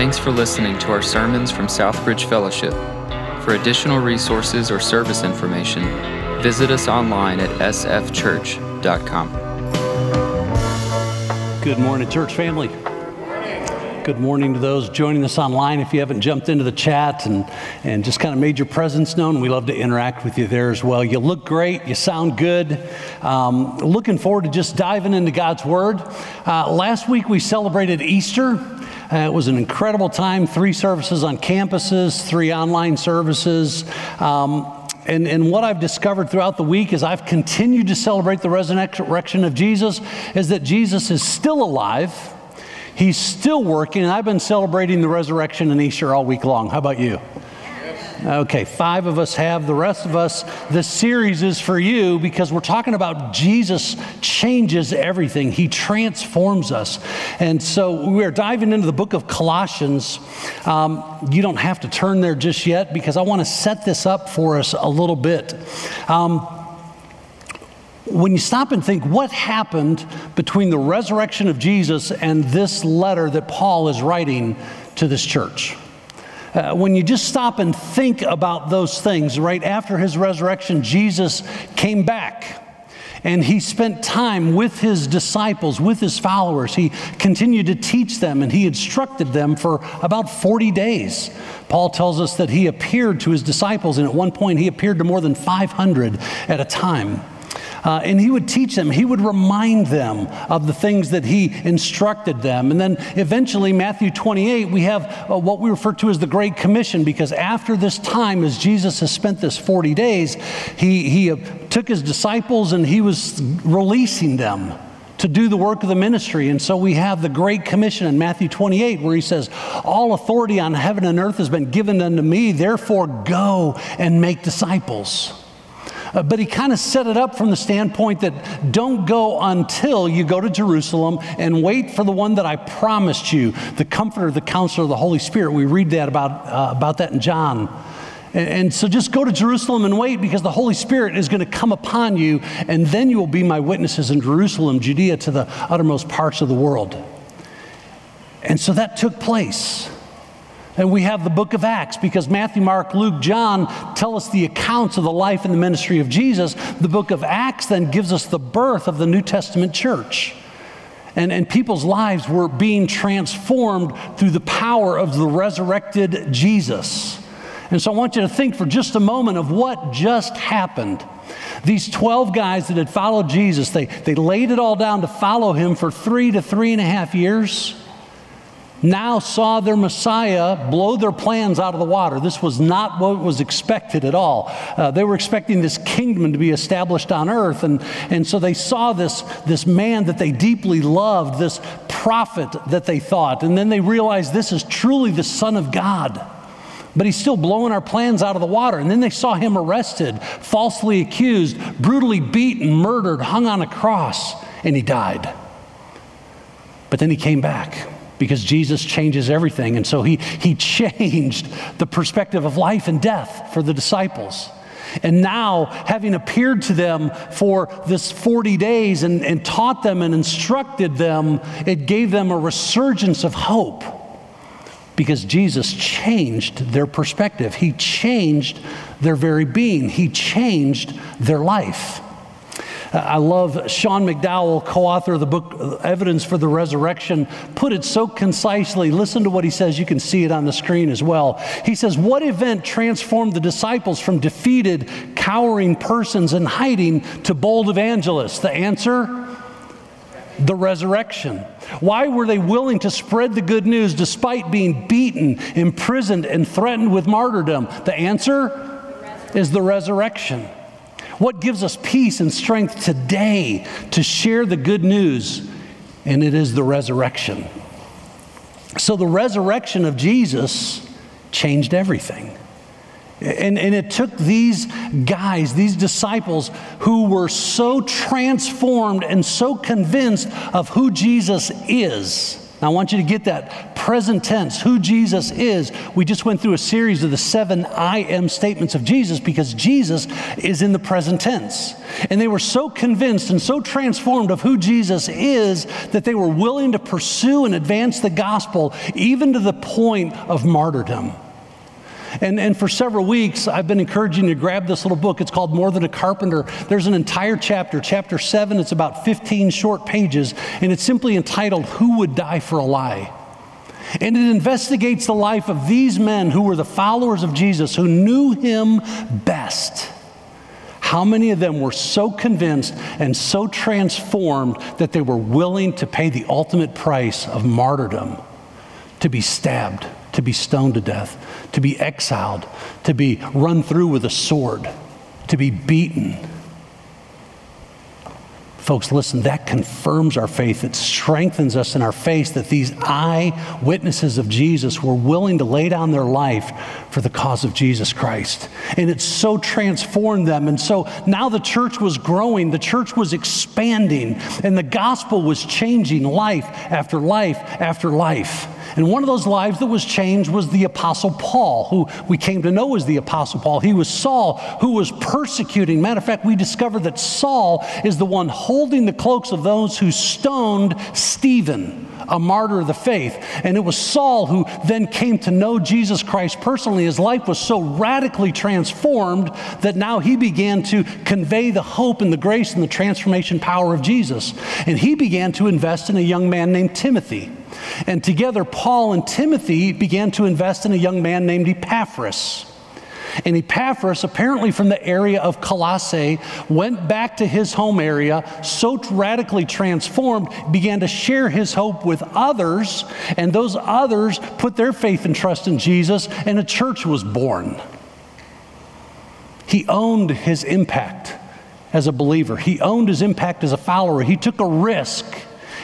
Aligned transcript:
Thanks 0.00 0.16
for 0.18 0.30
listening 0.30 0.78
to 0.78 0.92
our 0.92 1.02
sermons 1.02 1.50
from 1.50 1.66
Southbridge 1.66 2.26
Fellowship. 2.26 2.72
For 3.44 3.54
additional 3.54 3.98
resources 3.98 4.70
or 4.70 4.80
service 4.80 5.24
information, 5.24 5.82
visit 6.40 6.70
us 6.70 6.88
online 6.88 7.38
at 7.38 7.50
sfchurch.com. 7.74 9.28
Good 11.62 11.78
morning, 11.78 12.08
church 12.08 12.34
family. 12.34 12.68
Good 14.02 14.18
morning 14.18 14.54
to 14.54 14.58
those 14.58 14.88
joining 14.88 15.22
us 15.22 15.36
online. 15.36 15.80
If 15.80 15.92
you 15.92 16.00
haven't 16.00 16.22
jumped 16.22 16.48
into 16.48 16.64
the 16.64 16.72
chat 16.72 17.26
and, 17.26 17.44
and 17.84 18.02
just 18.02 18.20
kind 18.20 18.32
of 18.32 18.40
made 18.40 18.58
your 18.58 18.64
presence 18.64 19.18
known, 19.18 19.42
we 19.42 19.50
love 19.50 19.66
to 19.66 19.76
interact 19.76 20.24
with 20.24 20.38
you 20.38 20.46
there 20.46 20.70
as 20.70 20.82
well. 20.82 21.04
You 21.04 21.18
look 21.18 21.44
great, 21.44 21.86
you 21.86 21.94
sound 21.94 22.38
good. 22.38 22.88
Um, 23.20 23.76
looking 23.76 24.16
forward 24.16 24.44
to 24.44 24.50
just 24.50 24.76
diving 24.76 25.12
into 25.12 25.30
God's 25.30 25.66
Word. 25.66 26.00
Uh, 26.46 26.72
last 26.72 27.06
week 27.06 27.28
we 27.28 27.38
celebrated 27.38 28.00
Easter. 28.00 28.79
Uh, 29.12 29.16
it 29.18 29.32
was 29.32 29.48
an 29.48 29.58
incredible 29.58 30.08
time. 30.08 30.46
Three 30.46 30.72
services 30.72 31.24
on 31.24 31.36
campuses, 31.36 32.24
three 32.24 32.52
online 32.52 32.96
services. 32.96 33.84
Um, 34.20 34.76
and, 35.06 35.26
and, 35.26 35.50
what 35.50 35.64
I've 35.64 35.80
discovered 35.80 36.30
throughout 36.30 36.56
the 36.56 36.62
week 36.62 36.92
as 36.92 37.02
I've 37.02 37.24
continued 37.24 37.88
to 37.88 37.96
celebrate 37.96 38.40
the 38.40 38.50
resurrection 38.50 39.42
of 39.44 39.54
Jesus 39.54 40.00
is 40.36 40.50
that 40.50 40.62
Jesus 40.62 41.10
is 41.10 41.22
still 41.22 41.62
alive. 41.62 42.14
He's 42.94 43.16
still 43.16 43.64
working, 43.64 44.02
and 44.02 44.12
I've 44.12 44.24
been 44.24 44.38
celebrating 44.38 45.00
the 45.00 45.08
resurrection 45.08 45.72
and 45.72 45.80
Easter 45.80 46.14
all 46.14 46.24
week 46.24 46.44
long. 46.44 46.70
How 46.70 46.78
about 46.78 47.00
you? 47.00 47.18
Okay, 48.22 48.64
five 48.64 49.06
of 49.06 49.18
us 49.18 49.34
have. 49.36 49.66
The 49.66 49.74
rest 49.74 50.04
of 50.04 50.14
us, 50.14 50.44
this 50.68 50.86
series 50.86 51.42
is 51.42 51.58
for 51.58 51.78
you 51.78 52.18
because 52.18 52.52
we're 52.52 52.60
talking 52.60 52.92
about 52.92 53.32
Jesus 53.32 53.96
changes 54.20 54.92
everything. 54.92 55.50
He 55.52 55.68
transforms 55.68 56.70
us. 56.70 56.98
And 57.40 57.62
so 57.62 58.10
we're 58.10 58.30
diving 58.30 58.72
into 58.72 58.84
the 58.84 58.92
book 58.92 59.14
of 59.14 59.26
Colossians. 59.26 60.18
Um, 60.66 61.02
you 61.30 61.40
don't 61.40 61.56
have 61.56 61.80
to 61.80 61.88
turn 61.88 62.20
there 62.20 62.34
just 62.34 62.66
yet 62.66 62.92
because 62.92 63.16
I 63.16 63.22
want 63.22 63.40
to 63.40 63.46
set 63.46 63.86
this 63.86 64.04
up 64.04 64.28
for 64.28 64.58
us 64.58 64.74
a 64.74 64.88
little 64.88 65.16
bit. 65.16 65.54
Um, 66.06 66.40
when 68.04 68.32
you 68.32 68.38
stop 68.38 68.72
and 68.72 68.84
think 68.84 69.02
what 69.04 69.30
happened 69.30 70.04
between 70.34 70.68
the 70.68 70.78
resurrection 70.78 71.48
of 71.48 71.58
Jesus 71.58 72.10
and 72.10 72.44
this 72.44 72.84
letter 72.84 73.30
that 73.30 73.48
Paul 73.48 73.88
is 73.88 74.02
writing 74.02 74.56
to 74.96 75.08
this 75.08 75.24
church, 75.24 75.76
uh, 76.54 76.74
when 76.74 76.94
you 76.94 77.02
just 77.02 77.28
stop 77.28 77.58
and 77.58 77.74
think 77.74 78.22
about 78.22 78.70
those 78.70 79.00
things, 79.00 79.38
right 79.38 79.62
after 79.62 79.98
his 79.98 80.16
resurrection, 80.16 80.82
Jesus 80.82 81.42
came 81.76 82.04
back 82.04 82.66
and 83.22 83.44
he 83.44 83.60
spent 83.60 84.02
time 84.02 84.54
with 84.54 84.80
his 84.80 85.06
disciples, 85.06 85.80
with 85.80 86.00
his 86.00 86.18
followers. 86.18 86.74
He 86.74 86.90
continued 87.18 87.66
to 87.66 87.74
teach 87.74 88.18
them 88.18 88.42
and 88.42 88.50
he 88.50 88.66
instructed 88.66 89.32
them 89.32 89.56
for 89.56 89.84
about 90.02 90.30
40 90.30 90.70
days. 90.70 91.30
Paul 91.68 91.90
tells 91.90 92.20
us 92.20 92.36
that 92.38 92.50
he 92.50 92.66
appeared 92.66 93.20
to 93.20 93.30
his 93.30 93.42
disciples, 93.42 93.98
and 93.98 94.08
at 94.08 94.14
one 94.14 94.32
point 94.32 94.58
he 94.58 94.66
appeared 94.66 94.98
to 94.98 95.04
more 95.04 95.20
than 95.20 95.34
500 95.34 96.18
at 96.48 96.60
a 96.60 96.64
time. 96.64 97.20
Uh, 97.84 98.00
and 98.04 98.20
he 98.20 98.30
would 98.30 98.48
teach 98.48 98.76
them, 98.76 98.90
he 98.90 99.04
would 99.04 99.20
remind 99.20 99.86
them 99.86 100.26
of 100.50 100.66
the 100.66 100.72
things 100.72 101.10
that 101.10 101.24
he 101.24 101.52
instructed 101.64 102.42
them. 102.42 102.70
And 102.70 102.80
then 102.80 102.96
eventually, 103.16 103.72
Matthew 103.72 104.10
28, 104.10 104.66
we 104.66 104.82
have 104.82 105.30
uh, 105.30 105.38
what 105.38 105.60
we 105.60 105.70
refer 105.70 105.92
to 105.94 106.10
as 106.10 106.18
the 106.18 106.26
Great 106.26 106.56
Commission, 106.56 107.04
because 107.04 107.32
after 107.32 107.76
this 107.76 107.98
time, 107.98 108.44
as 108.44 108.58
Jesus 108.58 109.00
has 109.00 109.10
spent 109.10 109.40
this 109.40 109.56
40 109.56 109.94
days, 109.94 110.34
he, 110.76 111.08
he 111.08 111.30
uh, 111.30 111.36
took 111.70 111.88
his 111.88 112.02
disciples 112.02 112.72
and 112.72 112.86
he 112.86 113.00
was 113.00 113.40
releasing 113.64 114.36
them 114.36 114.72
to 115.18 115.28
do 115.28 115.48
the 115.48 115.56
work 115.56 115.82
of 115.82 115.88
the 115.88 115.94
ministry. 115.94 116.48
And 116.48 116.60
so 116.60 116.76
we 116.76 116.94
have 116.94 117.20
the 117.20 117.28
Great 117.28 117.64
Commission 117.64 118.06
in 118.06 118.18
Matthew 118.18 118.48
28 118.48 119.00
where 119.00 119.14
he 119.14 119.20
says, 119.20 119.50
All 119.84 120.14
authority 120.14 120.58
on 120.58 120.74
heaven 120.74 121.04
and 121.04 121.18
earth 121.18 121.36
has 121.36 121.48
been 121.48 121.70
given 121.70 122.00
unto 122.00 122.22
me, 122.22 122.52
therefore 122.52 123.06
go 123.06 123.74
and 123.98 124.20
make 124.20 124.42
disciples. 124.42 125.39
Uh, 126.12 126.22
but 126.22 126.38
he 126.38 126.46
kind 126.46 126.72
of 126.72 126.78
set 126.78 127.06
it 127.06 127.16
up 127.16 127.36
from 127.36 127.50
the 127.50 127.56
standpoint 127.56 128.20
that 128.20 128.72
don't 128.72 129.06
go 129.06 129.40
until 129.40 130.08
you 130.08 130.24
go 130.24 130.40
to 130.40 130.50
Jerusalem 130.50 131.18
and 131.38 131.62
wait 131.62 131.92
for 131.92 132.04
the 132.04 132.12
one 132.12 132.34
that 132.34 132.46
I 132.46 132.56
promised 132.56 133.32
you, 133.32 133.52
the 133.76 133.84
comforter, 133.84 134.30
the 134.30 134.40
counselor, 134.40 134.86
the 134.86 134.96
Holy 134.96 135.18
Spirit. 135.18 135.52
We 135.52 135.66
read 135.66 135.90
that 135.90 136.08
about, 136.08 136.46
uh, 136.46 136.74
about 136.76 136.98
that 136.98 137.12
in 137.12 137.20
John. 137.20 137.68
And, 138.34 138.48
and 138.48 138.74
so 138.74 138.88
just 138.88 139.12
go 139.12 139.24
to 139.24 139.32
Jerusalem 139.32 139.84
and 139.84 139.98
wait 139.98 140.20
because 140.20 140.42
the 140.42 140.50
Holy 140.50 140.74
Spirit 140.74 141.16
is 141.16 141.28
going 141.28 141.40
to 141.40 141.46
come 141.46 141.72
upon 141.72 142.16
you, 142.16 142.40
and 142.68 142.86
then 142.86 143.10
you 143.10 143.18
will 143.18 143.26
be 143.26 143.42
my 143.42 143.60
witnesses 143.60 144.10
in 144.10 144.20
Jerusalem, 144.20 144.80
Judea, 144.80 145.16
to 145.18 145.30
the 145.30 145.46
uttermost 145.68 146.08
parts 146.08 146.40
of 146.40 146.48
the 146.48 146.54
world. 146.54 146.96
And 148.42 148.58
so 148.58 148.72
that 148.72 148.96
took 148.96 149.20
place. 149.20 149.90
And 150.80 150.90
we 150.90 151.02
have 151.02 151.24
the 151.24 151.30
book 151.30 151.52
of 151.52 151.62
Acts 151.62 151.98
because 151.98 152.26
Matthew, 152.26 152.62
Mark, 152.62 152.94
Luke, 152.94 153.20
John 153.20 153.66
tell 153.94 154.16
us 154.16 154.30
the 154.30 154.46
accounts 154.46 154.96
of 154.96 155.04
the 155.04 155.12
life 155.12 155.44
and 155.44 155.52
the 155.52 155.58
ministry 155.58 155.98
of 155.98 156.08
Jesus. 156.08 156.54
The 156.54 156.88
book 156.88 157.10
of 157.10 157.22
Acts 157.22 157.66
then 157.66 157.90
gives 157.90 158.14
us 158.14 158.24
the 158.24 158.38
birth 158.38 158.88
of 158.88 158.96
the 158.96 159.06
New 159.06 159.20
Testament 159.20 159.74
church. 159.74 160.34
And, 161.14 161.32
and 161.32 161.46
people's 161.46 161.84
lives 161.84 162.26
were 162.26 162.48
being 162.48 162.86
transformed 162.86 163.92
through 164.16 164.30
the 164.30 164.40
power 164.40 164.98
of 164.98 165.18
the 165.18 165.26
resurrected 165.26 166.32
Jesus. 166.32 167.22
And 167.70 167.82
so 167.82 167.92
I 167.92 167.94
want 167.94 168.16
you 168.16 168.22
to 168.22 168.28
think 168.30 168.54
for 168.54 168.64
just 168.64 168.94
a 168.94 169.00
moment 169.00 169.36
of 169.36 169.50
what 169.50 169.92
just 169.92 170.34
happened. 170.34 171.04
These 171.62 171.90
12 171.90 172.34
guys 172.34 172.68
that 172.68 172.78
had 172.78 172.88
followed 172.88 173.28
Jesus, 173.28 173.68
they, 173.68 173.84
they 173.84 174.14
laid 174.14 174.50
it 174.50 174.58
all 174.58 174.76
down 174.76 175.02
to 175.02 175.08
follow 175.08 175.52
him 175.52 175.74
for 175.74 175.90
three 175.90 176.30
to 176.30 176.40
three 176.40 176.72
and 176.72 176.80
a 176.80 176.86
half 176.86 177.14
years 177.14 177.74
now 178.82 179.18
saw 179.18 179.60
their 179.60 179.76
Messiah 179.76 180.70
blow 180.70 180.96
their 180.96 181.12
plans 181.12 181.58
out 181.58 181.74
of 181.74 181.80
the 181.80 181.86
water. 181.86 182.18
This 182.18 182.42
was 182.42 182.58
not 182.58 183.00
what 183.00 183.18
was 183.18 183.40
expected 183.40 184.04
at 184.04 184.14
all. 184.14 184.46
Uh, 184.76 184.90
they 184.90 185.04
were 185.04 185.14
expecting 185.14 185.60
this 185.60 185.78
kingdom 185.78 186.32
to 186.32 186.38
be 186.38 186.50
established 186.50 187.12
on 187.12 187.28
earth. 187.28 187.62
And, 187.62 187.82
and 188.08 188.26
so 188.26 188.38
they 188.38 188.54
saw 188.54 188.92
this, 188.92 189.22
this 189.46 189.66
man 189.66 190.04
that 190.04 190.18
they 190.18 190.32
deeply 190.32 190.80
loved, 190.80 191.38
this 191.38 191.60
prophet 191.88 192.48
that 192.68 192.86
they 192.86 193.00
thought. 193.00 193.42
And 193.42 193.56
then 193.56 193.68
they 193.68 193.80
realized 193.80 194.32
this 194.32 194.52
is 194.52 194.62
truly 194.62 195.10
the 195.10 195.24
Son 195.24 195.56
of 195.56 195.70
God. 195.70 196.20
But 196.96 197.06
he's 197.06 197.16
still 197.16 197.36
blowing 197.36 197.72
our 197.72 197.80
plans 197.80 198.22
out 198.22 198.34
of 198.34 198.40
the 198.40 198.46
water. 198.46 198.78
And 198.78 198.90
then 198.90 199.00
they 199.00 199.10
saw 199.10 199.34
him 199.34 199.56
arrested, 199.56 200.20
falsely 200.22 201.02
accused, 201.02 201.56
brutally 201.80 202.18
beaten, 202.18 202.72
murdered, 202.72 203.20
hung 203.20 203.46
on 203.46 203.62
a 203.62 203.66
cross, 203.66 204.34
and 204.64 204.74
he 204.74 204.82
died. 204.82 205.32
But 206.88 206.98
then 206.98 207.10
he 207.10 207.16
came 207.16 207.40
back 207.40 207.86
because 208.20 208.44
Jesus 208.44 208.84
changes 208.84 209.30
everything. 209.30 209.78
And 209.78 209.86
so 209.86 210.02
he, 210.02 210.16
he 210.16 210.54
changed 210.54 211.48
the 211.78 211.86
perspective 211.86 212.44
of 212.44 212.58
life 212.58 212.86
and 212.86 213.00
death 213.00 213.54
for 213.54 213.62
the 213.62 213.72
disciples. 213.72 214.50
And 215.02 215.22
now, 215.22 215.64
having 215.86 216.14
appeared 216.14 216.62
to 216.62 216.74
them 216.74 217.10
for 217.32 217.68
this 217.86 218.12
40 218.12 218.58
days 218.58 219.04
and, 219.04 219.24
and 219.24 219.42
taught 219.42 219.82
them 219.82 220.02
and 220.02 220.12
instructed 220.12 220.96
them, 220.96 221.40
it 221.66 221.86
gave 221.86 222.10
them 222.10 222.30
a 222.30 222.38
resurgence 222.38 223.24
of 223.24 223.32
hope 223.32 223.84
because 224.96 225.24
Jesus 225.24 225.72
changed 225.72 226.58
their 226.72 226.86
perspective. 226.86 227.54
He 227.54 227.72
changed 227.72 228.60
their 229.00 229.16
very 229.16 229.46
being, 229.46 229.88
He 229.88 230.10
changed 230.10 230.92
their 231.18 231.38
life. 231.38 232.02
I 232.92 233.18
love 233.18 233.70
Sean 233.70 234.04
McDowell, 234.04 234.64
co 234.64 234.84
author 234.84 235.12
of 235.12 235.20
the 235.20 235.26
book 235.26 235.80
Evidence 235.84 236.24
for 236.24 236.36
the 236.36 236.48
Resurrection, 236.48 237.26
put 237.54 237.72
it 237.72 237.84
so 237.84 238.08
concisely. 238.08 238.90
Listen 238.90 239.22
to 239.24 239.30
what 239.30 239.44
he 239.44 239.50
says. 239.50 239.78
You 239.78 239.86
can 239.86 240.00
see 240.00 240.24
it 240.24 240.32
on 240.32 240.44
the 240.44 240.52
screen 240.52 240.90
as 240.90 241.00
well. 241.00 241.34
He 241.64 241.76
says, 241.76 241.96
What 241.96 242.24
event 242.24 242.64
transformed 242.64 243.34
the 243.34 243.40
disciples 243.40 244.00
from 244.00 244.18
defeated, 244.18 244.90
cowering 245.14 245.76
persons 245.76 246.32
in 246.32 246.44
hiding 246.44 247.02
to 247.22 247.34
bold 247.34 247.68
evangelists? 247.68 248.40
The 248.40 248.50
answer? 248.50 249.28
The 250.40 250.54
resurrection. 250.56 251.38
Why 251.78 252.08
were 252.08 252.26
they 252.26 252.38
willing 252.38 252.80
to 252.80 252.90
spread 252.90 253.34
the 253.34 253.42
good 253.42 253.66
news 253.66 253.94
despite 253.94 254.50
being 254.50 254.88
beaten, 254.88 255.38
imprisoned, 255.54 256.26
and 256.26 256.48
threatened 256.48 256.92
with 256.92 257.06
martyrdom? 257.06 257.68
The 257.84 257.94
answer 257.94 258.66
is 259.32 259.52
the 259.52 259.62
resurrection. 259.62 260.48
What 261.20 261.38
gives 261.42 261.62
us 261.62 261.76
peace 261.82 262.20
and 262.20 262.32
strength 262.32 262.82
today 262.82 263.66
to 263.90 264.02
share 264.02 264.46
the 264.46 264.56
good 264.56 264.82
news? 264.82 265.46
And 266.06 266.24
it 266.24 266.32
is 266.32 266.54
the 266.54 266.62
resurrection. 266.62 267.46
So 268.78 268.96
the 268.96 269.06
resurrection 269.06 269.84
of 269.84 269.98
Jesus 269.98 270.88
changed 271.30 271.74
everything. 271.74 272.38
And, 273.20 273.58
and 273.58 273.74
it 273.74 273.90
took 273.90 274.16
these 274.16 274.64
guys, 274.64 275.52
these 275.52 275.76
disciples, 275.76 276.50
who 276.78 277.10
were 277.10 277.28
so 277.28 277.82
transformed 277.82 279.04
and 279.04 279.22
so 279.22 279.56
convinced 279.56 280.26
of 280.54 280.70
who 280.70 280.90
Jesus 280.90 281.52
is. 281.68 282.39
Now, 282.60 282.68
I 282.68 282.74
want 282.74 282.92
you 282.92 282.98
to 282.98 283.04
get 283.04 283.24
that 283.24 283.74
present 283.74 284.22
tense, 284.22 284.60
who 284.60 284.78
Jesus 284.78 285.30
is. 285.30 285.72
We 285.94 286.04
just 286.04 286.26
went 286.26 286.40
through 286.40 286.52
a 286.52 286.58
series 286.58 287.02
of 287.02 287.10
the 287.10 287.16
seven 287.16 287.64
I 287.64 287.98
am 288.00 288.28
statements 288.28 288.74
of 288.74 288.84
Jesus 288.84 289.18
because 289.18 289.54
Jesus 289.54 290.06
is 290.36 290.60
in 290.60 290.72
the 290.72 290.78
present 290.78 291.22
tense. 291.22 291.74
And 292.10 292.20
they 292.20 292.28
were 292.28 292.38
so 292.38 292.68
convinced 292.68 293.30
and 293.30 293.40
so 293.40 293.60
transformed 293.60 294.30
of 294.30 294.42
who 294.42 294.58
Jesus 294.58 295.08
is 295.08 295.66
that 295.92 296.04
they 296.04 296.14
were 296.14 296.28
willing 296.28 296.72
to 296.72 296.78
pursue 296.78 297.46
and 297.46 297.54
advance 297.54 298.00
the 298.00 298.10
gospel 298.10 298.74
even 298.94 299.32
to 299.32 299.38
the 299.38 299.54
point 299.54 300.14
of 300.28 300.44
martyrdom. 300.44 301.12
And, 302.20 302.40
and 302.40 302.56
for 302.56 302.68
several 302.68 303.06
weeks, 303.06 303.46
I've 303.46 303.66
been 303.66 303.80
encouraging 303.80 304.24
you 304.24 304.34
to 304.34 304.40
grab 304.40 304.66
this 304.66 304.84
little 304.84 304.96
book. 304.96 305.20
It's 305.20 305.30
called 305.30 305.54
More 305.54 305.70
Than 305.70 305.84
a 305.84 305.88
Carpenter. 305.88 306.42
There's 306.68 306.86
an 306.86 306.94
entire 306.94 307.36
chapter, 307.36 307.80
chapter 307.80 308.18
seven. 308.18 308.58
It's 308.58 308.72
about 308.72 309.04
15 309.04 309.50
short 309.50 309.86
pages, 309.86 310.34
and 310.60 310.72
it's 310.72 310.82
simply 310.82 311.16
entitled, 311.16 311.66
Who 311.66 311.98
Would 311.98 312.14
Die 312.14 312.40
for 312.40 312.58
a 312.58 312.64
Lie? 312.64 313.12
And 314.00 314.16
it 314.16 314.30
investigates 314.30 315.06
the 315.06 315.14
life 315.14 315.48
of 315.48 315.66
these 315.66 315.98
men 315.98 316.30
who 316.30 316.42
were 316.42 316.56
the 316.56 316.64
followers 316.64 317.22
of 317.22 317.34
Jesus, 317.34 317.74
who 317.74 317.88
knew 317.88 318.32
him 318.32 318.80
best. 319.24 319.90
How 320.80 321.04
many 321.04 321.30
of 321.30 321.38
them 321.38 321.60
were 321.60 321.72
so 321.72 322.10
convinced 322.10 322.74
and 322.98 323.16
so 323.16 323.46
transformed 323.46 324.56
that 324.78 324.92
they 324.92 325.00
were 325.00 325.16
willing 325.16 325.72
to 325.74 325.86
pay 325.86 326.10
the 326.10 326.24
ultimate 326.28 326.74
price 326.74 327.28
of 327.28 327.44
martyrdom 327.44 328.16
to 329.00 329.08
be 329.08 329.20
stabbed? 329.20 329.86
To 330.20 330.24
be 330.24 330.32
stoned 330.34 330.74
to 330.74 330.82
death, 330.82 331.48
to 331.52 331.62
be 331.62 331.80
exiled, 331.80 332.46
to 332.84 332.92
be 332.92 333.18
run 333.32 333.62
through 333.62 333.86
with 333.86 334.04
a 334.04 334.10
sword, 334.10 334.68
to 335.28 335.36
be 335.38 335.50
beaten. 335.50 336.14
Folks, 338.58 338.92
listen, 338.92 339.22
that 339.22 339.46
confirms 339.46 340.18
our 340.18 340.28
faith. 340.28 340.62
It 340.62 340.76
strengthens 340.76 341.56
us 341.56 341.74
in 341.74 341.80
our 341.80 341.90
faith 341.90 342.34
that 342.34 342.50
these 342.50 342.70
eyewitnesses 342.82 344.18
of 344.18 344.28
Jesus 344.28 344.82
were 344.82 344.94
willing 344.94 345.38
to 345.38 345.44
lay 345.44 345.70
down 345.70 345.90
their 345.90 346.04
life 346.04 346.52
for 346.90 347.00
the 347.00 347.08
cause 347.08 347.42
of 347.42 347.54
Jesus 347.54 347.94
Christ. 347.94 348.50
And 348.76 348.90
it 348.90 349.00
so 349.00 349.38
transformed 349.38 350.28
them. 350.28 350.48
And 350.48 350.60
so 350.60 350.86
now 351.06 351.30
the 351.30 351.38
church 351.38 351.80
was 351.80 351.96
growing, 351.96 352.50
the 352.50 352.58
church 352.58 352.94
was 352.94 353.14
expanding, 353.14 354.16
and 354.44 354.56
the 354.56 354.62
gospel 354.62 355.22
was 355.22 355.42
changing 355.46 356.02
life 356.02 356.44
after 356.44 357.00
life 357.00 357.38
after 357.38 357.88
life. 357.88 358.46
And 358.76 358.90
one 358.90 359.02
of 359.02 359.06
those 359.06 359.26
lives 359.26 359.58
that 359.58 359.66
was 359.66 359.84
changed 359.84 360.30
was 360.30 360.48
the 360.48 360.64
Apostle 360.64 361.10
Paul, 361.12 361.64
who 361.64 361.88
we 362.08 362.18
came 362.18 362.42
to 362.42 362.50
know 362.50 362.76
as 362.76 362.84
the 362.84 362.96
Apostle 362.96 363.40
Paul. 363.40 363.60
He 363.60 363.72
was 363.72 363.88
Saul, 363.88 364.38
who 364.60 364.72
was 364.72 364.92
persecuting. 364.92 365.80
Matter 365.80 365.98
of 365.98 366.04
fact, 366.04 366.24
we 366.24 366.36
discovered 366.36 366.84
that 366.84 366.98
Saul 366.98 367.64
is 367.84 367.98
the 367.98 368.06
one 368.06 368.28
holding 368.28 368.86
the 368.86 368.92
cloaks 368.92 369.32
of 369.32 369.42
those 369.42 369.78
who 369.78 369.90
stoned 369.90 370.74
Stephen, 370.94 371.88
a 372.08 372.18
martyr 372.18 372.60
of 372.60 372.66
the 372.66 372.74
faith. 372.74 373.16
And 373.44 373.56
it 373.56 373.60
was 373.60 373.76
Saul 373.76 374.26
who 374.26 374.44
then 374.66 374.86
came 374.86 375.18
to 375.20 375.30
know 375.30 375.58
Jesus 375.58 376.02
Christ 376.02 376.40
personally. 376.40 376.84
His 376.84 376.98
life 376.98 377.26
was 377.28 377.38
so 377.38 377.60
radically 377.60 378.32
transformed 378.32 379.28
that 379.60 379.76
now 379.76 379.98
he 379.98 380.16
began 380.16 380.62
to 380.64 380.84
convey 381.04 381.50
the 381.50 381.62
hope 381.62 382.00
and 382.00 382.12
the 382.12 382.16
grace 382.16 382.54
and 382.54 382.62
the 382.62 382.68
transformation 382.68 383.40
power 383.40 383.74
of 383.74 383.82
Jesus. 383.82 384.34
And 384.66 384.78
he 384.78 384.94
began 384.94 385.32
to 385.32 385.46
invest 385.46 385.90
in 385.90 385.96
a 385.96 386.00
young 386.00 386.30
man 386.30 386.52
named 386.52 386.74
Timothy. 386.74 387.30
And 387.86 388.02
together, 388.02 388.44
Paul 388.44 388.92
and 388.92 389.06
Timothy 389.06 389.72
began 389.72 390.10
to 390.12 390.24
invest 390.24 390.66
in 390.66 390.72
a 390.72 390.76
young 390.76 391.02
man 391.02 391.26
named 391.26 391.48
Epaphras. 391.48 392.46
And 393.24 393.36
Epaphras, 393.36 394.04
apparently 394.04 394.50
from 394.50 394.68
the 394.68 394.82
area 394.82 395.20
of 395.20 395.40
Colossae, 395.40 396.20
went 396.48 396.86
back 396.88 397.18
to 397.18 397.26
his 397.26 397.52
home 397.52 397.80
area, 397.80 398.24
so 398.44 398.78
radically 398.90 399.44
transformed, 399.44 400.28
began 400.52 400.80
to 400.80 400.88
share 400.88 401.28
his 401.28 401.52
hope 401.52 401.84
with 401.84 402.02
others, 402.14 402.84
and 403.16 403.32
those 403.32 403.56
others 403.56 404.18
put 404.38 404.56
their 404.56 404.72
faith 404.72 405.04
and 405.04 405.14
trust 405.14 405.48
in 405.48 405.58
Jesus, 405.58 406.08
and 406.26 406.38
a 406.38 406.44
church 406.44 406.86
was 406.86 407.02
born. 407.02 407.60
He 409.46 409.66
owned 409.66 410.10
his 410.10 410.44
impact 410.44 411.14
as 411.72 411.86
a 411.86 411.92
believer, 411.92 412.36
he 412.36 412.60
owned 412.60 412.88
his 412.88 413.00
impact 413.02 413.44
as 413.44 413.52
a 413.52 413.56
follower. 413.56 414.02
He 414.02 414.16
took 414.16 414.40
a 414.40 414.46
risk, 414.46 415.04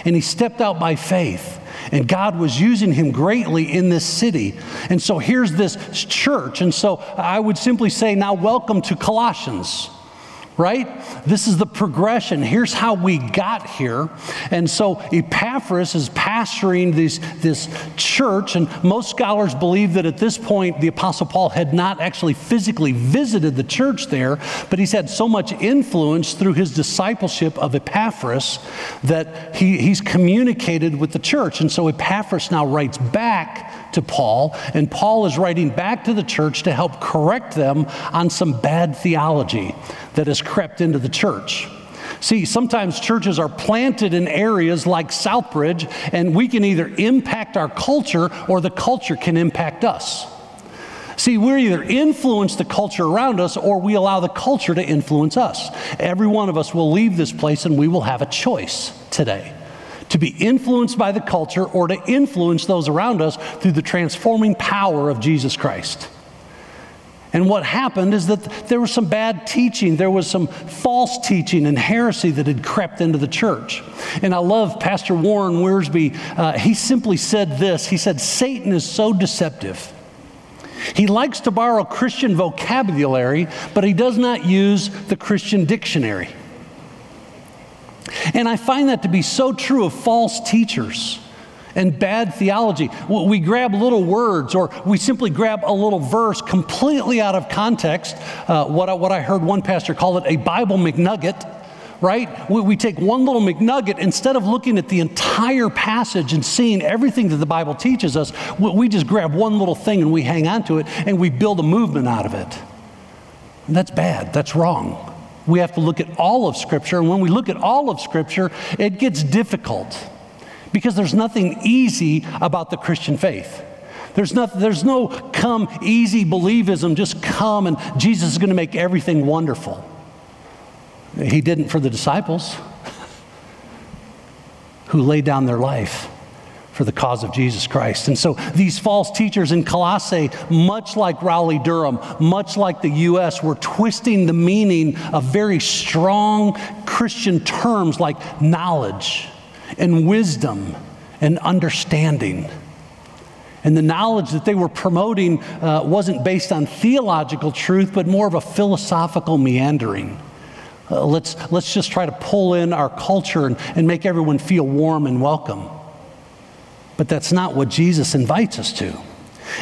and 0.04 0.14
he 0.14 0.20
stepped 0.20 0.60
out 0.60 0.78
by 0.78 0.94
faith. 0.94 1.60
And 1.92 2.06
God 2.08 2.38
was 2.38 2.60
using 2.60 2.92
him 2.92 3.10
greatly 3.10 3.72
in 3.72 3.88
this 3.88 4.04
city. 4.04 4.54
And 4.90 5.00
so 5.00 5.18
here's 5.18 5.52
this 5.52 5.76
church. 6.04 6.60
And 6.60 6.74
so 6.74 6.96
I 6.96 7.38
would 7.38 7.58
simply 7.58 7.90
say, 7.90 8.14
now 8.14 8.34
welcome 8.34 8.82
to 8.82 8.96
Colossians 8.96 9.90
right? 10.56 11.02
This 11.26 11.46
is 11.46 11.58
the 11.58 11.66
progression. 11.66 12.42
Here's 12.42 12.72
how 12.72 12.94
we 12.94 13.18
got 13.18 13.66
here. 13.68 14.08
And 14.50 14.68
so 14.68 14.96
Epaphras 15.12 15.94
is 15.94 16.08
pastoring 16.10 16.94
this, 16.94 17.18
this 17.38 17.68
church, 17.96 18.56
and 18.56 18.68
most 18.82 19.10
scholars 19.10 19.54
believe 19.54 19.94
that 19.94 20.06
at 20.06 20.18
this 20.18 20.38
point 20.38 20.80
the 20.80 20.88
Apostle 20.88 21.26
Paul 21.26 21.50
had 21.50 21.74
not 21.74 22.00
actually 22.00 22.34
physically 22.34 22.92
visited 22.92 23.56
the 23.56 23.64
church 23.64 24.06
there, 24.06 24.38
but 24.70 24.78
he's 24.78 24.92
had 24.92 25.10
so 25.10 25.28
much 25.28 25.52
influence 25.52 26.32
through 26.34 26.54
his 26.54 26.74
discipleship 26.74 27.58
of 27.58 27.74
Epaphras 27.74 28.58
that 29.04 29.54
he, 29.56 29.76
he's 29.78 30.00
communicated 30.00 30.98
with 30.98 31.12
the 31.12 31.18
church. 31.18 31.60
And 31.60 31.70
so 31.70 31.88
Epaphras 31.88 32.50
now 32.50 32.66
writes 32.66 32.98
back 32.98 33.85
to 33.96 34.02
Paul, 34.02 34.54
and 34.72 34.90
Paul 34.90 35.26
is 35.26 35.36
writing 35.36 35.70
back 35.70 36.04
to 36.04 36.14
the 36.14 36.22
church 36.22 36.62
to 36.62 36.72
help 36.72 37.00
correct 37.00 37.54
them 37.54 37.86
on 38.12 38.30
some 38.30 38.58
bad 38.60 38.96
theology 38.96 39.74
that 40.14 40.28
has 40.28 40.40
crept 40.40 40.80
into 40.80 40.98
the 40.98 41.08
church. 41.08 41.68
See, 42.20 42.44
sometimes 42.44 43.00
churches 43.00 43.38
are 43.38 43.48
planted 43.48 44.14
in 44.14 44.28
areas 44.28 44.86
like 44.86 45.08
Southbridge, 45.08 45.90
and 46.12 46.34
we 46.34 46.48
can 46.48 46.64
either 46.64 46.88
impact 46.96 47.56
our 47.56 47.68
culture 47.68 48.30
or 48.48 48.60
the 48.60 48.70
culture 48.70 49.16
can 49.16 49.36
impact 49.36 49.84
us. 49.84 50.26
See, 51.16 51.38
we 51.38 51.66
either 51.66 51.82
influence 51.82 52.56
the 52.56 52.64
culture 52.64 53.04
around 53.04 53.40
us 53.40 53.56
or 53.56 53.80
we 53.80 53.94
allow 53.94 54.20
the 54.20 54.28
culture 54.28 54.74
to 54.74 54.82
influence 54.82 55.36
us. 55.36 55.68
Every 55.98 56.26
one 56.26 56.50
of 56.50 56.58
us 56.58 56.74
will 56.74 56.92
leave 56.92 57.16
this 57.16 57.32
place 57.32 57.64
and 57.64 57.78
we 57.78 57.88
will 57.88 58.02
have 58.02 58.20
a 58.20 58.26
choice 58.26 58.92
today 59.10 59.52
to 60.16 60.18
be 60.18 60.34
influenced 60.42 60.96
by 60.96 61.12
the 61.12 61.20
culture 61.20 61.64
or 61.64 61.88
to 61.88 62.02
influence 62.06 62.64
those 62.64 62.88
around 62.88 63.20
us 63.20 63.36
through 63.60 63.72
the 63.72 63.82
transforming 63.82 64.54
power 64.54 65.10
of 65.10 65.20
Jesus 65.20 65.58
Christ. 65.58 66.08
And 67.34 67.50
what 67.50 67.64
happened 67.66 68.14
is 68.14 68.28
that 68.28 68.42
there 68.68 68.80
was 68.80 68.90
some 68.90 69.10
bad 69.10 69.46
teaching, 69.46 69.96
there 69.96 70.10
was 70.10 70.26
some 70.26 70.46
false 70.46 71.18
teaching 71.28 71.66
and 71.66 71.78
heresy 71.78 72.30
that 72.30 72.46
had 72.46 72.64
crept 72.64 73.02
into 73.02 73.18
the 73.18 73.28
church. 73.28 73.82
And 74.22 74.34
I 74.34 74.38
love 74.38 74.80
Pastor 74.80 75.14
Warren 75.14 75.56
Wiersbe. 75.56 76.16
Uh, 76.38 76.56
he 76.56 76.72
simply 76.72 77.18
said 77.18 77.58
this 77.58 77.86
He 77.86 77.98
said, 77.98 78.18
Satan 78.18 78.72
is 78.72 78.88
so 78.88 79.12
deceptive. 79.12 79.92
He 80.94 81.06
likes 81.06 81.40
to 81.40 81.50
borrow 81.50 81.84
Christian 81.84 82.36
vocabulary, 82.36 83.48
but 83.74 83.84
he 83.84 83.92
does 83.92 84.16
not 84.16 84.46
use 84.46 84.88
the 85.08 85.16
Christian 85.16 85.66
dictionary. 85.66 86.30
And 88.34 88.48
I 88.48 88.56
find 88.56 88.88
that 88.88 89.02
to 89.02 89.08
be 89.08 89.22
so 89.22 89.52
true 89.52 89.84
of 89.84 89.92
false 89.92 90.48
teachers 90.48 91.18
and 91.76 91.96
bad 91.96 92.34
theology. 92.34 92.90
We 93.08 93.38
grab 93.38 93.74
little 93.74 94.02
words 94.02 94.54
or 94.54 94.70
we 94.84 94.98
simply 94.98 95.30
grab 95.30 95.60
a 95.64 95.72
little 95.72 96.00
verse 96.00 96.40
completely 96.40 97.20
out 97.20 97.34
of 97.34 97.48
context. 97.48 98.16
Uh, 98.48 98.64
what, 98.66 98.88
I, 98.88 98.94
what 98.94 99.12
I 99.12 99.20
heard 99.20 99.42
one 99.42 99.62
pastor 99.62 99.94
call 99.94 100.18
it 100.18 100.24
a 100.26 100.36
Bible 100.36 100.78
McNugget 100.78 101.52
right? 102.02 102.50
We, 102.50 102.60
we, 102.60 102.76
take 102.76 102.98
one 102.98 103.24
little 103.24 103.40
McNugget, 103.40 103.98
instead 103.98 104.36
of 104.36 104.44
looking 104.44 104.76
at 104.76 104.86
the 104.86 105.00
entire 105.00 105.70
passage 105.70 106.34
and 106.34 106.44
seeing 106.44 106.82
everything 106.82 107.28
that 107.28 107.36
the 107.36 107.46
Bible 107.46 107.74
teaches 107.74 108.18
us, 108.18 108.34
we, 108.58 108.70
we 108.70 108.88
just 108.90 109.06
grab 109.06 109.32
one 109.32 109.58
little 109.58 109.74
thing 109.74 110.02
and 110.02 110.12
we 110.12 110.20
hang 110.20 110.46
on 110.46 110.62
to 110.64 110.76
it 110.76 110.86
and 111.06 111.18
we 111.18 111.30
build 111.30 111.58
a 111.58 111.62
movement 111.62 112.06
out 112.06 112.26
of 112.26 112.34
it. 112.34 112.58
And 113.66 113.74
that's 113.74 113.90
bad. 113.90 114.34
That's 114.34 114.54
wrong. 114.54 115.15
We 115.46 115.60
have 115.60 115.72
to 115.74 115.80
look 115.80 116.00
at 116.00 116.18
all 116.18 116.48
of 116.48 116.56
Scripture. 116.56 116.98
And 116.98 117.08
when 117.08 117.20
we 117.20 117.28
look 117.28 117.48
at 117.48 117.56
all 117.56 117.90
of 117.90 118.00
Scripture, 118.00 118.50
it 118.78 118.98
gets 118.98 119.22
difficult 119.22 120.10
because 120.72 120.94
there's 120.94 121.14
nothing 121.14 121.58
easy 121.62 122.26
about 122.40 122.70
the 122.70 122.76
Christian 122.76 123.16
faith. 123.16 123.62
There's, 124.14 124.34
no, 124.34 124.46
there's 124.46 124.82
no 124.82 125.08
come 125.08 125.68
easy 125.82 126.24
believism, 126.24 126.96
just 126.96 127.22
come 127.22 127.66
and 127.66 127.76
Jesus 127.98 128.32
is 128.32 128.38
going 128.38 128.48
to 128.48 128.54
make 128.54 128.74
everything 128.74 129.26
wonderful. 129.26 129.84
He 131.16 131.40
didn't 131.40 131.68
for 131.68 131.80
the 131.80 131.90
disciples 131.90 132.56
who 134.86 135.02
laid 135.02 135.24
down 135.24 135.46
their 135.46 135.58
life 135.58 136.08
for 136.76 136.84
the 136.84 136.92
cause 136.92 137.24
of 137.24 137.32
Jesus 137.32 137.66
Christ. 137.66 138.08
And 138.08 138.18
so 138.18 138.34
these 138.54 138.78
false 138.78 139.10
teachers 139.10 139.50
in 139.50 139.64
Colossae, 139.64 140.30
much 140.50 140.94
like 140.94 141.22
Raleigh 141.22 141.58
Durham, 141.58 141.98
much 142.20 142.58
like 142.58 142.82
the 142.82 142.90
U.S., 142.90 143.42
were 143.42 143.54
twisting 143.54 144.26
the 144.26 144.34
meaning 144.34 144.96
of 145.12 145.24
very 145.24 145.58
strong 145.58 146.52
Christian 146.84 147.40
terms 147.40 147.98
like 147.98 148.42
knowledge 148.42 149.26
and 149.78 150.06
wisdom 150.06 150.76
and 151.22 151.38
understanding. 151.38 152.46
And 153.64 153.74
the 153.74 153.82
knowledge 153.82 154.32
that 154.32 154.44
they 154.44 154.54
were 154.54 154.68
promoting 154.68 155.42
uh, 155.42 155.82
wasn't 155.82 156.24
based 156.24 156.52
on 156.52 156.66
theological 156.66 157.52
truth, 157.52 157.92
but 157.94 158.06
more 158.06 158.26
of 158.26 158.34
a 158.34 158.40
philosophical 158.42 159.38
meandering. 159.38 160.20
Uh, 160.90 161.06
let's, 161.06 161.36
let's 161.50 161.72
just 161.72 161.90
try 161.90 162.04
to 162.04 162.12
pull 162.12 162.52
in 162.52 162.74
our 162.74 162.90
culture 162.90 163.46
and, 163.46 163.56
and 163.74 163.86
make 163.86 164.04
everyone 164.04 164.38
feel 164.38 164.64
warm 164.64 165.06
and 165.06 165.22
welcome. 165.22 165.70
But 166.96 167.08
that's 167.08 167.32
not 167.32 167.54
what 167.54 167.68
Jesus 167.68 168.14
invites 168.14 168.58
us 168.58 168.72
to. 168.74 168.96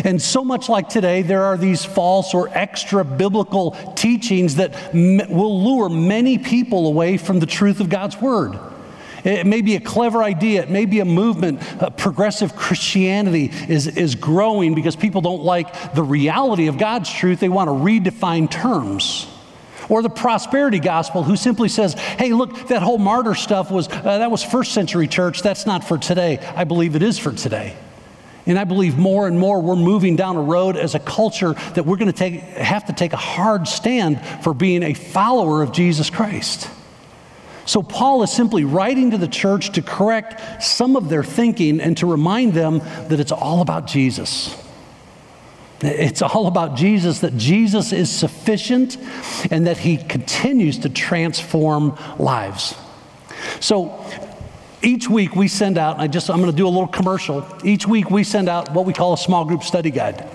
And 0.02 0.20
so 0.20 0.44
much 0.44 0.68
like 0.68 0.88
today, 0.88 1.22
there 1.22 1.44
are 1.44 1.56
these 1.56 1.84
false 1.84 2.32
or 2.34 2.48
extra 2.48 3.04
biblical 3.04 3.72
teachings 3.94 4.56
that 4.56 4.74
m- 4.94 5.20
will 5.28 5.62
lure 5.62 5.88
many 5.88 6.38
people 6.38 6.86
away 6.86 7.16
from 7.16 7.38
the 7.38 7.46
truth 7.46 7.80
of 7.80 7.88
God's 7.88 8.20
Word. 8.20 8.58
It 9.24 9.46
may 9.46 9.62
be 9.62 9.74
a 9.74 9.80
clever 9.80 10.22
idea. 10.22 10.62
It 10.62 10.70
may 10.70 10.84
be 10.84 11.00
a 11.00 11.04
movement. 11.04 11.60
Uh, 11.82 11.90
progressive 11.90 12.54
Christianity 12.54 13.50
is, 13.68 13.86
is 13.86 14.14
growing 14.14 14.74
because 14.74 14.96
people 14.96 15.22
don't 15.22 15.42
like 15.42 15.94
the 15.94 16.02
reality 16.02 16.66
of 16.66 16.76
God's 16.76 17.10
truth. 17.10 17.40
They 17.40 17.48
want 17.48 17.68
to 17.68 17.72
redefine 17.72 18.50
terms. 18.50 19.26
Or 19.88 20.02
the 20.02 20.10
prosperity 20.10 20.80
gospel, 20.80 21.22
who 21.22 21.36
simply 21.36 21.68
says, 21.68 21.94
hey, 21.94 22.32
look, 22.32 22.68
that 22.68 22.82
whole 22.82 22.98
martyr 22.98 23.34
stuff 23.34 23.70
was, 23.70 23.88
uh, 23.88 24.18
that 24.18 24.30
was 24.30 24.42
first 24.42 24.72
century 24.72 25.08
church. 25.08 25.42
That's 25.42 25.66
not 25.66 25.84
for 25.84 25.98
today. 25.98 26.38
I 26.56 26.64
believe 26.64 26.96
it 26.96 27.02
is 27.02 27.18
for 27.18 27.32
today. 27.32 27.76
And 28.46 28.58
I 28.58 28.64
believe 28.64 28.98
more 28.98 29.26
and 29.26 29.38
more 29.38 29.60
we're 29.60 29.76
moving 29.76 30.16
down 30.16 30.36
a 30.36 30.42
road 30.42 30.76
as 30.76 30.94
a 30.94 30.98
culture 30.98 31.54
that 31.74 31.86
we're 31.86 31.96
going 31.96 32.12
to 32.12 32.30
have 32.30 32.84
to 32.86 32.92
take 32.92 33.12
a 33.12 33.18
hard 33.18 33.66
stand 33.66 34.20
for 34.42 34.52
being 34.52 34.82
a 34.82 34.94
follower 34.94 35.62
of 35.62 35.72
Jesus 35.72 36.10
Christ. 36.10 36.68
So, 37.66 37.82
Paul 37.82 38.22
is 38.22 38.30
simply 38.30 38.64
writing 38.64 39.12
to 39.12 39.18
the 39.18 39.28
church 39.28 39.72
to 39.72 39.82
correct 39.82 40.62
some 40.62 40.96
of 40.96 41.08
their 41.08 41.24
thinking 41.24 41.80
and 41.80 41.96
to 41.96 42.06
remind 42.06 42.52
them 42.52 42.80
that 43.08 43.20
it's 43.20 43.32
all 43.32 43.62
about 43.62 43.86
Jesus. 43.86 44.54
It's 45.84 46.22
all 46.22 46.46
about 46.46 46.76
Jesus, 46.76 47.20
that 47.20 47.36
Jesus 47.36 47.92
is 47.92 48.10
sufficient 48.10 48.96
and 49.50 49.66
that 49.66 49.78
he 49.78 49.96
continues 49.96 50.78
to 50.78 50.88
transform 50.88 51.98
lives. 52.18 52.74
So, 53.60 54.04
each 54.82 55.08
week 55.08 55.34
we 55.34 55.48
send 55.48 55.78
out, 55.78 55.98
I 55.98 56.08
just, 56.08 56.28
I'm 56.28 56.40
going 56.40 56.50
to 56.50 56.56
do 56.56 56.66
a 56.66 56.68
little 56.68 56.86
commercial. 56.86 57.46
Each 57.64 57.86
week 57.86 58.10
we 58.10 58.22
send 58.22 58.48
out 58.48 58.72
what 58.72 58.84
we 58.84 58.92
call 58.92 59.14
a 59.14 59.18
small 59.18 59.44
group 59.44 59.62
study 59.62 59.90
guide. 59.90 60.28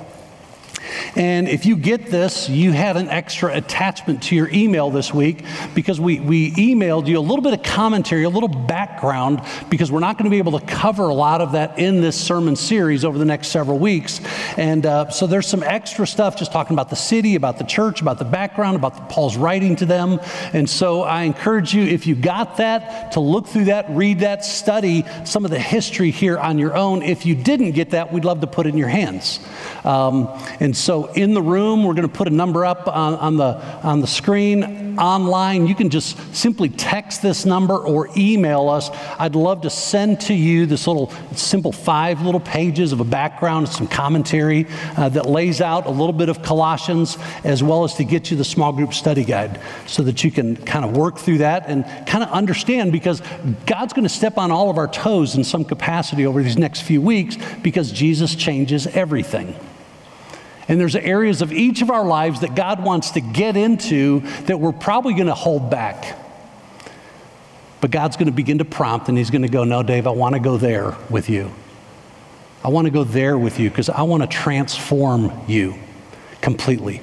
And 1.16 1.48
if 1.48 1.66
you 1.66 1.76
get 1.76 2.08
this, 2.08 2.50
you 2.50 2.72
had 2.72 2.98
an 2.98 3.10
extra 3.10 3.56
attachment 3.56 4.24
to 4.24 4.36
your 4.36 4.50
email 4.50 4.90
this 4.90 5.14
week 5.14 5.44
because 5.76 6.00
we, 6.00 6.20
we 6.20 6.52
emailed 6.52 7.08
you 7.08 7.18
a 7.18 7.22
little 7.22 7.42
bit 7.42 7.54
of 7.54 7.64
commentary, 7.64 8.24
a 8.24 8.30
little 8.30 8.50
background, 8.50 9.42
because 9.70 9.92
we're 9.92 10.00
not 10.00 10.18
going 10.18 10.26
to 10.26 10.30
be 10.30 10.38
able 10.38 10.60
to 10.60 10.66
cover 10.66 11.10
a 11.10 11.14
lot 11.14 11.42
of 11.42 11.54
that 11.54 11.80
in 11.80 12.02
this 12.02 12.20
sermon 12.20 12.56
series 12.56 13.06
over 13.06 13.18
the 13.18 13.26
next 13.26 13.50
several 13.50 13.80
weeks. 13.80 14.22
And 14.58 14.86
uh, 14.86 15.10
so 15.10 15.28
there's 15.28 15.48
some 15.48 15.64
extra 15.64 16.06
stuff 16.08 16.38
just 16.38 16.52
talking 16.52 16.76
about 16.76 16.90
the 16.90 16.96
city, 16.96 17.36
about 17.36 17.58
the 17.58 17.64
church, 17.64 18.02
about 18.02 18.20
the 18.20 18.26
background, 18.26 18.76
about 18.76 18.96
the, 18.96 19.02
Paul's 19.14 19.38
writing 19.38 19.76
to 19.78 19.86
them. 19.86 20.20
And 20.54 20.70
so 20.70 21.04
I 21.04 21.24
encourage 21.24 21.74
you, 21.74 21.84
if 21.84 22.08
you 22.08 22.16
got 22.16 22.58
that, 22.58 23.14
to 23.14 23.20
look 23.20 23.48
through 23.48 23.66
that, 23.66 23.90
read 23.90 24.20
that, 24.20 24.46
study 24.46 25.06
some 25.26 25.46
of 25.46 25.52
the 25.52 25.60
history 25.60 26.12
here 26.12 26.38
on 26.38 26.58
your 26.58 26.76
own. 26.76 27.02
If 27.02 27.26
you 27.26 27.36
didn't 27.36 27.72
get 27.72 27.92
that, 27.92 28.12
we'd 28.12 28.26
love 28.26 28.42
to 28.42 28.48
put 28.48 28.66
it 28.66 28.70
in 28.70 28.78
your 28.78 28.90
hands. 28.90 29.40
Um, 29.84 30.28
and 30.60 30.76
so 30.80 31.06
in 31.14 31.34
the 31.34 31.42
room, 31.42 31.84
we're 31.84 31.94
going 31.94 32.08
to 32.08 32.14
put 32.14 32.28
a 32.28 32.32
number 32.32 32.66
up 32.66 32.88
on, 32.88 33.16
on, 33.16 33.38
the, 33.38 33.62
on 33.84 34.02
the 34.02 34.08
screen. 34.08 34.98
Online, 34.98 35.68
you 35.68 35.76
can 35.76 35.90
just 35.90 36.18
simply 36.36 36.70
text 36.70 37.22
this 37.22 37.46
number 37.46 37.76
or 37.76 38.10
email 38.18 38.70
us. 38.70 38.90
I'd 39.18 39.36
love 39.36 39.62
to 39.62 39.70
send 39.70 40.20
to 40.22 40.34
you 40.34 40.66
this 40.66 40.88
little 40.88 41.12
simple 41.36 41.72
five 41.72 42.22
little 42.22 42.40
pages 42.40 42.92
of 42.92 43.00
a 43.00 43.04
background, 43.04 43.70
some 43.70 43.88
commentary 43.88 44.68
uh, 44.98 45.10
that 45.10 45.26
lays 45.26 45.62
out 45.62 45.86
a 45.86 45.90
little 45.90 46.14
bit 46.14 46.30
of 46.30 46.42
Colossians, 46.42 47.18
as 47.44 47.62
well 47.64 47.84
as 47.84 47.94
to 47.96 48.04
get 48.04 48.32
you 48.32 48.38
the 48.38 48.44
small 48.44 48.74
group 48.74 48.94
study 48.94 49.24
guide 49.24 49.62
so 49.86 50.04
that 50.04 50.24
you 50.24 50.32
can 50.32 50.56
kind 50.56 50.84
of 50.84 50.96
work 50.96 51.18
through 51.18 51.40
that 51.40 51.68
and 51.68 51.86
kind 52.08 52.24
of 52.24 52.30
understand 52.32 52.92
because 52.92 53.22
God's 53.66 53.94
going 53.94 54.04
to 54.04 54.10
step 54.10 54.38
on 54.38 54.52
all 54.52 54.70
of 54.70 54.78
our 54.78 54.88
toes 54.88 55.36
in 55.36 55.44
some 55.44 55.66
capacity 55.66 56.26
over 56.26 56.42
these 56.44 56.58
next 56.58 56.82
few 56.82 57.02
weeks 57.02 57.38
because 57.64 57.92
Jesus 57.92 58.36
changes 58.36 58.88
everything. 58.88 59.56
And 60.70 60.80
there's 60.80 60.96
areas 60.96 61.42
of 61.42 61.52
each 61.52 61.82
of 61.82 61.90
our 61.90 62.06
lives 62.06 62.42
that 62.42 62.54
God 62.56 62.84
wants 62.84 63.12
to 63.12 63.22
get 63.22 63.58
into 63.58 64.22
that 64.46 64.60
we're 64.60 64.72
probably 64.72 65.16
going 65.16 65.28
to 65.28 65.34
hold 65.34 65.72
back. 65.72 66.16
But 67.82 67.90
God's 67.90 68.18
going 68.18 68.28
to 68.28 68.32
begin 68.32 68.60
to 68.60 68.66
prompt 68.66 69.10
and 69.10 69.18
He's 69.18 69.32
going 69.32 69.42
to 69.42 69.50
go, 69.50 69.64
No, 69.64 69.82
Dave, 69.82 70.06
I 70.06 70.12
want 70.12 70.36
to 70.36 70.40
go 70.40 70.58
there 70.58 70.96
with 71.10 71.28
you. 71.28 71.52
I 72.64 72.68
want 72.68 72.86
to 72.86 72.92
go 72.92 73.04
there 73.04 73.38
with 73.38 73.60
you 73.60 73.70
because 73.70 73.90
I 73.90 74.04
want 74.04 74.22
to 74.22 74.28
transform 74.28 75.32
you 75.48 75.76
completely. 76.40 77.02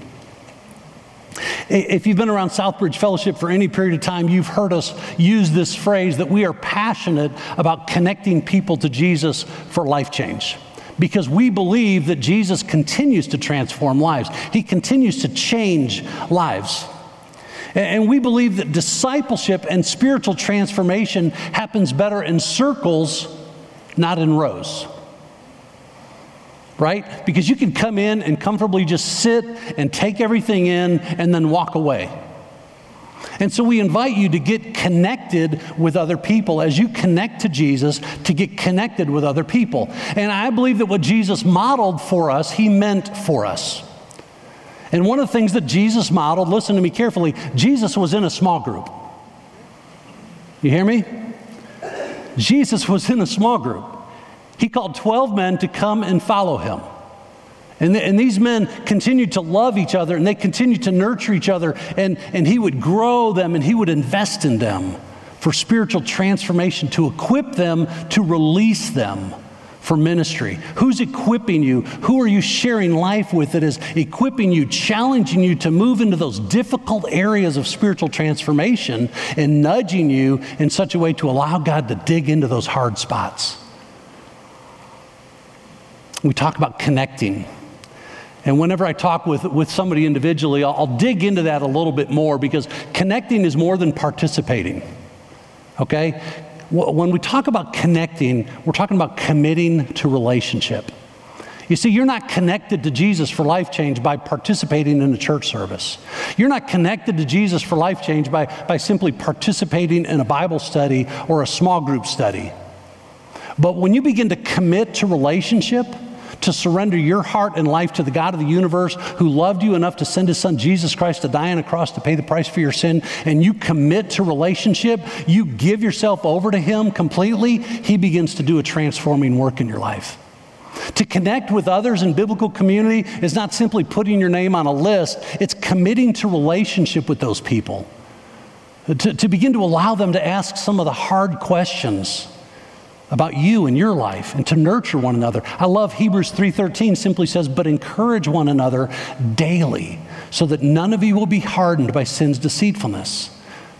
If 1.68 2.06
you've 2.06 2.16
been 2.16 2.28
around 2.28 2.50
Southbridge 2.50 2.96
Fellowship 2.96 3.36
for 3.36 3.50
any 3.50 3.66
period 3.66 3.94
of 3.94 4.00
time, 4.00 4.28
you've 4.28 4.46
heard 4.46 4.72
us 4.72 4.94
use 5.18 5.50
this 5.50 5.74
phrase 5.74 6.18
that 6.18 6.28
we 6.28 6.46
are 6.46 6.52
passionate 6.52 7.32
about 7.58 7.88
connecting 7.88 8.42
people 8.42 8.76
to 8.78 8.88
Jesus 8.88 9.42
for 9.42 9.84
life 9.84 10.12
change 10.12 10.56
because 10.98 11.28
we 11.28 11.50
believe 11.50 12.06
that 12.06 12.16
Jesus 12.16 12.62
continues 12.62 13.28
to 13.28 13.38
transform 13.38 14.00
lives, 14.00 14.30
He 14.52 14.62
continues 14.62 15.22
to 15.22 15.28
change 15.28 16.04
lives. 16.30 16.86
And 17.74 18.08
we 18.08 18.20
believe 18.20 18.56
that 18.56 18.72
discipleship 18.72 19.66
and 19.68 19.84
spiritual 19.84 20.34
transformation 20.34 21.30
happens 21.30 21.92
better 21.92 22.22
in 22.22 22.40
circles, 22.40 23.28
not 23.98 24.18
in 24.18 24.34
rows. 24.34 24.86
Right? 26.78 27.26
Because 27.26 27.48
you 27.48 27.56
can 27.56 27.72
come 27.72 27.98
in 27.98 28.22
and 28.22 28.40
comfortably 28.40 28.86
just 28.86 29.20
sit 29.20 29.44
and 29.76 29.92
take 29.92 30.20
everything 30.20 30.66
in 30.66 31.00
and 31.00 31.34
then 31.34 31.50
walk 31.50 31.74
away. 31.74 32.10
And 33.40 33.52
so 33.52 33.64
we 33.64 33.80
invite 33.80 34.16
you 34.16 34.28
to 34.30 34.38
get 34.38 34.74
connected 34.74 35.60
with 35.78 35.96
other 35.96 36.16
people 36.16 36.62
as 36.62 36.78
you 36.78 36.88
connect 36.88 37.42
to 37.42 37.48
Jesus, 37.48 38.00
to 38.24 38.32
get 38.32 38.56
connected 38.56 39.10
with 39.10 39.24
other 39.24 39.44
people. 39.44 39.88
And 40.14 40.32
I 40.32 40.50
believe 40.50 40.78
that 40.78 40.86
what 40.86 41.00
Jesus 41.00 41.44
modeled 41.44 42.00
for 42.00 42.30
us, 42.30 42.50
he 42.50 42.68
meant 42.68 43.16
for 43.16 43.44
us. 43.44 43.82
And 44.92 45.04
one 45.04 45.18
of 45.18 45.26
the 45.26 45.32
things 45.32 45.52
that 45.54 45.66
Jesus 45.66 46.10
modeled, 46.10 46.48
listen 46.48 46.76
to 46.76 46.82
me 46.82 46.90
carefully, 46.90 47.34
Jesus 47.54 47.96
was 47.96 48.14
in 48.14 48.24
a 48.24 48.30
small 48.30 48.60
group. 48.60 48.88
You 50.62 50.70
hear 50.70 50.84
me? 50.84 51.04
Jesus 52.36 52.88
was 52.88 53.08
in 53.10 53.20
a 53.20 53.26
small 53.26 53.58
group. 53.58 53.84
He 54.58 54.68
called 54.68 54.94
12 54.94 55.34
men 55.34 55.58
to 55.58 55.68
come 55.68 56.02
and 56.02 56.22
follow 56.22 56.56
him. 56.56 56.80
And, 57.78 57.94
the, 57.94 58.02
and 58.02 58.18
these 58.18 58.40
men 58.40 58.66
continued 58.84 59.32
to 59.32 59.40
love 59.40 59.76
each 59.76 59.94
other 59.94 60.16
and 60.16 60.26
they 60.26 60.34
continued 60.34 60.84
to 60.84 60.92
nurture 60.92 61.34
each 61.34 61.48
other, 61.48 61.74
and, 61.96 62.18
and 62.32 62.46
he 62.46 62.58
would 62.58 62.80
grow 62.80 63.32
them 63.32 63.54
and 63.54 63.62
he 63.62 63.74
would 63.74 63.88
invest 63.88 64.44
in 64.44 64.58
them 64.58 64.96
for 65.40 65.52
spiritual 65.52 66.00
transformation, 66.00 66.88
to 66.88 67.06
equip 67.06 67.52
them, 67.52 67.86
to 68.08 68.22
release 68.22 68.90
them 68.90 69.32
for 69.80 69.96
ministry. 69.96 70.58
Who's 70.76 71.00
equipping 71.00 71.62
you? 71.62 71.82
Who 71.82 72.20
are 72.20 72.26
you 72.26 72.40
sharing 72.40 72.94
life 72.96 73.32
with 73.32 73.52
that 73.52 73.62
is 73.62 73.78
equipping 73.94 74.50
you, 74.50 74.66
challenging 74.66 75.44
you 75.44 75.54
to 75.56 75.70
move 75.70 76.00
into 76.00 76.16
those 76.16 76.40
difficult 76.40 77.04
areas 77.08 77.56
of 77.56 77.68
spiritual 77.68 78.08
transformation 78.08 79.08
and 79.36 79.62
nudging 79.62 80.10
you 80.10 80.42
in 80.58 80.70
such 80.70 80.96
a 80.96 80.98
way 80.98 81.12
to 81.12 81.30
allow 81.30 81.58
God 81.58 81.86
to 81.88 81.94
dig 81.94 82.28
into 82.28 82.48
those 82.48 82.66
hard 82.66 82.98
spots? 82.98 83.56
We 86.24 86.34
talk 86.34 86.56
about 86.56 86.80
connecting. 86.80 87.44
And 88.46 88.60
whenever 88.60 88.86
I 88.86 88.92
talk 88.92 89.26
with, 89.26 89.44
with 89.44 89.68
somebody 89.68 90.06
individually, 90.06 90.62
I'll, 90.62 90.72
I'll 90.72 90.96
dig 90.96 91.24
into 91.24 91.42
that 91.42 91.62
a 91.62 91.66
little 91.66 91.92
bit 91.92 92.10
more 92.10 92.38
because 92.38 92.68
connecting 92.94 93.44
is 93.44 93.56
more 93.56 93.76
than 93.76 93.92
participating. 93.92 94.82
Okay? 95.80 96.22
When 96.70 97.10
we 97.10 97.18
talk 97.18 97.48
about 97.48 97.72
connecting, 97.72 98.48
we're 98.64 98.72
talking 98.72 98.96
about 98.96 99.16
committing 99.16 99.86
to 99.94 100.08
relationship. 100.08 100.90
You 101.68 101.74
see, 101.74 101.90
you're 101.90 102.06
not 102.06 102.28
connected 102.28 102.84
to 102.84 102.92
Jesus 102.92 103.28
for 103.28 103.44
life 103.44 103.72
change 103.72 104.00
by 104.00 104.16
participating 104.16 105.02
in 105.02 105.12
a 105.12 105.18
church 105.18 105.48
service. 105.48 105.98
You're 106.36 106.48
not 106.48 106.68
connected 106.68 107.16
to 107.16 107.24
Jesus 107.24 107.62
for 107.62 107.74
life 107.74 108.02
change 108.02 108.30
by, 108.30 108.46
by 108.68 108.76
simply 108.76 109.10
participating 109.10 110.04
in 110.04 110.20
a 110.20 110.24
Bible 110.24 110.60
study 110.60 111.08
or 111.26 111.42
a 111.42 111.46
small 111.46 111.80
group 111.80 112.06
study. 112.06 112.52
But 113.58 113.74
when 113.74 113.94
you 113.94 114.02
begin 114.02 114.28
to 114.28 114.36
commit 114.36 114.94
to 114.94 115.06
relationship, 115.06 115.86
to 116.46 116.52
surrender 116.52 116.96
your 116.96 117.22
heart 117.22 117.52
and 117.56 117.68
life 117.68 117.92
to 117.94 118.02
the 118.02 118.10
God 118.10 118.34
of 118.34 118.40
the 118.40 118.46
universe 118.46 118.94
who 119.18 119.28
loved 119.28 119.62
you 119.62 119.74
enough 119.74 119.96
to 119.96 120.04
send 120.04 120.28
his 120.28 120.38
son 120.38 120.58
Jesus 120.58 120.94
Christ 120.94 121.22
to 121.22 121.28
die 121.28 121.52
on 121.52 121.58
a 121.58 121.62
cross 121.62 121.92
to 121.92 122.00
pay 122.00 122.14
the 122.14 122.22
price 122.22 122.48
for 122.48 122.60
your 122.60 122.72
sin, 122.72 123.02
and 123.24 123.44
you 123.44 123.54
commit 123.54 124.10
to 124.10 124.22
relationship, 124.22 125.00
you 125.28 125.44
give 125.44 125.82
yourself 125.82 126.24
over 126.24 126.50
to 126.50 126.58
him 126.58 126.90
completely, 126.90 127.58
he 127.58 127.96
begins 127.96 128.36
to 128.36 128.42
do 128.42 128.58
a 128.58 128.62
transforming 128.62 129.38
work 129.38 129.60
in 129.60 129.68
your 129.68 129.78
life. 129.78 130.18
To 130.96 131.04
connect 131.04 131.50
with 131.50 131.68
others 131.68 132.02
in 132.02 132.14
biblical 132.14 132.50
community 132.50 133.08
is 133.22 133.34
not 133.34 133.52
simply 133.52 133.84
putting 133.84 134.20
your 134.20 134.28
name 134.28 134.54
on 134.54 134.66
a 134.66 134.72
list, 134.72 135.18
it's 135.40 135.54
committing 135.54 136.12
to 136.14 136.28
relationship 136.28 137.08
with 137.08 137.18
those 137.18 137.40
people. 137.40 137.88
To, 138.86 139.14
to 139.14 139.28
begin 139.28 139.52
to 139.54 139.62
allow 139.62 139.96
them 139.96 140.12
to 140.12 140.24
ask 140.24 140.56
some 140.56 140.78
of 140.78 140.84
the 140.84 140.92
hard 140.92 141.40
questions 141.40 142.28
about 143.10 143.36
you 143.36 143.66
and 143.66 143.78
your 143.78 143.92
life 143.92 144.34
and 144.34 144.46
to 144.46 144.56
nurture 144.56 144.98
one 144.98 145.14
another. 145.14 145.42
I 145.58 145.66
love 145.66 145.94
Hebrews 145.94 146.30
3:13 146.30 146.96
simply 146.96 147.26
says, 147.26 147.48
"But 147.48 147.66
encourage 147.66 148.26
one 148.26 148.48
another 148.48 148.88
daily, 149.34 149.98
so 150.30 150.46
that 150.46 150.62
none 150.62 150.92
of 150.92 151.02
you 151.02 151.14
will 151.14 151.26
be 151.26 151.40
hardened 151.40 151.92
by 151.92 152.04
sin's 152.04 152.38
deceitfulness." 152.38 153.30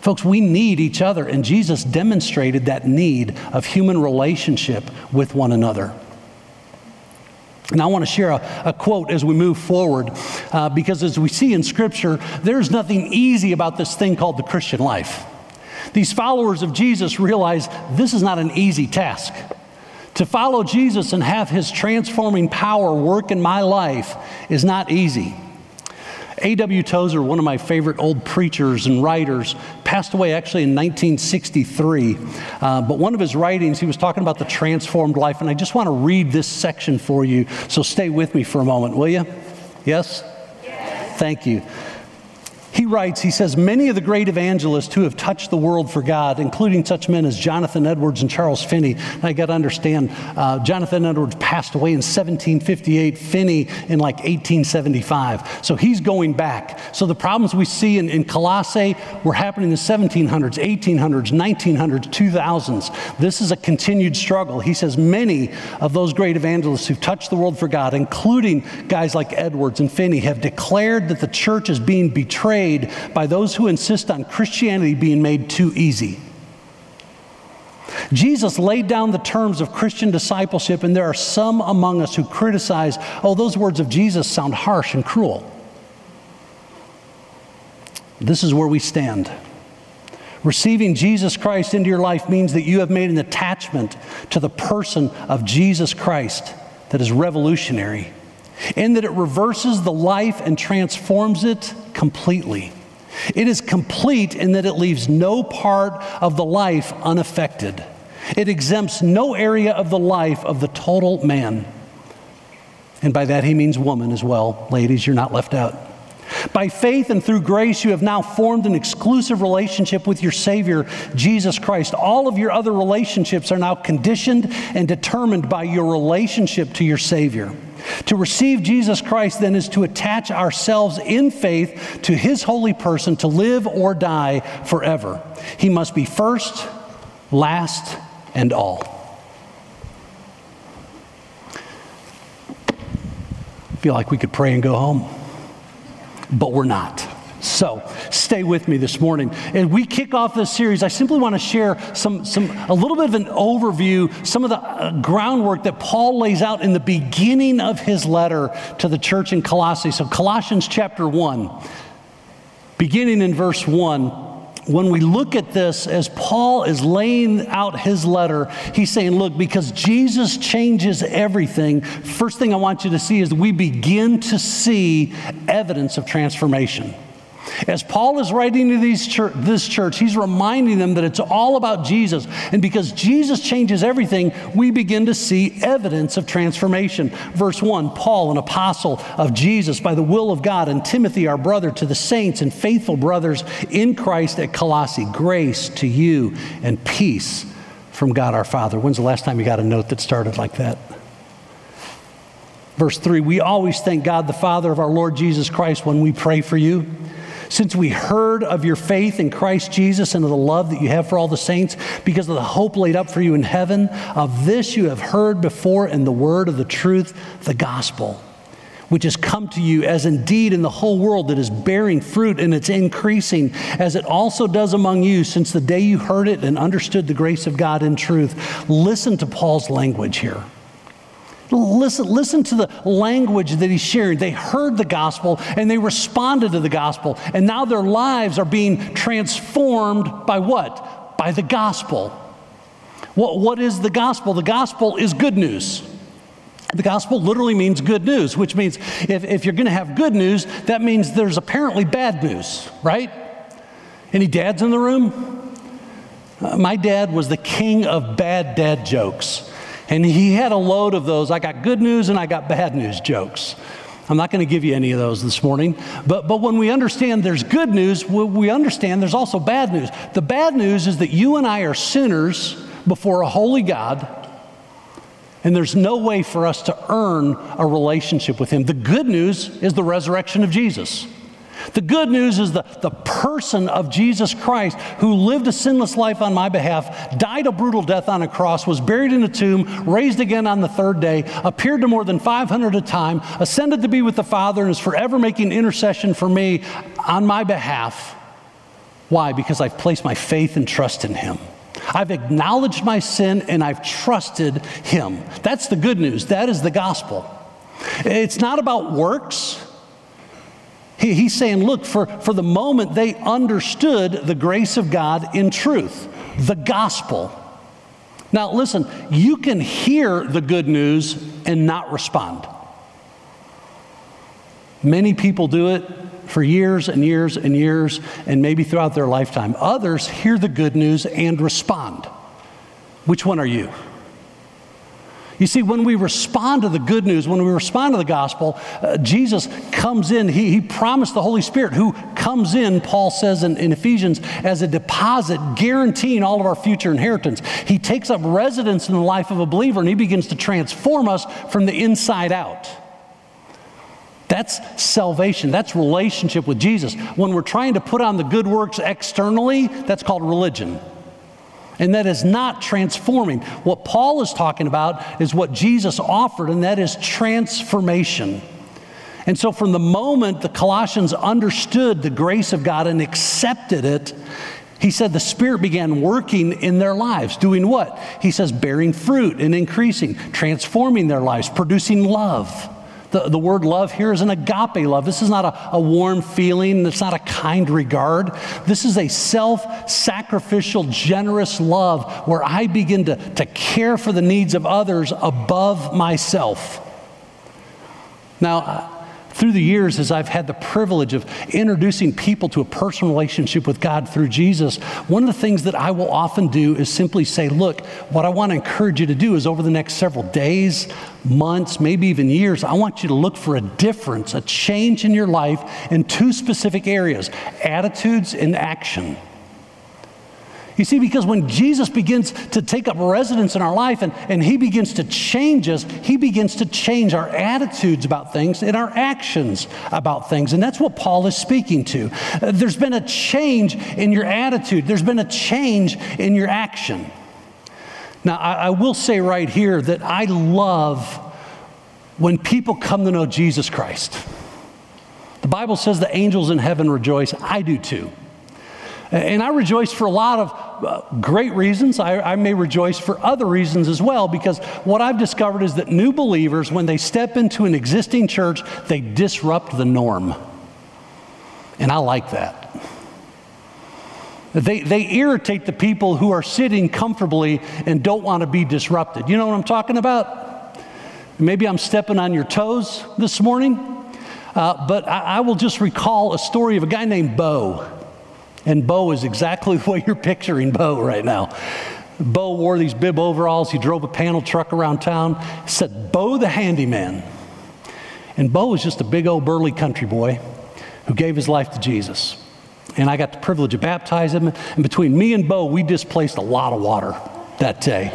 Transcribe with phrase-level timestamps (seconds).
[0.01, 5.51] Folks, we need each other and Jesus demonstrated that need of human relationship with one
[5.51, 5.93] another.
[7.73, 10.13] And I want to share a, a quote as we move forward,
[10.53, 14.45] uh, because as we see in Scripture, there's nothing easy about this thing called the
[14.45, 15.27] Christian life.
[15.97, 19.33] These followers of Jesus realize this is not an easy task.
[20.17, 24.15] To follow Jesus and have his transforming power work in my life
[24.51, 25.35] is not easy.
[26.43, 26.83] A.W.
[26.83, 32.19] Tozer, one of my favorite old preachers and writers, passed away actually in 1963.
[32.61, 35.41] Uh, but one of his writings, he was talking about the transformed life.
[35.41, 37.47] And I just want to read this section for you.
[37.69, 39.25] So stay with me for a moment, will you?
[39.87, 40.23] Yes?
[40.63, 41.19] yes.
[41.19, 41.63] Thank you.
[42.77, 46.03] He writes, he says, many of the great evangelists who have touched the world for
[46.03, 48.97] God, including such men as Jonathan Edwards and Charles Finney.
[49.23, 55.65] I got to understand, uh, Jonathan Edwards passed away in 1758, Finney in like 1875.
[55.65, 56.79] So he's going back.
[56.95, 62.11] So the problems we see in, in Colossae were happening in the 1700s, 1800s, 1900s,
[62.11, 63.17] 2000s.
[63.17, 64.61] This is a continued struggle.
[64.61, 69.15] He says, many of those great evangelists who've touched the world for God, including guys
[69.15, 72.66] like Edwards and Finney, have declared that the church is being betrayed
[73.15, 76.19] by those who insist on Christianity being made too easy.
[78.13, 82.25] Jesus laid down the terms of Christian discipleship, and there are some among us who
[82.25, 85.51] criticize, oh, those words of Jesus sound harsh and cruel.
[88.21, 89.31] This is where we stand.
[90.43, 93.97] Receiving Jesus Christ into your life means that you have made an attachment
[94.31, 96.55] to the person of Jesus Christ
[96.91, 98.13] that is revolutionary
[98.75, 102.73] in that it reverses the life and transforms it completely.
[103.35, 107.83] It is complete in that it leaves no part of the life unaffected.
[108.37, 111.67] It exempts no area of the life of the total man.
[113.03, 114.67] And by that he means woman as well.
[114.71, 115.75] Ladies, you're not left out.
[116.53, 120.89] By faith and through grace, you have now formed an exclusive relationship with your Savior,
[121.15, 121.95] Jesus Christ.
[121.95, 126.99] All of your other relationships are now conditioned and determined by your relationship to your
[126.99, 127.53] Savior.
[128.07, 133.17] To receive Jesus Christ then is to attach ourselves in faith to his holy person
[133.17, 135.23] to live or die forever.
[135.59, 136.69] He must be first,
[137.31, 137.99] last,
[138.35, 138.93] and all.
[143.73, 145.09] I feel like we could pray and go home,
[146.31, 147.16] but we're not.
[147.47, 149.31] So stay with me this morning.
[149.31, 152.97] As we kick off this series, I simply want to share some, some, a little
[152.97, 156.81] bit of an overview, some of the uh, groundwork that Paul lays out in the
[156.81, 159.93] beginning of his letter to the church in Colossae.
[159.93, 161.51] So, Colossians chapter 1,
[162.79, 164.25] beginning in verse 1
[164.67, 169.39] when we look at this, as Paul is laying out his letter, he's saying, Look,
[169.39, 174.41] because Jesus changes everything, first thing I want you to see is we begin to
[174.41, 175.15] see
[175.47, 176.93] evidence of transformation.
[177.69, 181.85] As Paul is writing to church, this church, he's reminding them that it's all about
[181.85, 182.27] Jesus.
[182.53, 187.11] And because Jesus changes everything, we begin to see evidence of transformation.
[187.35, 191.39] Verse 1 Paul, an apostle of Jesus by the will of God, and Timothy, our
[191.39, 196.83] brother, to the saints and faithful brothers in Christ at Colossae, grace to you and
[196.85, 197.47] peace
[197.93, 198.79] from God our Father.
[198.79, 200.79] When's the last time you got a note that started like that?
[202.77, 206.13] Verse 3 We always thank God, the Father of our Lord Jesus Christ, when we
[206.13, 206.87] pray for you
[207.49, 210.89] since we heard of your faith in Christ Jesus and of the love that you
[210.89, 213.89] have for all the saints, because of the hope laid up for you in heaven,
[214.15, 218.15] of this you have heard before in the word of the truth, the gospel,
[218.89, 222.39] which has come to you, as indeed in the whole world that is bearing fruit
[222.39, 226.45] and it's increasing, as it also does among you since the day you heard it
[226.45, 228.69] and understood the grace of God in truth.
[228.69, 230.43] Listen to Paul's language here.
[231.51, 234.19] Listen, listen to the language that he's sharing.
[234.19, 237.19] They heard the gospel and they responded to the gospel.
[237.33, 241.17] And now their lives are being transformed by what?
[241.19, 242.11] By the gospel.
[243.15, 244.35] What, what is the gospel?
[244.35, 245.83] The gospel is good news.
[246.75, 248.77] The gospel literally means good news, which means
[249.09, 253.11] if, if you're going to have good news, that means there's apparently bad news, right?
[254.13, 255.55] Any dads in the room?
[256.41, 259.51] Uh, my dad was the king of bad dad jokes.
[259.89, 261.31] And he had a load of those.
[261.31, 263.55] I got good news and I got bad news jokes.
[264.09, 265.77] I'm not going to give you any of those this morning.
[266.07, 269.91] But, but when we understand there's good news, we understand there's also bad news.
[270.15, 272.55] The bad news is that you and I are sinners
[272.87, 274.07] before a holy God,
[275.43, 278.65] and there's no way for us to earn a relationship with Him.
[278.65, 281.07] The good news is the resurrection of Jesus.
[281.73, 286.21] The good news is the, the person of Jesus Christ who lived a sinless life
[286.21, 289.89] on my behalf, died a brutal death on a cross, was buried in a tomb,
[289.89, 293.83] raised again on the third day, appeared to more than 500 at a time, ascended
[293.83, 296.63] to be with the Father, and is forever making intercession for me
[297.07, 298.15] on my behalf.
[299.09, 299.33] Why?
[299.33, 301.39] Because I've placed my faith and trust in Him.
[301.95, 305.23] I've acknowledged my sin and I've trusted Him.
[305.43, 306.27] That's the good news.
[306.27, 307.31] That is the gospel.
[308.05, 309.63] It's not about works.
[310.99, 315.51] He, he's saying, look, for, for the moment they understood the grace of God in
[315.51, 317.31] truth, the gospel.
[318.33, 322.47] Now, listen, you can hear the good news and not respond.
[324.83, 325.85] Many people do it
[326.27, 329.55] for years and years and years, and maybe throughout their lifetime.
[329.59, 332.07] Others hear the good news and respond.
[333.05, 333.71] Which one are you?
[335.39, 338.59] You see, when we respond to the good news, when we respond to the gospel,
[338.81, 340.29] uh, Jesus comes in.
[340.29, 344.63] He, he promised the Holy Spirit, who comes in, Paul says in, in Ephesians, as
[344.63, 347.41] a deposit, guaranteeing all of our future inheritance.
[347.67, 351.09] He takes up residence in the life of a believer and he begins to transform
[351.09, 352.69] us from the inside out.
[354.29, 355.51] That's salvation.
[355.51, 356.95] That's relationship with Jesus.
[357.15, 360.81] When we're trying to put on the good works externally, that's called religion.
[361.79, 363.41] And that is not transforming.
[363.41, 368.41] What Paul is talking about is what Jesus offered, and that is transformation.
[369.27, 374.15] And so, from the moment the Colossians understood the grace of God and accepted it,
[374.79, 377.37] he said the Spirit began working in their lives.
[377.37, 377.99] Doing what?
[378.21, 382.73] He says, bearing fruit and increasing, transforming their lives, producing love.
[383.11, 385.05] The, the word love here is an agape love.
[385.05, 388.33] This is not a, a warm feeling, it's not a kind regard.
[388.67, 394.23] This is a self sacrificial, generous love where I begin to, to care for the
[394.23, 396.83] needs of others above myself.
[398.41, 398.96] Now,
[399.37, 403.67] through the years, as I've had the privilege of introducing people to a personal relationship
[403.67, 407.25] with God through Jesus, one of the things that I will often do is simply
[407.25, 410.25] say, Look, what I want to encourage you to do is over the next several
[410.25, 410.89] days,
[411.23, 415.13] months, maybe even years, I want you to look for a difference, a change in
[415.13, 417.31] your life in two specific areas
[417.63, 419.19] attitudes and action.
[420.77, 424.43] You see, because when Jesus begins to take up residence in our life and, and
[424.43, 428.91] he begins to change us, he begins to change our attitudes about things and our
[428.91, 430.53] actions about things.
[430.53, 432.11] And that's what Paul is speaking to.
[432.43, 437.11] Uh, there's been a change in your attitude, there's been a change in your action.
[438.23, 441.07] Now, I, I will say right here that I love
[442.19, 444.19] when people come to know Jesus Christ.
[445.41, 447.33] The Bible says the angels in heaven rejoice.
[447.41, 448.11] I do too.
[449.11, 452.01] And I rejoice for a lot of uh, great reasons.
[452.01, 455.89] I, I, may rejoice for other reasons as well, because what I've discovered is that
[455.89, 460.35] new believers, when they step into an existing church, they disrupt the norm.
[461.79, 462.63] And I like that.
[464.55, 469.29] They, they irritate the people who are sitting comfortably and don't want to be disrupted.
[469.29, 470.79] You know what I'm talking about?
[471.39, 473.79] Maybe I'm stepping on your toes this morning,
[474.55, 477.96] uh, but I, I will just recall a story of a guy named Bo.
[478.67, 481.57] And Bo is exactly way you're picturing Bo right now.
[482.19, 483.71] Bo wore these bib overalls.
[483.71, 485.43] He drove a panel truck around town.
[485.67, 487.23] said, Bo the handyman.
[488.37, 490.41] And Bo was just a big old burly country boy
[491.07, 492.43] who gave his life to Jesus.
[492.97, 494.55] And I got the privilege of baptizing him.
[494.75, 497.15] And between me and Bo, we displaced a lot of water
[497.59, 498.11] that day.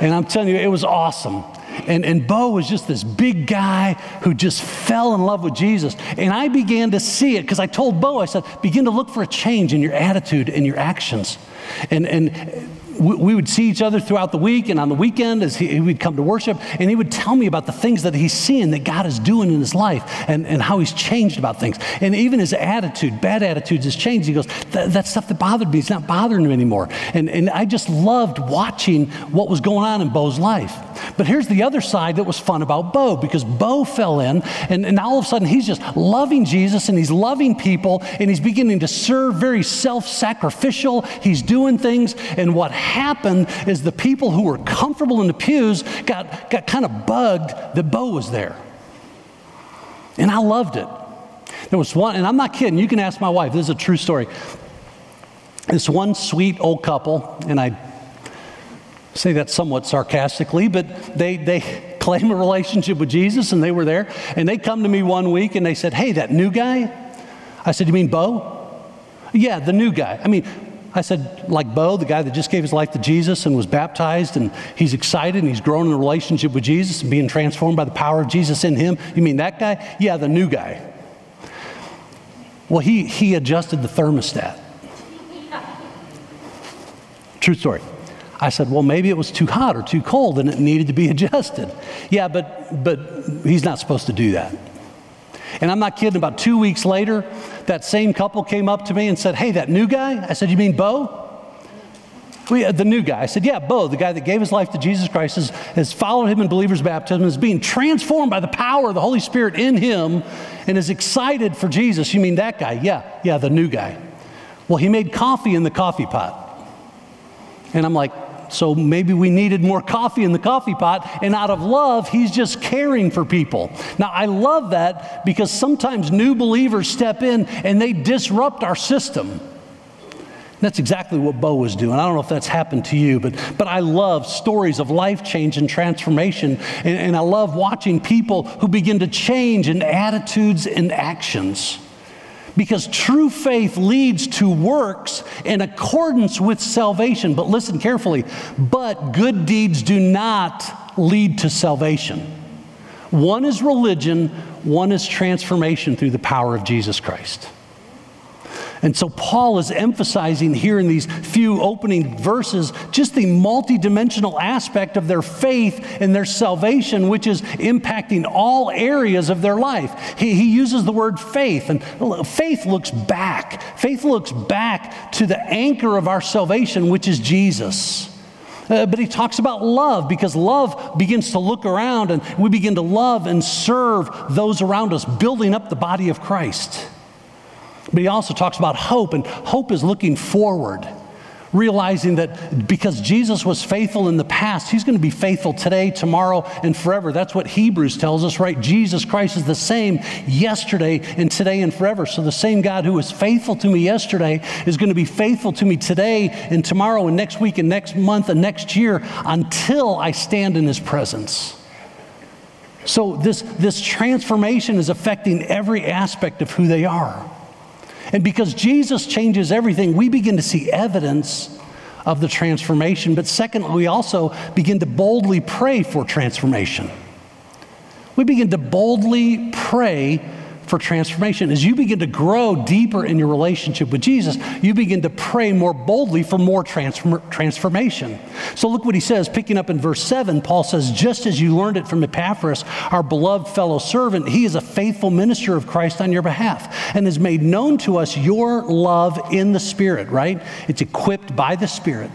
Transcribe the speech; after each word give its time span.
And 0.00 0.14
I'm 0.14 0.24
telling 0.24 0.48
you, 0.48 0.56
it 0.56 0.68
was 0.68 0.84
awesome. 0.84 1.44
And, 1.86 2.04
and 2.04 2.26
Bo 2.26 2.50
was 2.50 2.68
just 2.68 2.88
this 2.88 3.04
big 3.04 3.46
guy 3.46 3.94
who 4.22 4.34
just 4.34 4.62
fell 4.62 5.14
in 5.14 5.22
love 5.22 5.42
with 5.42 5.54
Jesus. 5.54 5.96
And 6.16 6.32
I 6.32 6.48
began 6.48 6.90
to 6.92 7.00
see 7.00 7.36
it 7.36 7.42
because 7.42 7.58
I 7.58 7.66
told 7.66 8.00
Bo, 8.00 8.18
I 8.18 8.26
said, 8.26 8.44
begin 8.62 8.84
to 8.84 8.90
look 8.90 9.08
for 9.08 9.22
a 9.22 9.26
change 9.26 9.72
in 9.72 9.80
your 9.80 9.92
attitude 9.92 10.48
and 10.48 10.66
your 10.66 10.78
actions. 10.78 11.38
And, 11.90 12.06
and 12.06 12.71
we 13.02 13.34
would 13.34 13.48
see 13.48 13.68
each 13.68 13.82
other 13.82 14.00
throughout 14.00 14.32
the 14.32 14.38
week 14.38 14.68
and 14.68 14.78
on 14.78 14.88
the 14.88 14.94
weekend 14.94 15.42
as 15.42 15.56
he, 15.56 15.68
he, 15.68 15.80
would 15.80 16.00
come 16.00 16.16
to 16.16 16.22
worship 16.22 16.58
and 16.80 16.88
he 16.88 16.96
would 16.96 17.10
tell 17.10 17.34
me 17.34 17.46
about 17.46 17.66
the 17.66 17.72
things 17.72 18.02
that 18.04 18.14
he's 18.14 18.32
seeing 18.32 18.70
that 18.70 18.84
god 18.84 19.06
is 19.06 19.18
doing 19.18 19.52
in 19.52 19.60
his 19.60 19.74
life 19.74 20.04
and, 20.28 20.46
and 20.46 20.62
how 20.62 20.78
he's 20.78 20.92
changed 20.92 21.38
about 21.38 21.58
things. 21.58 21.76
And 22.00 22.14
even 22.14 22.38
his 22.38 22.52
attitude 22.52 23.20
bad 23.20 23.42
attitudes 23.42 23.84
has 23.84 23.96
changed. 23.96 24.28
He 24.28 24.34
goes 24.34 24.46
that 24.70 25.06
stuff 25.06 25.28
that 25.28 25.38
bothered 25.38 25.70
me 25.70 25.78
is 25.78 25.90
not 25.90 26.06
bothering 26.06 26.44
him 26.44 26.52
anymore. 26.52 26.88
And, 27.14 27.28
and 27.28 27.50
i 27.50 27.64
just 27.64 27.88
loved 27.88 28.38
watching 28.38 29.06
what 29.30 29.48
was 29.48 29.60
going 29.60 29.84
on 29.84 30.00
in 30.00 30.10
bo's 30.10 30.38
life. 30.38 30.74
But 31.16 31.26
here's 31.26 31.48
the 31.48 31.62
other 31.62 31.80
side 31.80 32.16
that 32.16 32.24
was 32.24 32.38
fun 32.38 32.62
about 32.62 32.92
bo 32.92 33.16
because 33.16 33.44
bo 33.44 33.84
fell 33.84 34.20
in 34.20 34.42
and, 34.68 34.86
and 34.86 34.98
all 34.98 35.18
of 35.18 35.24
a 35.24 35.28
sudden 35.28 35.48
he's 35.48 35.66
just 35.66 35.82
loving 35.96 36.44
jesus 36.44 36.88
and 36.88 36.96
he's 36.96 37.10
loving 37.10 37.56
people 37.56 38.02
and 38.20 38.30
he's 38.30 38.40
beginning 38.40 38.80
to 38.80 38.88
serve 38.88 39.34
very 39.34 39.62
self-sacrificial. 39.62 41.02
He's 41.22 41.42
doing 41.42 41.78
things 41.78 42.14
and 42.36 42.54
what 42.54 42.70
is 43.66 43.82
the 43.82 43.92
people 43.92 44.30
who 44.30 44.42
were 44.42 44.58
comfortable 44.58 45.20
in 45.20 45.26
the 45.26 45.34
pews 45.34 45.82
got, 46.04 46.50
got 46.50 46.66
kind 46.66 46.84
of 46.84 47.06
bugged 47.06 47.50
that 47.50 47.90
Bo 47.90 48.10
was 48.10 48.30
there. 48.30 48.56
And 50.18 50.30
I 50.30 50.38
loved 50.38 50.76
it. 50.76 50.88
There 51.70 51.78
was 51.78 51.94
one, 51.94 52.16
and 52.16 52.26
I'm 52.26 52.36
not 52.36 52.52
kidding, 52.52 52.78
you 52.78 52.88
can 52.88 52.98
ask 52.98 53.20
my 53.20 53.28
wife, 53.28 53.52
this 53.52 53.62
is 53.62 53.70
a 53.70 53.74
true 53.74 53.96
story. 53.96 54.26
This 55.68 55.88
one 55.88 56.14
sweet 56.14 56.58
old 56.60 56.82
couple, 56.82 57.38
and 57.46 57.60
I 57.60 57.78
say 59.14 59.34
that 59.34 59.50
somewhat 59.50 59.86
sarcastically, 59.86 60.68
but 60.68 61.16
they, 61.16 61.36
they 61.36 61.96
claim 62.00 62.30
a 62.30 62.34
relationship 62.34 62.98
with 62.98 63.08
Jesus 63.08 63.52
and 63.52 63.62
they 63.62 63.70
were 63.70 63.84
there. 63.84 64.08
And 64.36 64.48
they 64.48 64.58
come 64.58 64.82
to 64.82 64.88
me 64.88 65.02
one 65.02 65.30
week 65.30 65.54
and 65.54 65.64
they 65.64 65.74
said, 65.74 65.94
Hey, 65.94 66.12
that 66.12 66.30
new 66.30 66.50
guy? 66.50 66.92
I 67.64 67.72
said, 67.72 67.86
You 67.86 67.92
mean 67.92 68.08
Bo? 68.08 68.82
Yeah, 69.32 69.60
the 69.60 69.72
new 69.72 69.92
guy. 69.92 70.20
I 70.22 70.28
mean, 70.28 70.44
I 70.94 71.00
said, 71.00 71.48
like 71.48 71.74
Bo, 71.74 71.96
the 71.96 72.04
guy 72.04 72.20
that 72.22 72.34
just 72.34 72.50
gave 72.50 72.62
his 72.62 72.72
life 72.72 72.90
to 72.90 72.98
Jesus 72.98 73.46
and 73.46 73.56
was 73.56 73.66
baptized, 73.66 74.36
and 74.36 74.52
he's 74.76 74.92
excited 74.92 75.42
and 75.42 75.48
he's 75.48 75.60
growing 75.60 75.86
in 75.86 75.92
a 75.92 75.98
relationship 75.98 76.52
with 76.52 76.64
Jesus 76.64 77.00
and 77.02 77.10
being 77.10 77.28
transformed 77.28 77.76
by 77.76 77.84
the 77.84 77.90
power 77.92 78.20
of 78.20 78.28
Jesus 78.28 78.64
in 78.64 78.76
him. 78.76 78.98
You 79.14 79.22
mean 79.22 79.36
that 79.36 79.58
guy? 79.58 79.96
Yeah, 79.98 80.18
the 80.18 80.28
new 80.28 80.48
guy. 80.48 80.92
Well, 82.68 82.80
he, 82.80 83.04
he 83.04 83.34
adjusted 83.34 83.82
the 83.82 83.88
thermostat. 83.88 84.58
True 87.40 87.54
story. 87.54 87.80
I 88.40 88.50
said, 88.50 88.70
well, 88.70 88.82
maybe 88.82 89.08
it 89.08 89.16
was 89.16 89.30
too 89.30 89.46
hot 89.46 89.76
or 89.76 89.82
too 89.82 90.02
cold 90.02 90.38
and 90.38 90.48
it 90.48 90.58
needed 90.58 90.88
to 90.88 90.92
be 90.92 91.08
adjusted. 91.10 91.72
Yeah, 92.10 92.28
but, 92.28 92.84
but 92.84 92.98
he's 93.44 93.64
not 93.64 93.78
supposed 93.78 94.06
to 94.06 94.12
do 94.12 94.32
that. 94.32 94.54
And 95.60 95.70
I'm 95.70 95.78
not 95.78 95.96
kidding, 95.96 96.16
about 96.16 96.38
two 96.38 96.58
weeks 96.58 96.84
later, 96.84 97.24
that 97.66 97.84
same 97.84 98.14
couple 98.14 98.42
came 98.42 98.68
up 98.68 98.86
to 98.86 98.94
me 98.94 99.08
and 99.08 99.18
said, 99.18 99.34
Hey, 99.34 99.52
that 99.52 99.68
new 99.68 99.86
guy? 99.86 100.26
I 100.26 100.32
said, 100.32 100.50
You 100.50 100.56
mean 100.56 100.76
Bo? 100.76 101.20
We, 102.50 102.64
uh, 102.64 102.72
the 102.72 102.84
new 102.84 103.02
guy. 103.02 103.20
I 103.20 103.26
said, 103.26 103.44
Yeah, 103.44 103.58
Bo, 103.60 103.88
the 103.88 103.96
guy 103.96 104.12
that 104.12 104.24
gave 104.24 104.40
his 104.40 104.50
life 104.50 104.70
to 104.70 104.78
Jesus 104.78 105.08
Christ, 105.08 105.36
has, 105.36 105.50
has 105.50 105.92
followed 105.92 106.26
him 106.26 106.40
in 106.40 106.48
believer's 106.48 106.82
baptism, 106.82 107.24
is 107.24 107.36
being 107.36 107.60
transformed 107.60 108.30
by 108.30 108.40
the 108.40 108.48
power 108.48 108.88
of 108.88 108.94
the 108.94 109.00
Holy 109.00 109.20
Spirit 109.20 109.56
in 109.56 109.76
him, 109.76 110.22
and 110.66 110.76
is 110.76 110.90
excited 110.90 111.56
for 111.56 111.68
Jesus. 111.68 112.12
You 112.12 112.20
mean 112.20 112.36
that 112.36 112.58
guy? 112.58 112.80
Yeah, 112.82 113.02
yeah, 113.24 113.38
the 113.38 113.50
new 113.50 113.68
guy. 113.68 114.00
Well, 114.68 114.78
he 114.78 114.88
made 114.88 115.12
coffee 115.12 115.54
in 115.54 115.62
the 115.62 115.70
coffee 115.70 116.06
pot. 116.06 116.40
And 117.74 117.86
I'm 117.86 117.94
like, 117.94 118.12
so 118.52 118.74
maybe 118.74 119.12
we 119.12 119.30
needed 119.30 119.62
more 119.62 119.82
coffee 119.82 120.24
in 120.24 120.32
the 120.32 120.38
coffee 120.38 120.74
pot. 120.74 121.08
And 121.22 121.34
out 121.34 121.50
of 121.50 121.62
love, 121.62 122.08
he's 122.08 122.30
just 122.30 122.60
caring 122.60 123.10
for 123.10 123.24
people. 123.24 123.72
Now, 123.98 124.10
I 124.12 124.26
love 124.26 124.70
that 124.70 125.24
because 125.24 125.50
sometimes 125.50 126.10
new 126.10 126.34
believers 126.34 126.88
step 126.88 127.22
in 127.22 127.46
and 127.46 127.80
they 127.80 127.92
disrupt 127.92 128.62
our 128.62 128.76
system. 128.76 129.40
That's 130.62 130.78
exactly 130.78 131.18
what 131.18 131.40
Bo 131.40 131.56
was 131.56 131.74
doing. 131.74 131.98
I 131.98 132.06
don't 132.06 132.14
know 132.14 132.20
if 132.20 132.28
that's 132.28 132.46
happened 132.46 132.84
to 132.86 132.96
you, 132.96 133.18
but, 133.18 133.34
but 133.58 133.66
I 133.66 133.80
love 133.80 134.28
stories 134.28 134.78
of 134.78 134.90
life 134.90 135.24
change 135.24 135.56
and 135.56 135.68
transformation. 135.68 136.56
And, 136.84 136.98
and 136.98 137.16
I 137.16 137.20
love 137.20 137.56
watching 137.56 138.00
people 138.00 138.44
who 138.44 138.68
begin 138.68 139.00
to 139.00 139.08
change 139.08 139.68
in 139.68 139.82
attitudes 139.82 140.68
and 140.68 140.92
actions. 140.92 141.78
Because 142.56 142.86
true 142.86 143.30
faith 143.30 143.76
leads 143.76 144.26
to 144.38 144.50
works 144.50 145.24
in 145.44 145.60
accordance 145.60 146.40
with 146.40 146.60
salvation. 146.60 147.34
But 147.34 147.48
listen 147.48 147.78
carefully, 147.78 148.24
but 148.58 149.12
good 149.12 149.46
deeds 149.46 149.82
do 149.82 149.98
not 149.98 150.98
lead 150.98 151.38
to 151.38 151.50
salvation. 151.50 152.20
One 153.10 153.44
is 153.44 153.62
religion, 153.62 154.28
one 154.64 154.92
is 154.92 155.06
transformation 155.06 155.96
through 155.96 156.10
the 156.10 156.18
power 156.18 156.54
of 156.54 156.64
Jesus 156.64 157.00
Christ. 157.00 157.48
And 158.82 158.96
so 158.96 159.08
Paul 159.08 159.60
is 159.60 159.70
emphasizing 159.70 160.54
here 160.54 160.80
in 160.80 160.88
these 160.88 161.06
few 161.06 161.62
opening 161.62 162.18
verses 162.18 162.72
just 162.90 163.14
the 163.14 163.26
multidimensional 163.26 164.40
aspect 164.40 164.96
of 164.96 165.06
their 165.06 165.22
faith 165.22 165.98
and 166.00 166.12
their 166.12 166.24
salvation, 166.24 167.08
which 167.08 167.28
is 167.28 167.42
impacting 167.42 168.24
all 168.28 168.70
areas 168.70 169.30
of 169.30 169.40
their 169.40 169.54
life. 169.54 170.18
He, 170.18 170.34
he 170.34 170.52
uses 170.52 170.84
the 170.84 170.90
word 170.90 171.20
faith, 171.20 171.70
and 171.70 171.82
faith 172.26 172.66
looks 172.66 172.90
back. 172.90 173.78
Faith 173.78 174.02
looks 174.02 174.32
back 174.32 175.12
to 175.12 175.26
the 175.26 175.40
anchor 175.40 175.96
of 175.96 176.08
our 176.08 176.20
salvation, 176.20 176.88
which 176.88 177.06
is 177.06 177.20
Jesus. 177.20 178.08
Uh, 178.68 178.86
but 178.86 178.98
he 178.98 179.06
talks 179.06 179.38
about 179.38 179.62
love 179.62 180.08
because 180.08 180.34
love 180.34 180.96
begins 180.98 181.32
to 181.32 181.38
look 181.38 181.64
around 181.64 182.10
and 182.10 182.22
we 182.38 182.48
begin 182.48 182.76
to 182.76 182.82
love 182.82 183.26
and 183.26 183.44
serve 183.44 184.08
those 184.30 184.60
around 184.62 184.92
us, 184.92 185.04
building 185.04 185.54
up 185.54 185.68
the 185.68 185.76
body 185.76 186.08
of 186.08 186.20
Christ. 186.20 186.88
But 187.92 188.00
he 188.00 188.08
also 188.08 188.34
talks 188.34 188.58
about 188.58 188.76
hope, 188.76 189.12
and 189.12 189.26
hope 189.26 189.70
is 189.70 189.84
looking 189.84 190.16
forward, 190.16 190.88
realizing 191.52 192.14
that 192.14 192.66
because 192.66 193.00
Jesus 193.02 193.44
was 193.44 193.62
faithful 193.62 194.08
in 194.08 194.16
the 194.16 194.24
past, 194.24 194.70
he's 194.70 194.82
going 194.82 194.96
to 194.96 195.02
be 195.02 195.10
faithful 195.10 195.52
today, 195.52 195.90
tomorrow, 195.90 196.42
and 196.62 196.74
forever. 196.74 197.12
That's 197.12 197.34
what 197.34 197.46
Hebrews 197.46 197.98
tells 197.98 198.24
us, 198.24 198.40
right? 198.40 198.58
Jesus 198.58 199.04
Christ 199.04 199.36
is 199.36 199.44
the 199.44 199.54
same 199.54 200.00
yesterday 200.26 201.00
and 201.18 201.30
today 201.30 201.60
and 201.60 201.72
forever. 201.72 202.06
So 202.06 202.22
the 202.22 202.32
same 202.32 202.62
God 202.62 202.86
who 202.86 202.94
was 202.94 203.12
faithful 203.12 203.56
to 203.56 203.68
me 203.68 203.80
yesterday 203.80 204.40
is 204.66 204.78
going 204.78 204.88
to 204.88 204.94
be 204.94 205.04
faithful 205.04 205.52
to 205.52 205.66
me 205.66 205.76
today 205.76 206.30
and 206.30 206.64
tomorrow 206.64 207.06
and 207.08 207.16
next 207.16 207.40
week 207.40 207.58
and 207.58 207.68
next 207.68 207.94
month 207.94 208.30
and 208.30 208.40
next 208.40 208.74
year 208.74 209.02
until 209.26 209.96
I 209.96 210.12
stand 210.12 210.56
in 210.56 210.66
his 210.66 210.80
presence. 210.80 211.58
So, 212.84 213.16
this, 213.16 213.42
this 213.42 213.80
transformation 213.80 214.76
is 214.76 214.88
affecting 214.88 215.44
every 215.44 215.84
aspect 215.84 216.42
of 216.42 216.50
who 216.50 216.66
they 216.66 216.84
are. 216.84 217.30
And 218.12 218.24
because 218.24 218.54
Jesus 218.54 219.06
changes 219.06 219.52
everything, 219.52 219.94
we 219.94 220.08
begin 220.08 220.36
to 220.36 220.42
see 220.42 220.70
evidence 220.70 221.58
of 222.04 222.20
the 222.20 222.28
transformation. 222.28 223.14
But 223.14 223.26
secondly, 223.26 223.70
we 223.70 223.86
also 223.86 224.34
begin 224.54 224.80
to 224.80 224.86
boldly 224.86 225.40
pray 225.40 225.82
for 225.82 226.04
transformation. 226.04 226.90
We 228.16 228.24
begin 228.24 228.50
to 228.50 228.58
boldly 228.58 229.50
pray 229.52 230.20
for 230.66 230.78
transformation. 230.78 231.50
As 231.50 231.64
you 231.64 231.74
begin 231.74 231.98
to 232.00 232.06
grow 232.06 232.64
deeper 232.64 233.04
in 233.04 233.18
your 233.18 233.28
relationship 233.28 233.90
with 233.90 234.00
Jesus, 234.00 234.36
you 234.62 234.74
begin 234.74 235.02
to 235.02 235.10
pray 235.10 235.52
more 235.52 235.74
boldly 235.74 236.22
for 236.22 236.38
more 236.38 236.62
transform- 236.62 237.22
transformation. 237.30 238.18
So 238.54 238.68
look 238.68 238.84
what 238.84 238.94
he 238.94 239.00
says, 239.00 239.28
picking 239.28 239.58
up 239.58 239.70
in 239.70 239.78
verse 239.78 240.02
7, 240.02 240.42
Paul 240.42 240.64
says, 240.64 240.90
Just 240.90 241.26
as 241.26 241.40
you 241.40 241.56
learned 241.56 241.76
it 241.76 241.88
from 241.88 242.02
Epaphras, 242.02 242.64
our 242.90 243.02
beloved 243.02 243.48
fellow 243.48 243.78
servant, 243.78 244.28
he 244.28 244.44
is 244.44 244.54
a 244.54 244.60
faithful 244.60 245.10
minister 245.10 245.56
of 245.56 245.66
Christ 245.66 246.00
on 246.00 246.12
your 246.12 246.22
behalf 246.22 246.94
and 246.94 247.06
has 247.06 247.18
made 247.18 247.42
known 247.42 247.78
to 247.78 247.98
us 247.98 248.16
your 248.16 248.62
love 248.62 249.18
in 249.32 249.52
the 249.52 249.60
Spirit, 249.60 250.08
right? 250.08 250.42
It's 250.68 250.80
equipped 250.80 251.34
by 251.36 251.56
the 251.56 251.68
Spirit. 251.68 252.10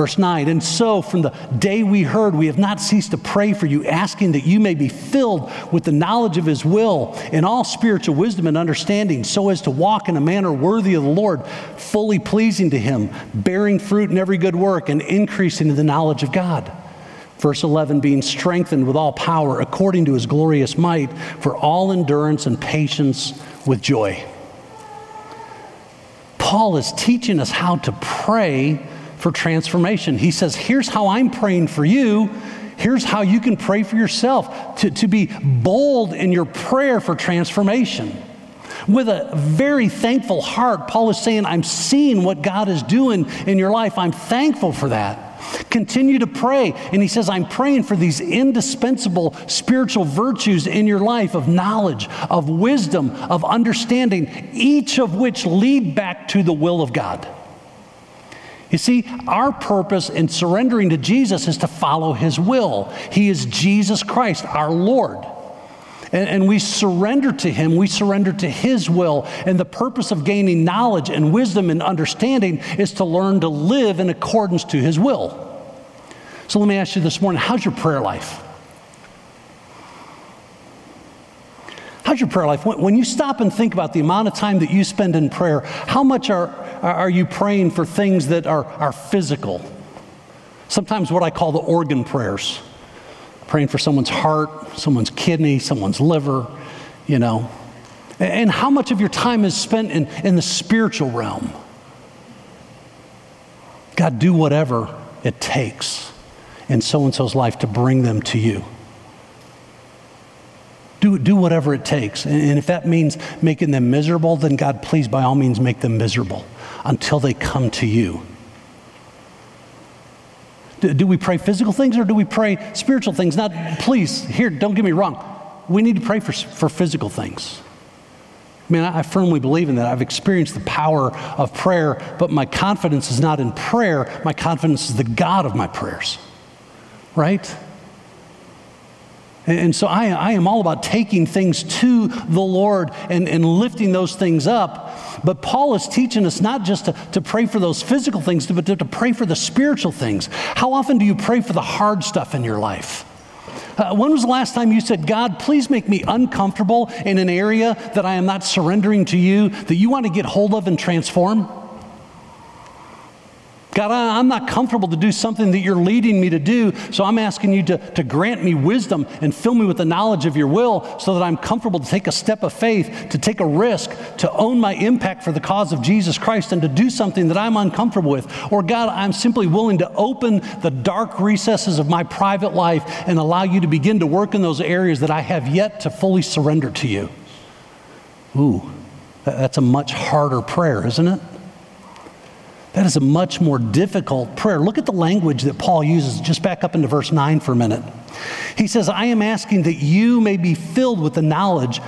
Verse 0.00 0.16
9, 0.16 0.48
and 0.48 0.62
so 0.62 1.02
from 1.02 1.20
the 1.20 1.28
day 1.58 1.82
we 1.82 2.02
heard, 2.02 2.34
we 2.34 2.46
have 2.46 2.56
not 2.56 2.80
ceased 2.80 3.10
to 3.10 3.18
pray 3.18 3.52
for 3.52 3.66
you, 3.66 3.84
asking 3.84 4.32
that 4.32 4.46
you 4.46 4.58
may 4.58 4.74
be 4.74 4.88
filled 4.88 5.52
with 5.70 5.84
the 5.84 5.92
knowledge 5.92 6.38
of 6.38 6.46
his 6.46 6.64
will 6.64 7.14
in 7.32 7.44
all 7.44 7.64
spiritual 7.64 8.14
wisdom 8.14 8.46
and 8.46 8.56
understanding, 8.56 9.24
so 9.24 9.50
as 9.50 9.60
to 9.60 9.70
walk 9.70 10.08
in 10.08 10.16
a 10.16 10.20
manner 10.20 10.50
worthy 10.50 10.94
of 10.94 11.02
the 11.02 11.10
Lord, 11.10 11.46
fully 11.76 12.18
pleasing 12.18 12.70
to 12.70 12.78
him, 12.78 13.10
bearing 13.34 13.78
fruit 13.78 14.10
in 14.10 14.16
every 14.16 14.38
good 14.38 14.56
work, 14.56 14.88
and 14.88 15.02
increasing 15.02 15.68
in 15.68 15.76
the 15.76 15.84
knowledge 15.84 16.22
of 16.22 16.32
God. 16.32 16.72
Verse 17.36 17.62
11, 17.62 18.00
being 18.00 18.22
strengthened 18.22 18.86
with 18.86 18.96
all 18.96 19.12
power 19.12 19.60
according 19.60 20.06
to 20.06 20.14
his 20.14 20.24
glorious 20.24 20.78
might, 20.78 21.12
for 21.40 21.54
all 21.54 21.92
endurance 21.92 22.46
and 22.46 22.58
patience 22.58 23.38
with 23.66 23.82
joy. 23.82 24.24
Paul 26.38 26.78
is 26.78 26.90
teaching 26.92 27.38
us 27.38 27.50
how 27.50 27.76
to 27.76 27.92
pray 28.00 28.86
for 29.20 29.30
transformation. 29.30 30.18
He 30.18 30.30
says, 30.30 30.56
Here's 30.56 30.88
how 30.88 31.08
I'm 31.08 31.30
praying 31.30 31.68
for 31.68 31.84
you. 31.84 32.30
Here's 32.76 33.04
how 33.04 33.20
you 33.20 33.40
can 33.40 33.58
pray 33.58 33.82
for 33.82 33.96
yourself 33.96 34.76
to, 34.76 34.90
to 34.90 35.06
be 35.06 35.28
bold 35.42 36.14
in 36.14 36.32
your 36.32 36.46
prayer 36.46 36.98
for 37.00 37.14
transformation. 37.14 38.16
With 38.88 39.08
a 39.08 39.30
very 39.34 39.90
thankful 39.90 40.40
heart, 40.40 40.88
Paul 40.88 41.10
is 41.10 41.20
saying, 41.20 41.44
I'm 41.44 41.62
seeing 41.62 42.22
what 42.22 42.40
God 42.40 42.70
is 42.70 42.82
doing 42.82 43.26
in 43.46 43.58
your 43.58 43.70
life. 43.70 43.98
I'm 43.98 44.12
thankful 44.12 44.72
for 44.72 44.88
that. 44.88 45.26
Continue 45.68 46.20
to 46.20 46.26
pray. 46.26 46.72
And 46.92 47.02
he 47.02 47.08
says, 47.08 47.28
I'm 47.28 47.46
praying 47.46 47.82
for 47.82 47.96
these 47.96 48.20
indispensable 48.20 49.34
spiritual 49.46 50.04
virtues 50.04 50.66
in 50.66 50.86
your 50.86 51.00
life 51.00 51.34
of 51.34 51.48
knowledge, 51.48 52.08
of 52.30 52.48
wisdom, 52.48 53.10
of 53.10 53.44
understanding, 53.44 54.50
each 54.54 54.98
of 54.98 55.14
which 55.14 55.44
lead 55.44 55.94
back 55.94 56.28
to 56.28 56.42
the 56.42 56.52
will 56.52 56.82
of 56.82 56.92
God. 56.92 57.28
You 58.70 58.78
see, 58.78 59.04
our 59.26 59.52
purpose 59.52 60.08
in 60.10 60.28
surrendering 60.28 60.90
to 60.90 60.96
Jesus 60.96 61.48
is 61.48 61.58
to 61.58 61.66
follow 61.66 62.12
his 62.12 62.38
will. 62.38 62.84
He 63.10 63.28
is 63.28 63.46
Jesus 63.46 64.02
Christ, 64.02 64.44
our 64.44 64.70
Lord. 64.70 65.18
And, 66.12 66.28
and, 66.28 66.48
we 66.48 66.58
surrender 66.58 67.30
to 67.30 67.50
him, 67.50 67.76
we 67.76 67.86
surrender 67.86 68.32
to 68.32 68.50
his 68.50 68.90
will. 68.90 69.26
And 69.46 69.58
the 69.58 69.64
purpose 69.64 70.10
of 70.10 70.24
gaining 70.24 70.64
knowledge 70.64 71.08
and 71.08 71.32
wisdom 71.32 71.70
and 71.70 71.80
understanding 71.80 72.58
is 72.78 72.94
to 72.94 73.04
learn 73.04 73.40
to 73.40 73.48
live 73.48 74.00
in 74.00 74.10
accordance 74.10 74.64
to 74.64 74.76
his 74.76 74.98
will. 74.98 75.46
So 76.48 76.58
let 76.58 76.66
me 76.66 76.76
ask 76.76 76.96
you 76.96 77.02
this 77.02 77.22
morning 77.22 77.40
how's 77.40 77.64
your 77.64 77.74
prayer 77.74 78.00
life? 78.00 78.42
How's 82.02 82.18
your 82.18 82.28
prayer 82.28 82.48
life? 82.48 82.66
When 82.66 82.96
you 82.96 83.04
stop 83.04 83.40
and 83.40 83.54
think 83.54 83.72
about 83.72 83.92
the 83.92 84.00
amount 84.00 84.26
of 84.26 84.34
time 84.34 84.58
that 84.58 84.70
you 84.72 84.82
spend 84.82 85.14
in 85.14 85.30
prayer, 85.30 85.60
how 85.60 86.02
much 86.02 86.28
are, 86.28 86.48
are 86.82 87.10
you 87.10 87.26
praying 87.26 87.72
for 87.72 87.84
things 87.84 88.28
that 88.28 88.46
are, 88.46 88.64
are 88.64 88.92
physical? 88.92 89.60
Sometimes 90.68 91.10
what 91.10 91.22
I 91.22 91.30
call 91.30 91.52
the 91.52 91.58
organ 91.58 92.04
prayers. 92.04 92.60
Praying 93.48 93.68
for 93.68 93.78
someone's 93.78 94.08
heart, 94.08 94.78
someone's 94.78 95.10
kidney, 95.10 95.58
someone's 95.58 96.00
liver, 96.00 96.46
you 97.06 97.18
know. 97.18 97.50
And 98.18 98.50
how 98.50 98.70
much 98.70 98.90
of 98.90 99.00
your 99.00 99.08
time 99.08 99.44
is 99.44 99.56
spent 99.56 99.90
in, 99.90 100.06
in 100.24 100.36
the 100.36 100.42
spiritual 100.42 101.10
realm? 101.10 101.52
God, 103.96 104.18
do 104.18 104.32
whatever 104.32 104.94
it 105.24 105.40
takes 105.40 106.12
in 106.68 106.80
so 106.80 107.04
and 107.04 107.14
so's 107.14 107.34
life 107.34 107.58
to 107.58 107.66
bring 107.66 108.02
them 108.02 108.22
to 108.22 108.38
you. 108.38 108.64
Do, 111.00 111.18
do 111.18 111.34
whatever 111.34 111.74
it 111.74 111.84
takes. 111.84 112.24
And, 112.24 112.40
and 112.40 112.58
if 112.58 112.66
that 112.66 112.86
means 112.86 113.18
making 113.42 113.72
them 113.72 113.90
miserable, 113.90 114.36
then 114.36 114.56
God, 114.56 114.82
please, 114.82 115.08
by 115.08 115.24
all 115.24 115.34
means, 115.34 115.58
make 115.58 115.80
them 115.80 115.98
miserable 115.98 116.46
until 116.84 117.20
they 117.20 117.34
come 117.34 117.70
to 117.72 117.86
you. 117.86 118.22
Do, 120.80 120.94
do 120.94 121.06
we 121.06 121.16
pray 121.16 121.38
physical 121.38 121.72
things 121.72 121.98
or 121.98 122.04
do 122.04 122.14
we 122.14 122.24
pray 122.24 122.72
spiritual 122.74 123.12
things? 123.12 123.36
Not, 123.36 123.52
please, 123.80 124.24
here, 124.24 124.50
don't 124.50 124.74
get 124.74 124.84
me 124.84 124.92
wrong. 124.92 125.24
We 125.68 125.82
need 125.82 125.96
to 125.96 126.02
pray 126.02 126.20
for, 126.20 126.32
for 126.32 126.68
physical 126.68 127.08
things. 127.08 127.60
I 128.68 128.72
mean, 128.72 128.82
I 128.82 129.02
firmly 129.02 129.40
believe 129.40 129.68
in 129.68 129.74
that. 129.76 129.86
I've 129.86 130.00
experienced 130.00 130.54
the 130.54 130.60
power 130.60 131.14
of 131.16 131.52
prayer, 131.52 132.00
but 132.18 132.30
my 132.30 132.46
confidence 132.46 133.10
is 133.10 133.20
not 133.20 133.40
in 133.40 133.52
prayer. 133.52 134.20
My 134.24 134.32
confidence 134.32 134.90
is 134.90 134.96
the 134.96 135.04
God 135.04 135.44
of 135.44 135.56
my 135.56 135.66
prayers, 135.66 136.18
right? 137.16 137.54
And 139.46 139.74
so 139.74 139.88
I, 139.88 140.10
I 140.10 140.32
am 140.32 140.46
all 140.46 140.60
about 140.60 140.84
taking 140.84 141.26
things 141.26 141.64
to 141.80 142.08
the 142.08 142.40
Lord 142.40 142.90
and, 143.08 143.28
and 143.28 143.44
lifting 143.44 143.90
those 143.90 144.14
things 144.14 144.46
up. 144.46 144.89
But 145.24 145.42
Paul 145.42 145.74
is 145.74 145.86
teaching 145.88 146.26
us 146.26 146.40
not 146.40 146.62
just 146.62 146.86
to, 146.86 146.92
to 147.12 147.20
pray 147.20 147.46
for 147.46 147.58
those 147.58 147.82
physical 147.82 148.20
things, 148.20 148.46
but 148.46 148.66
to, 148.66 148.76
to 148.76 148.84
pray 148.84 149.12
for 149.12 149.26
the 149.26 149.36
spiritual 149.36 149.92
things. 149.92 150.28
How 150.32 150.72
often 150.72 150.98
do 150.98 151.04
you 151.04 151.14
pray 151.14 151.40
for 151.40 151.52
the 151.52 151.62
hard 151.62 152.04
stuff 152.04 152.34
in 152.34 152.44
your 152.44 152.58
life? 152.58 153.04
Uh, 153.76 153.94
when 153.94 154.10
was 154.10 154.22
the 154.22 154.28
last 154.28 154.54
time 154.54 154.72
you 154.72 154.80
said, 154.80 155.06
God, 155.06 155.38
please 155.38 155.70
make 155.70 155.88
me 155.88 156.04
uncomfortable 156.06 156.90
in 157.04 157.18
an 157.18 157.30
area 157.30 157.74
that 157.94 158.04
I 158.04 158.14
am 158.14 158.26
not 158.26 158.44
surrendering 158.44 159.06
to 159.06 159.16
you, 159.16 159.48
that 159.48 159.74
you 159.74 159.90
want 159.90 160.06
to 160.06 160.12
get 160.12 160.26
hold 160.26 160.54
of 160.54 160.66
and 160.66 160.78
transform? 160.78 161.48
God, 163.80 163.92
I'm 163.92 164.28
not 164.28 164.46
comfortable 164.46 164.88
to 164.88 164.96
do 164.96 165.10
something 165.10 165.52
that 165.52 165.60
you're 165.60 165.74
leading 165.74 166.20
me 166.20 166.28
to 166.28 166.38
do, 166.38 166.74
so 166.92 167.02
I'm 167.02 167.16
asking 167.16 167.54
you 167.54 167.62
to, 167.62 167.78
to 167.92 168.02
grant 168.02 168.44
me 168.44 168.52
wisdom 168.52 169.06
and 169.22 169.34
fill 169.34 169.54
me 169.54 169.64
with 169.64 169.78
the 169.78 169.86
knowledge 169.86 170.26
of 170.26 170.36
your 170.36 170.48
will 170.48 170.98
so 170.98 171.14
that 171.14 171.22
I'm 171.22 171.38
comfortable 171.38 171.80
to 171.80 171.86
take 171.86 172.06
a 172.06 172.12
step 172.12 172.42
of 172.42 172.52
faith, 172.52 173.06
to 173.08 173.16
take 173.16 173.40
a 173.40 173.46
risk, 173.46 173.90
to 174.18 174.30
own 174.32 174.60
my 174.60 174.74
impact 174.74 175.24
for 175.24 175.32
the 175.32 175.40
cause 175.40 175.72
of 175.72 175.80
Jesus 175.80 176.18
Christ, 176.18 176.52
and 176.52 176.60
to 176.60 176.68
do 176.68 176.90
something 176.90 177.28
that 177.28 177.38
I'm 177.38 177.56
uncomfortable 177.56 178.10
with. 178.10 178.30
Or, 178.52 178.62
God, 178.62 178.90
I'm 178.90 179.14
simply 179.14 179.46
willing 179.46 179.78
to 179.78 179.90
open 179.94 180.42
the 180.60 180.70
dark 180.70 181.18
recesses 181.18 181.78
of 181.78 181.88
my 181.88 182.04
private 182.04 182.52
life 182.52 182.84
and 183.06 183.18
allow 183.18 183.44
you 183.44 183.60
to 183.60 183.66
begin 183.66 184.00
to 184.00 184.06
work 184.06 184.34
in 184.34 184.42
those 184.42 184.60
areas 184.60 185.00
that 185.00 185.10
I 185.10 185.22
have 185.22 185.48
yet 185.48 185.80
to 185.80 185.90
fully 185.90 186.20
surrender 186.20 186.70
to 186.70 186.86
you. 186.86 187.08
Ooh, 188.36 188.70
that's 189.24 189.56
a 189.56 189.62
much 189.62 189.94
harder 189.94 190.42
prayer, 190.42 190.86
isn't 190.86 191.08
it? 191.08 191.20
That 192.80 192.86
is 192.86 192.96
a 192.96 193.00
much 193.00 193.42
more 193.42 193.58
difficult 193.58 194.34
prayer. 194.36 194.58
Look 194.58 194.78
at 194.78 194.86
the 194.86 194.92
language 194.92 195.42
that 195.42 195.58
Paul 195.58 195.84
uses. 195.84 196.18
Just 196.18 196.42
back 196.42 196.64
up 196.64 196.74
into 196.74 196.88
verse 196.88 197.12
9 197.12 197.40
for 197.40 197.52
a 197.52 197.54
minute. 197.54 197.82
He 198.56 198.66
says, 198.66 198.88
I 198.88 199.04
am 199.04 199.20
asking 199.20 199.64
that 199.64 199.74
you 199.74 200.18
may 200.22 200.38
be 200.38 200.54
filled 200.54 200.98
with 200.98 201.12
the 201.12 201.20
knowledge 201.20 201.78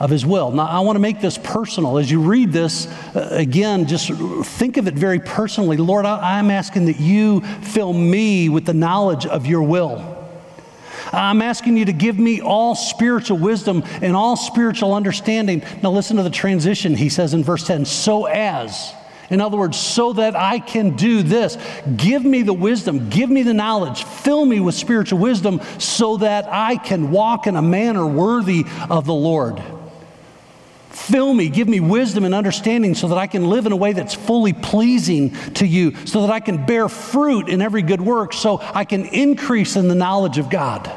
of 0.00 0.10
his 0.10 0.26
will. 0.26 0.50
Now, 0.50 0.66
I 0.66 0.80
want 0.80 0.96
to 0.96 1.00
make 1.00 1.20
this 1.20 1.38
personal. 1.38 1.98
As 1.98 2.10
you 2.10 2.20
read 2.20 2.50
this, 2.50 2.88
uh, 3.14 3.28
again, 3.30 3.86
just 3.86 4.10
think 4.10 4.76
of 4.76 4.88
it 4.88 4.94
very 4.94 5.20
personally. 5.20 5.76
Lord, 5.76 6.04
I, 6.04 6.38
I'm 6.40 6.50
asking 6.50 6.86
that 6.86 6.98
you 6.98 7.42
fill 7.42 7.92
me 7.92 8.48
with 8.48 8.66
the 8.66 8.74
knowledge 8.74 9.26
of 9.26 9.46
your 9.46 9.62
will. 9.62 10.18
I'm 11.12 11.42
asking 11.42 11.76
you 11.76 11.84
to 11.84 11.92
give 11.92 12.18
me 12.18 12.40
all 12.40 12.74
spiritual 12.74 13.38
wisdom 13.38 13.84
and 14.02 14.16
all 14.16 14.34
spiritual 14.34 14.94
understanding. 14.94 15.62
Now, 15.80 15.92
listen 15.92 16.16
to 16.16 16.24
the 16.24 16.28
transition 16.28 16.96
he 16.96 17.08
says 17.08 17.34
in 17.34 17.44
verse 17.44 17.68
10 17.68 17.84
so 17.84 18.24
as 18.24 18.94
in 19.30 19.40
other 19.40 19.56
words, 19.56 19.78
so 19.78 20.12
that 20.12 20.36
I 20.36 20.58
can 20.58 20.96
do 20.96 21.22
this. 21.22 21.56
Give 21.96 22.24
me 22.24 22.42
the 22.42 22.52
wisdom, 22.52 23.08
give 23.08 23.30
me 23.30 23.42
the 23.42 23.54
knowledge, 23.54 24.04
fill 24.04 24.44
me 24.44 24.60
with 24.60 24.74
spiritual 24.74 25.20
wisdom 25.20 25.60
so 25.78 26.18
that 26.18 26.46
I 26.50 26.76
can 26.76 27.10
walk 27.10 27.46
in 27.46 27.56
a 27.56 27.62
manner 27.62 28.06
worthy 28.06 28.64
of 28.90 29.06
the 29.06 29.14
Lord. 29.14 29.62
Fill 30.90 31.32
me, 31.32 31.48
give 31.48 31.68
me 31.68 31.80
wisdom 31.80 32.24
and 32.24 32.34
understanding 32.34 32.94
so 32.94 33.08
that 33.08 33.18
I 33.18 33.26
can 33.26 33.48
live 33.48 33.64
in 33.64 33.72
a 33.72 33.76
way 33.76 33.92
that's 33.92 34.14
fully 34.14 34.52
pleasing 34.52 35.30
to 35.54 35.66
you, 35.66 35.94
so 36.04 36.22
that 36.22 36.30
I 36.30 36.40
can 36.40 36.66
bear 36.66 36.88
fruit 36.88 37.48
in 37.48 37.62
every 37.62 37.82
good 37.82 38.00
work, 38.00 38.32
so 38.32 38.58
I 38.60 38.84
can 38.84 39.06
increase 39.06 39.76
in 39.76 39.88
the 39.88 39.94
knowledge 39.94 40.38
of 40.38 40.50
God. 40.50 40.90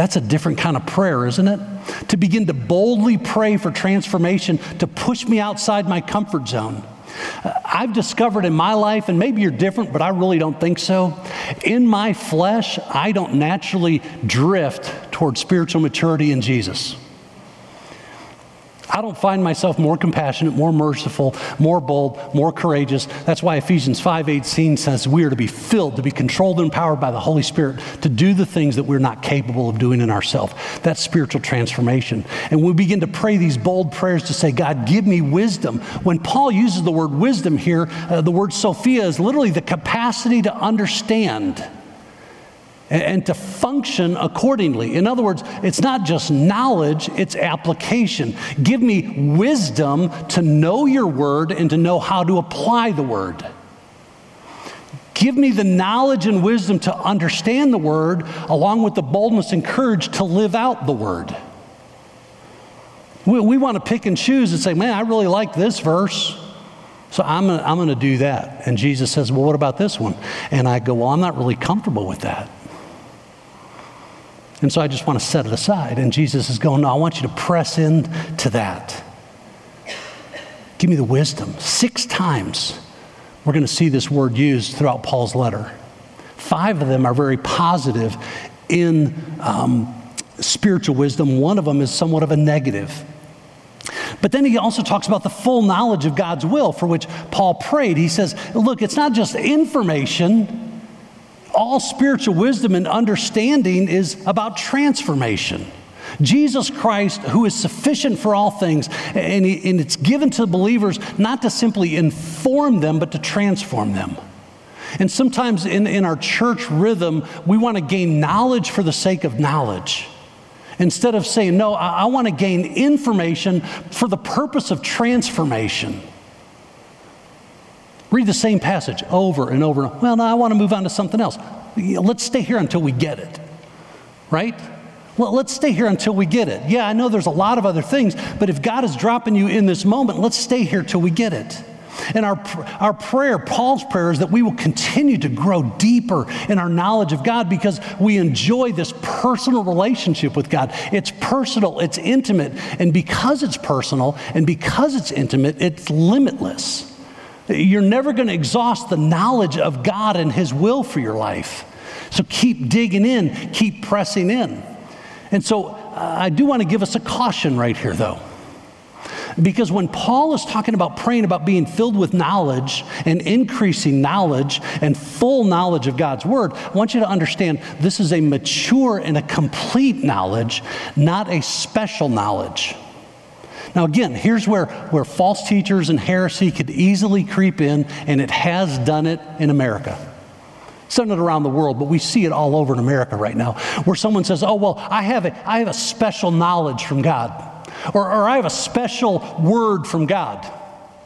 That's 0.00 0.16
a 0.16 0.20
different 0.22 0.56
kind 0.56 0.78
of 0.78 0.86
prayer, 0.86 1.26
isn't 1.26 1.46
it? 1.46 1.60
To 2.08 2.16
begin 2.16 2.46
to 2.46 2.54
boldly 2.54 3.18
pray 3.18 3.58
for 3.58 3.70
transformation, 3.70 4.56
to 4.78 4.86
push 4.86 5.26
me 5.26 5.40
outside 5.40 5.86
my 5.86 6.00
comfort 6.00 6.48
zone. 6.48 6.82
Uh, 7.44 7.52
I've 7.66 7.92
discovered 7.92 8.46
in 8.46 8.54
my 8.54 8.72
life, 8.72 9.10
and 9.10 9.18
maybe 9.18 9.42
you're 9.42 9.50
different, 9.50 9.92
but 9.92 10.00
I 10.00 10.08
really 10.08 10.38
don't 10.38 10.58
think 10.58 10.78
so. 10.78 11.22
In 11.64 11.86
my 11.86 12.14
flesh, 12.14 12.78
I 12.88 13.12
don't 13.12 13.34
naturally 13.34 14.00
drift 14.24 14.90
toward 15.12 15.36
spiritual 15.36 15.82
maturity 15.82 16.32
in 16.32 16.40
Jesus. 16.40 16.96
I 19.00 19.02
don't 19.02 19.16
find 19.16 19.42
myself 19.42 19.78
more 19.78 19.96
compassionate, 19.96 20.52
more 20.52 20.74
merciful, 20.74 21.34
more 21.58 21.80
bold, 21.80 22.18
more 22.34 22.52
courageous. 22.52 23.06
That's 23.24 23.42
why 23.42 23.56
Ephesians 23.56 23.98
5:18 23.98 24.76
says 24.76 25.08
we 25.08 25.24
are 25.24 25.30
to 25.30 25.36
be 25.36 25.46
filled, 25.46 25.96
to 25.96 26.02
be 26.02 26.10
controlled 26.10 26.58
and 26.58 26.66
empowered 26.66 27.00
by 27.00 27.10
the 27.10 27.18
Holy 27.18 27.42
Spirit 27.42 27.80
to 28.02 28.10
do 28.10 28.34
the 28.34 28.44
things 28.44 28.76
that 28.76 28.82
we're 28.82 28.98
not 28.98 29.22
capable 29.22 29.70
of 29.70 29.78
doing 29.78 30.02
in 30.02 30.10
ourselves. 30.10 30.52
That's 30.82 31.00
spiritual 31.00 31.40
transformation. 31.40 32.26
And 32.50 32.62
we 32.62 32.74
begin 32.74 33.00
to 33.00 33.06
pray 33.06 33.38
these 33.38 33.56
bold 33.56 33.90
prayers 33.90 34.24
to 34.24 34.34
say, 34.34 34.52
God, 34.52 34.86
give 34.86 35.06
me 35.06 35.22
wisdom. 35.22 35.78
When 36.02 36.18
Paul 36.18 36.52
uses 36.52 36.82
the 36.82 36.92
word 36.92 37.12
wisdom 37.12 37.56
here, 37.56 37.88
uh, 38.10 38.20
the 38.20 38.30
word 38.30 38.52
Sophia 38.52 39.06
is 39.06 39.18
literally 39.18 39.48
the 39.48 39.62
capacity 39.62 40.42
to 40.42 40.54
understand 40.54 41.66
and 42.90 43.24
to 43.26 43.34
function 43.34 44.16
accordingly. 44.16 44.96
In 44.96 45.06
other 45.06 45.22
words, 45.22 45.42
it's 45.62 45.80
not 45.80 46.04
just 46.04 46.30
knowledge, 46.30 47.08
it's 47.10 47.36
application. 47.36 48.36
Give 48.60 48.82
me 48.82 49.34
wisdom 49.36 50.10
to 50.28 50.42
know 50.42 50.86
your 50.86 51.06
word 51.06 51.52
and 51.52 51.70
to 51.70 51.76
know 51.76 52.00
how 52.00 52.24
to 52.24 52.38
apply 52.38 52.90
the 52.90 53.04
word. 53.04 53.46
Give 55.14 55.36
me 55.36 55.50
the 55.50 55.64
knowledge 55.64 56.26
and 56.26 56.42
wisdom 56.42 56.80
to 56.80 56.96
understand 56.96 57.72
the 57.72 57.78
word, 57.78 58.24
along 58.48 58.82
with 58.82 58.94
the 58.94 59.02
boldness 59.02 59.52
and 59.52 59.64
courage 59.64 60.08
to 60.16 60.24
live 60.24 60.54
out 60.54 60.86
the 60.86 60.92
word. 60.92 61.36
We, 63.26 63.38
we 63.38 63.58
want 63.58 63.76
to 63.76 63.80
pick 63.80 64.06
and 64.06 64.16
choose 64.16 64.52
and 64.52 64.60
say, 64.60 64.74
man, 64.74 64.92
I 64.94 65.02
really 65.02 65.26
like 65.26 65.52
this 65.52 65.78
verse. 65.78 66.36
So 67.10 67.24
I'm 67.24 67.50
I'm 67.50 67.76
gonna 67.76 67.96
do 67.96 68.18
that. 68.18 68.66
And 68.66 68.78
Jesus 68.78 69.10
says, 69.10 69.32
Well, 69.32 69.42
what 69.42 69.56
about 69.56 69.76
this 69.76 69.98
one? 69.98 70.14
And 70.52 70.68
I 70.68 70.78
go, 70.78 70.94
Well, 70.94 71.08
I'm 71.08 71.18
not 71.18 71.36
really 71.36 71.56
comfortable 71.56 72.06
with 72.06 72.20
that. 72.20 72.48
And 74.62 74.72
so 74.72 74.80
I 74.80 74.88
just 74.88 75.06
want 75.06 75.18
to 75.18 75.24
set 75.24 75.46
it 75.46 75.52
aside. 75.52 75.98
And 75.98 76.12
Jesus 76.12 76.50
is 76.50 76.58
going, 76.58 76.82
No, 76.82 76.90
I 76.90 76.94
want 76.94 77.20
you 77.20 77.28
to 77.28 77.34
press 77.34 77.78
into 77.78 78.50
that. 78.50 79.02
Give 80.78 80.90
me 80.90 80.96
the 80.96 81.04
wisdom. 81.04 81.52
Six 81.58 82.06
times 82.06 82.78
we're 83.44 83.52
going 83.52 83.64
to 83.64 83.72
see 83.72 83.88
this 83.88 84.10
word 84.10 84.36
used 84.36 84.76
throughout 84.76 85.02
Paul's 85.02 85.34
letter. 85.34 85.72
Five 86.36 86.82
of 86.82 86.88
them 86.88 87.06
are 87.06 87.14
very 87.14 87.36
positive 87.36 88.16
in 88.68 89.14
um, 89.40 89.94
spiritual 90.38 90.94
wisdom, 90.94 91.38
one 91.38 91.58
of 91.58 91.64
them 91.64 91.80
is 91.80 91.92
somewhat 91.92 92.22
of 92.22 92.30
a 92.30 92.36
negative. 92.36 93.04
But 94.22 94.32
then 94.32 94.44
he 94.44 94.58
also 94.58 94.82
talks 94.82 95.06
about 95.06 95.22
the 95.22 95.30
full 95.30 95.62
knowledge 95.62 96.04
of 96.04 96.14
God's 96.14 96.44
will 96.44 96.72
for 96.72 96.86
which 96.86 97.06
Paul 97.30 97.54
prayed. 97.54 97.96
He 97.96 98.08
says, 98.08 98.36
Look, 98.54 98.82
it's 98.82 98.96
not 98.96 99.12
just 99.12 99.34
information 99.34 100.69
all 101.54 101.80
spiritual 101.80 102.34
wisdom 102.34 102.74
and 102.74 102.86
understanding 102.86 103.88
is 103.88 104.22
about 104.26 104.56
transformation. 104.56 105.66
Jesus 106.20 106.70
Christ, 106.70 107.20
who 107.20 107.44
is 107.44 107.54
sufficient 107.54 108.18
for 108.18 108.34
all 108.34 108.50
things, 108.50 108.88
and, 109.14 109.44
he, 109.44 109.70
and, 109.70 109.80
it's 109.80 109.96
given 109.96 110.30
to 110.30 110.46
believers 110.46 110.98
not 111.18 111.42
to 111.42 111.50
simply 111.50 111.96
inform 111.96 112.80
them, 112.80 112.98
but 112.98 113.12
to 113.12 113.18
transform 113.18 113.92
them. 113.92 114.16
And 114.98 115.10
sometimes 115.10 115.66
in, 115.66 115.86
in 115.86 116.04
our 116.04 116.16
church 116.16 116.68
rhythm, 116.68 117.24
we 117.46 117.56
want 117.56 117.76
to 117.76 117.80
gain 117.80 118.18
knowledge 118.18 118.70
for 118.70 118.82
the 118.82 118.92
sake 118.92 119.24
of 119.24 119.38
knowledge. 119.38 120.08
Instead 120.78 121.14
of 121.14 121.26
saying, 121.26 121.56
no, 121.56 121.74
I, 121.74 122.02
I 122.02 122.04
want 122.06 122.26
to 122.26 122.32
gain 122.32 122.64
information 122.64 123.60
for 123.60 124.08
the 124.08 124.16
purpose 124.16 124.70
of 124.70 124.82
transformation. 124.82 126.00
Read 128.10 128.26
the 128.26 128.34
same 128.34 128.58
passage 128.58 129.02
over 129.04 129.50
and 129.50 129.62
over. 129.62 129.86
Well, 129.86 130.16
now 130.16 130.24
I 130.24 130.34
want 130.34 130.52
to 130.52 130.58
move 130.58 130.72
on 130.72 130.82
to 130.84 130.90
something 130.90 131.20
else. 131.20 131.38
Let's 131.76 132.24
stay 132.24 132.42
here 132.42 132.58
until 132.58 132.82
we 132.82 132.92
get 132.92 133.18
it, 133.18 133.40
right? 134.30 134.58
Well, 135.16 135.32
let's 135.32 135.52
stay 135.52 135.72
here 135.72 135.86
until 135.86 136.14
we 136.14 136.26
get 136.26 136.48
it. 136.48 136.68
Yeah, 136.68 136.86
I 136.86 136.92
know 136.92 137.08
there's 137.08 137.26
a 137.26 137.30
lot 137.30 137.58
of 137.58 137.66
other 137.66 137.82
things, 137.82 138.16
but 138.38 138.50
if 138.50 138.62
God 138.62 138.84
is 138.84 138.96
dropping 138.96 139.36
you 139.36 139.48
in 139.48 139.66
this 139.66 139.84
moment, 139.84 140.18
let's 140.18 140.36
stay 140.36 140.64
here 140.64 140.82
till 140.82 141.00
we 141.00 141.10
get 141.10 141.32
it. 141.32 141.62
And 142.14 142.24
our, 142.24 142.42
our 142.80 142.94
prayer, 142.94 143.38
Paul's 143.38 143.84
prayer, 143.84 144.10
is 144.10 144.20
that 144.20 144.30
we 144.30 144.42
will 144.42 144.54
continue 144.54 145.18
to 145.18 145.28
grow 145.28 145.62
deeper 145.62 146.26
in 146.48 146.58
our 146.58 146.68
knowledge 146.68 147.12
of 147.12 147.22
God 147.22 147.48
because 147.48 147.80
we 148.00 148.16
enjoy 148.16 148.72
this 148.72 148.92
personal 149.02 149.62
relationship 149.62 150.36
with 150.36 150.48
God. 150.48 150.70
It's 150.92 151.12
personal, 151.20 151.80
it's 151.80 151.98
intimate, 151.98 152.52
and 152.80 152.92
because 152.92 153.42
it's 153.42 153.56
personal 153.56 154.16
and 154.34 154.46
because 154.46 154.94
it's 154.94 155.12
intimate, 155.12 155.60
it's 155.60 155.90
limitless. 155.90 156.89
You're 157.48 157.82
never 157.82 158.12
going 158.12 158.28
to 158.28 158.34
exhaust 158.34 158.90
the 158.90 158.96
knowledge 158.96 159.58
of 159.58 159.82
God 159.82 160.16
and 160.16 160.30
His 160.30 160.54
will 160.54 160.82
for 160.82 161.00
your 161.00 161.16
life. 161.16 161.64
So 162.10 162.24
keep 162.28 162.68
digging 162.68 163.04
in, 163.04 163.50
keep 163.52 163.82
pressing 163.82 164.30
in. 164.30 164.62
And 165.30 165.44
so 165.44 165.66
uh, 165.66 166.16
I 166.18 166.28
do 166.28 166.44
want 166.44 166.62
to 166.62 166.68
give 166.68 166.82
us 166.82 166.96
a 166.96 167.00
caution 167.00 167.56
right 167.56 167.76
here, 167.76 167.94
though. 167.94 168.20
Because 169.40 169.70
when 169.70 169.86
Paul 169.88 170.34
is 170.34 170.44
talking 170.44 170.74
about 170.74 170.96
praying 170.96 171.24
about 171.24 171.46
being 171.46 171.64
filled 171.64 171.96
with 171.96 172.12
knowledge 172.12 172.84
and 173.04 173.22
increasing 173.22 174.00
knowledge 174.00 174.60
and 174.80 174.96
full 174.96 175.44
knowledge 175.44 175.86
of 175.86 175.96
God's 175.96 176.26
word, 176.26 176.52
I 176.52 176.70
want 176.70 176.94
you 176.94 177.00
to 177.00 177.08
understand 177.08 177.60
this 177.80 178.00
is 178.00 178.12
a 178.12 178.20
mature 178.20 178.98
and 178.98 179.16
a 179.16 179.22
complete 179.22 179.96
knowledge, 179.96 180.62
not 180.96 181.30
a 181.30 181.40
special 181.42 182.08
knowledge. 182.08 182.74
Now, 183.74 183.84
again, 183.84 184.14
here's 184.14 184.48
where, 184.48 184.66
where 184.66 185.04
false 185.04 185.48
teachers 185.48 185.90
and 185.90 185.98
heresy 185.98 186.50
could 186.50 186.70
easily 186.70 187.24
creep 187.24 187.60
in, 187.60 187.84
and 188.06 188.20
it 188.20 188.30
has 188.30 188.78
done 188.80 189.06
it 189.06 189.20
in 189.38 189.50
America. 189.50 189.98
It's 190.86 190.96
done 190.96 191.10
it 191.10 191.18
around 191.18 191.44
the 191.44 191.50
world, 191.50 191.78
but 191.78 191.84
we 191.86 191.98
see 191.98 192.24
it 192.24 192.32
all 192.32 192.56
over 192.56 192.72
in 192.72 192.80
America 192.80 193.16
right 193.16 193.36
now, 193.36 193.52
where 193.84 193.94
someone 193.94 194.24
says, 194.24 194.42
Oh, 194.42 194.56
well, 194.56 194.74
I 194.76 195.02
have 195.02 195.24
a, 195.24 195.48
I 195.48 195.60
have 195.60 195.68
a 195.68 195.74
special 195.74 196.32
knowledge 196.32 196.84
from 196.84 197.02
God. 197.02 197.46
Or, 197.94 198.10
or 198.10 198.28
I 198.28 198.36
have 198.36 198.44
a 198.44 198.50
special 198.50 199.20
word 199.40 199.86
from 199.86 200.06
God. 200.06 200.44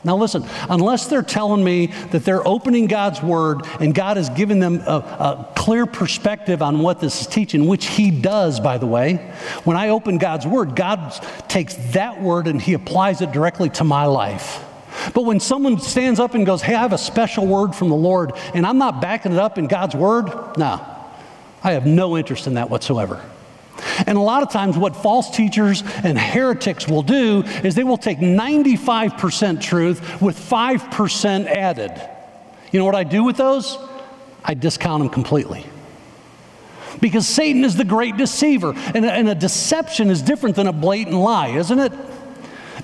Now, 0.04 0.16
listen, 0.16 0.44
unless 0.68 1.06
they're 1.06 1.22
telling 1.22 1.64
me 1.64 1.86
that 2.10 2.24
they're 2.24 2.46
opening 2.46 2.86
God's 2.86 3.22
word 3.22 3.62
and 3.80 3.94
God 3.94 4.18
has 4.18 4.28
given 4.28 4.58
them 4.58 4.82
a, 4.86 4.96
a, 4.96 5.52
clear 5.56 5.86
perspective 5.86 6.60
on 6.60 6.80
what 6.80 7.00
this 7.00 7.22
is 7.22 7.26
teaching, 7.26 7.66
which 7.66 7.86
He 7.86 8.10
does, 8.10 8.60
by 8.60 8.76
the 8.76 8.86
way, 8.86 9.16
when 9.64 9.78
I 9.78 9.88
open 9.88 10.18
God's 10.18 10.46
word, 10.46 10.76
God 10.76 11.12
takes 11.48 11.74
that 11.92 12.20
word 12.20 12.48
and 12.48 12.60
He 12.60 12.74
applies 12.74 13.22
it 13.22 13.32
directly 13.32 13.70
to 13.70 13.84
my 13.84 14.04
life. 14.04 14.62
But 15.14 15.24
when 15.24 15.40
someone 15.40 15.78
stands 15.80 16.20
up 16.20 16.34
and 16.34 16.44
goes, 16.44 16.60
Hey, 16.60 16.74
I 16.74 16.80
have 16.80 16.92
a 16.92 16.98
special 16.98 17.46
word 17.46 17.74
from 17.74 17.88
the 17.88 17.96
Lord, 17.96 18.32
and 18.52 18.66
I'm 18.66 18.78
not 18.78 19.00
backing 19.00 19.32
it 19.32 19.38
up 19.38 19.56
in 19.58 19.66
God's 19.66 19.94
word, 19.94 20.26
no, 20.58 20.84
I 21.62 21.72
have 21.72 21.86
no 21.86 22.16
interest 22.18 22.46
in 22.46 22.54
that 22.54 22.68
whatsoever. 22.68 23.22
And 24.06 24.16
a 24.16 24.20
lot 24.20 24.42
of 24.42 24.50
times, 24.50 24.76
what 24.76 24.96
false 24.96 25.30
teachers 25.30 25.82
and 26.02 26.18
heretics 26.18 26.88
will 26.88 27.02
do 27.02 27.42
is 27.62 27.74
they 27.74 27.84
will 27.84 27.96
take 27.96 28.18
95% 28.18 29.60
truth 29.60 30.22
with 30.22 30.38
5% 30.38 31.46
added. 31.46 32.10
You 32.72 32.78
know 32.78 32.84
what 32.84 32.94
I 32.94 33.04
do 33.04 33.24
with 33.24 33.36
those? 33.36 33.78
I 34.44 34.54
discount 34.54 35.02
them 35.02 35.08
completely. 35.08 35.64
Because 37.00 37.26
Satan 37.26 37.64
is 37.64 37.76
the 37.76 37.84
great 37.84 38.16
deceiver, 38.16 38.72
and 38.94 39.04
a, 39.04 39.12
and 39.12 39.28
a 39.28 39.34
deception 39.34 40.10
is 40.10 40.22
different 40.22 40.56
than 40.56 40.66
a 40.66 40.72
blatant 40.72 41.16
lie, 41.16 41.48
isn't 41.48 41.78
it? 41.78 41.92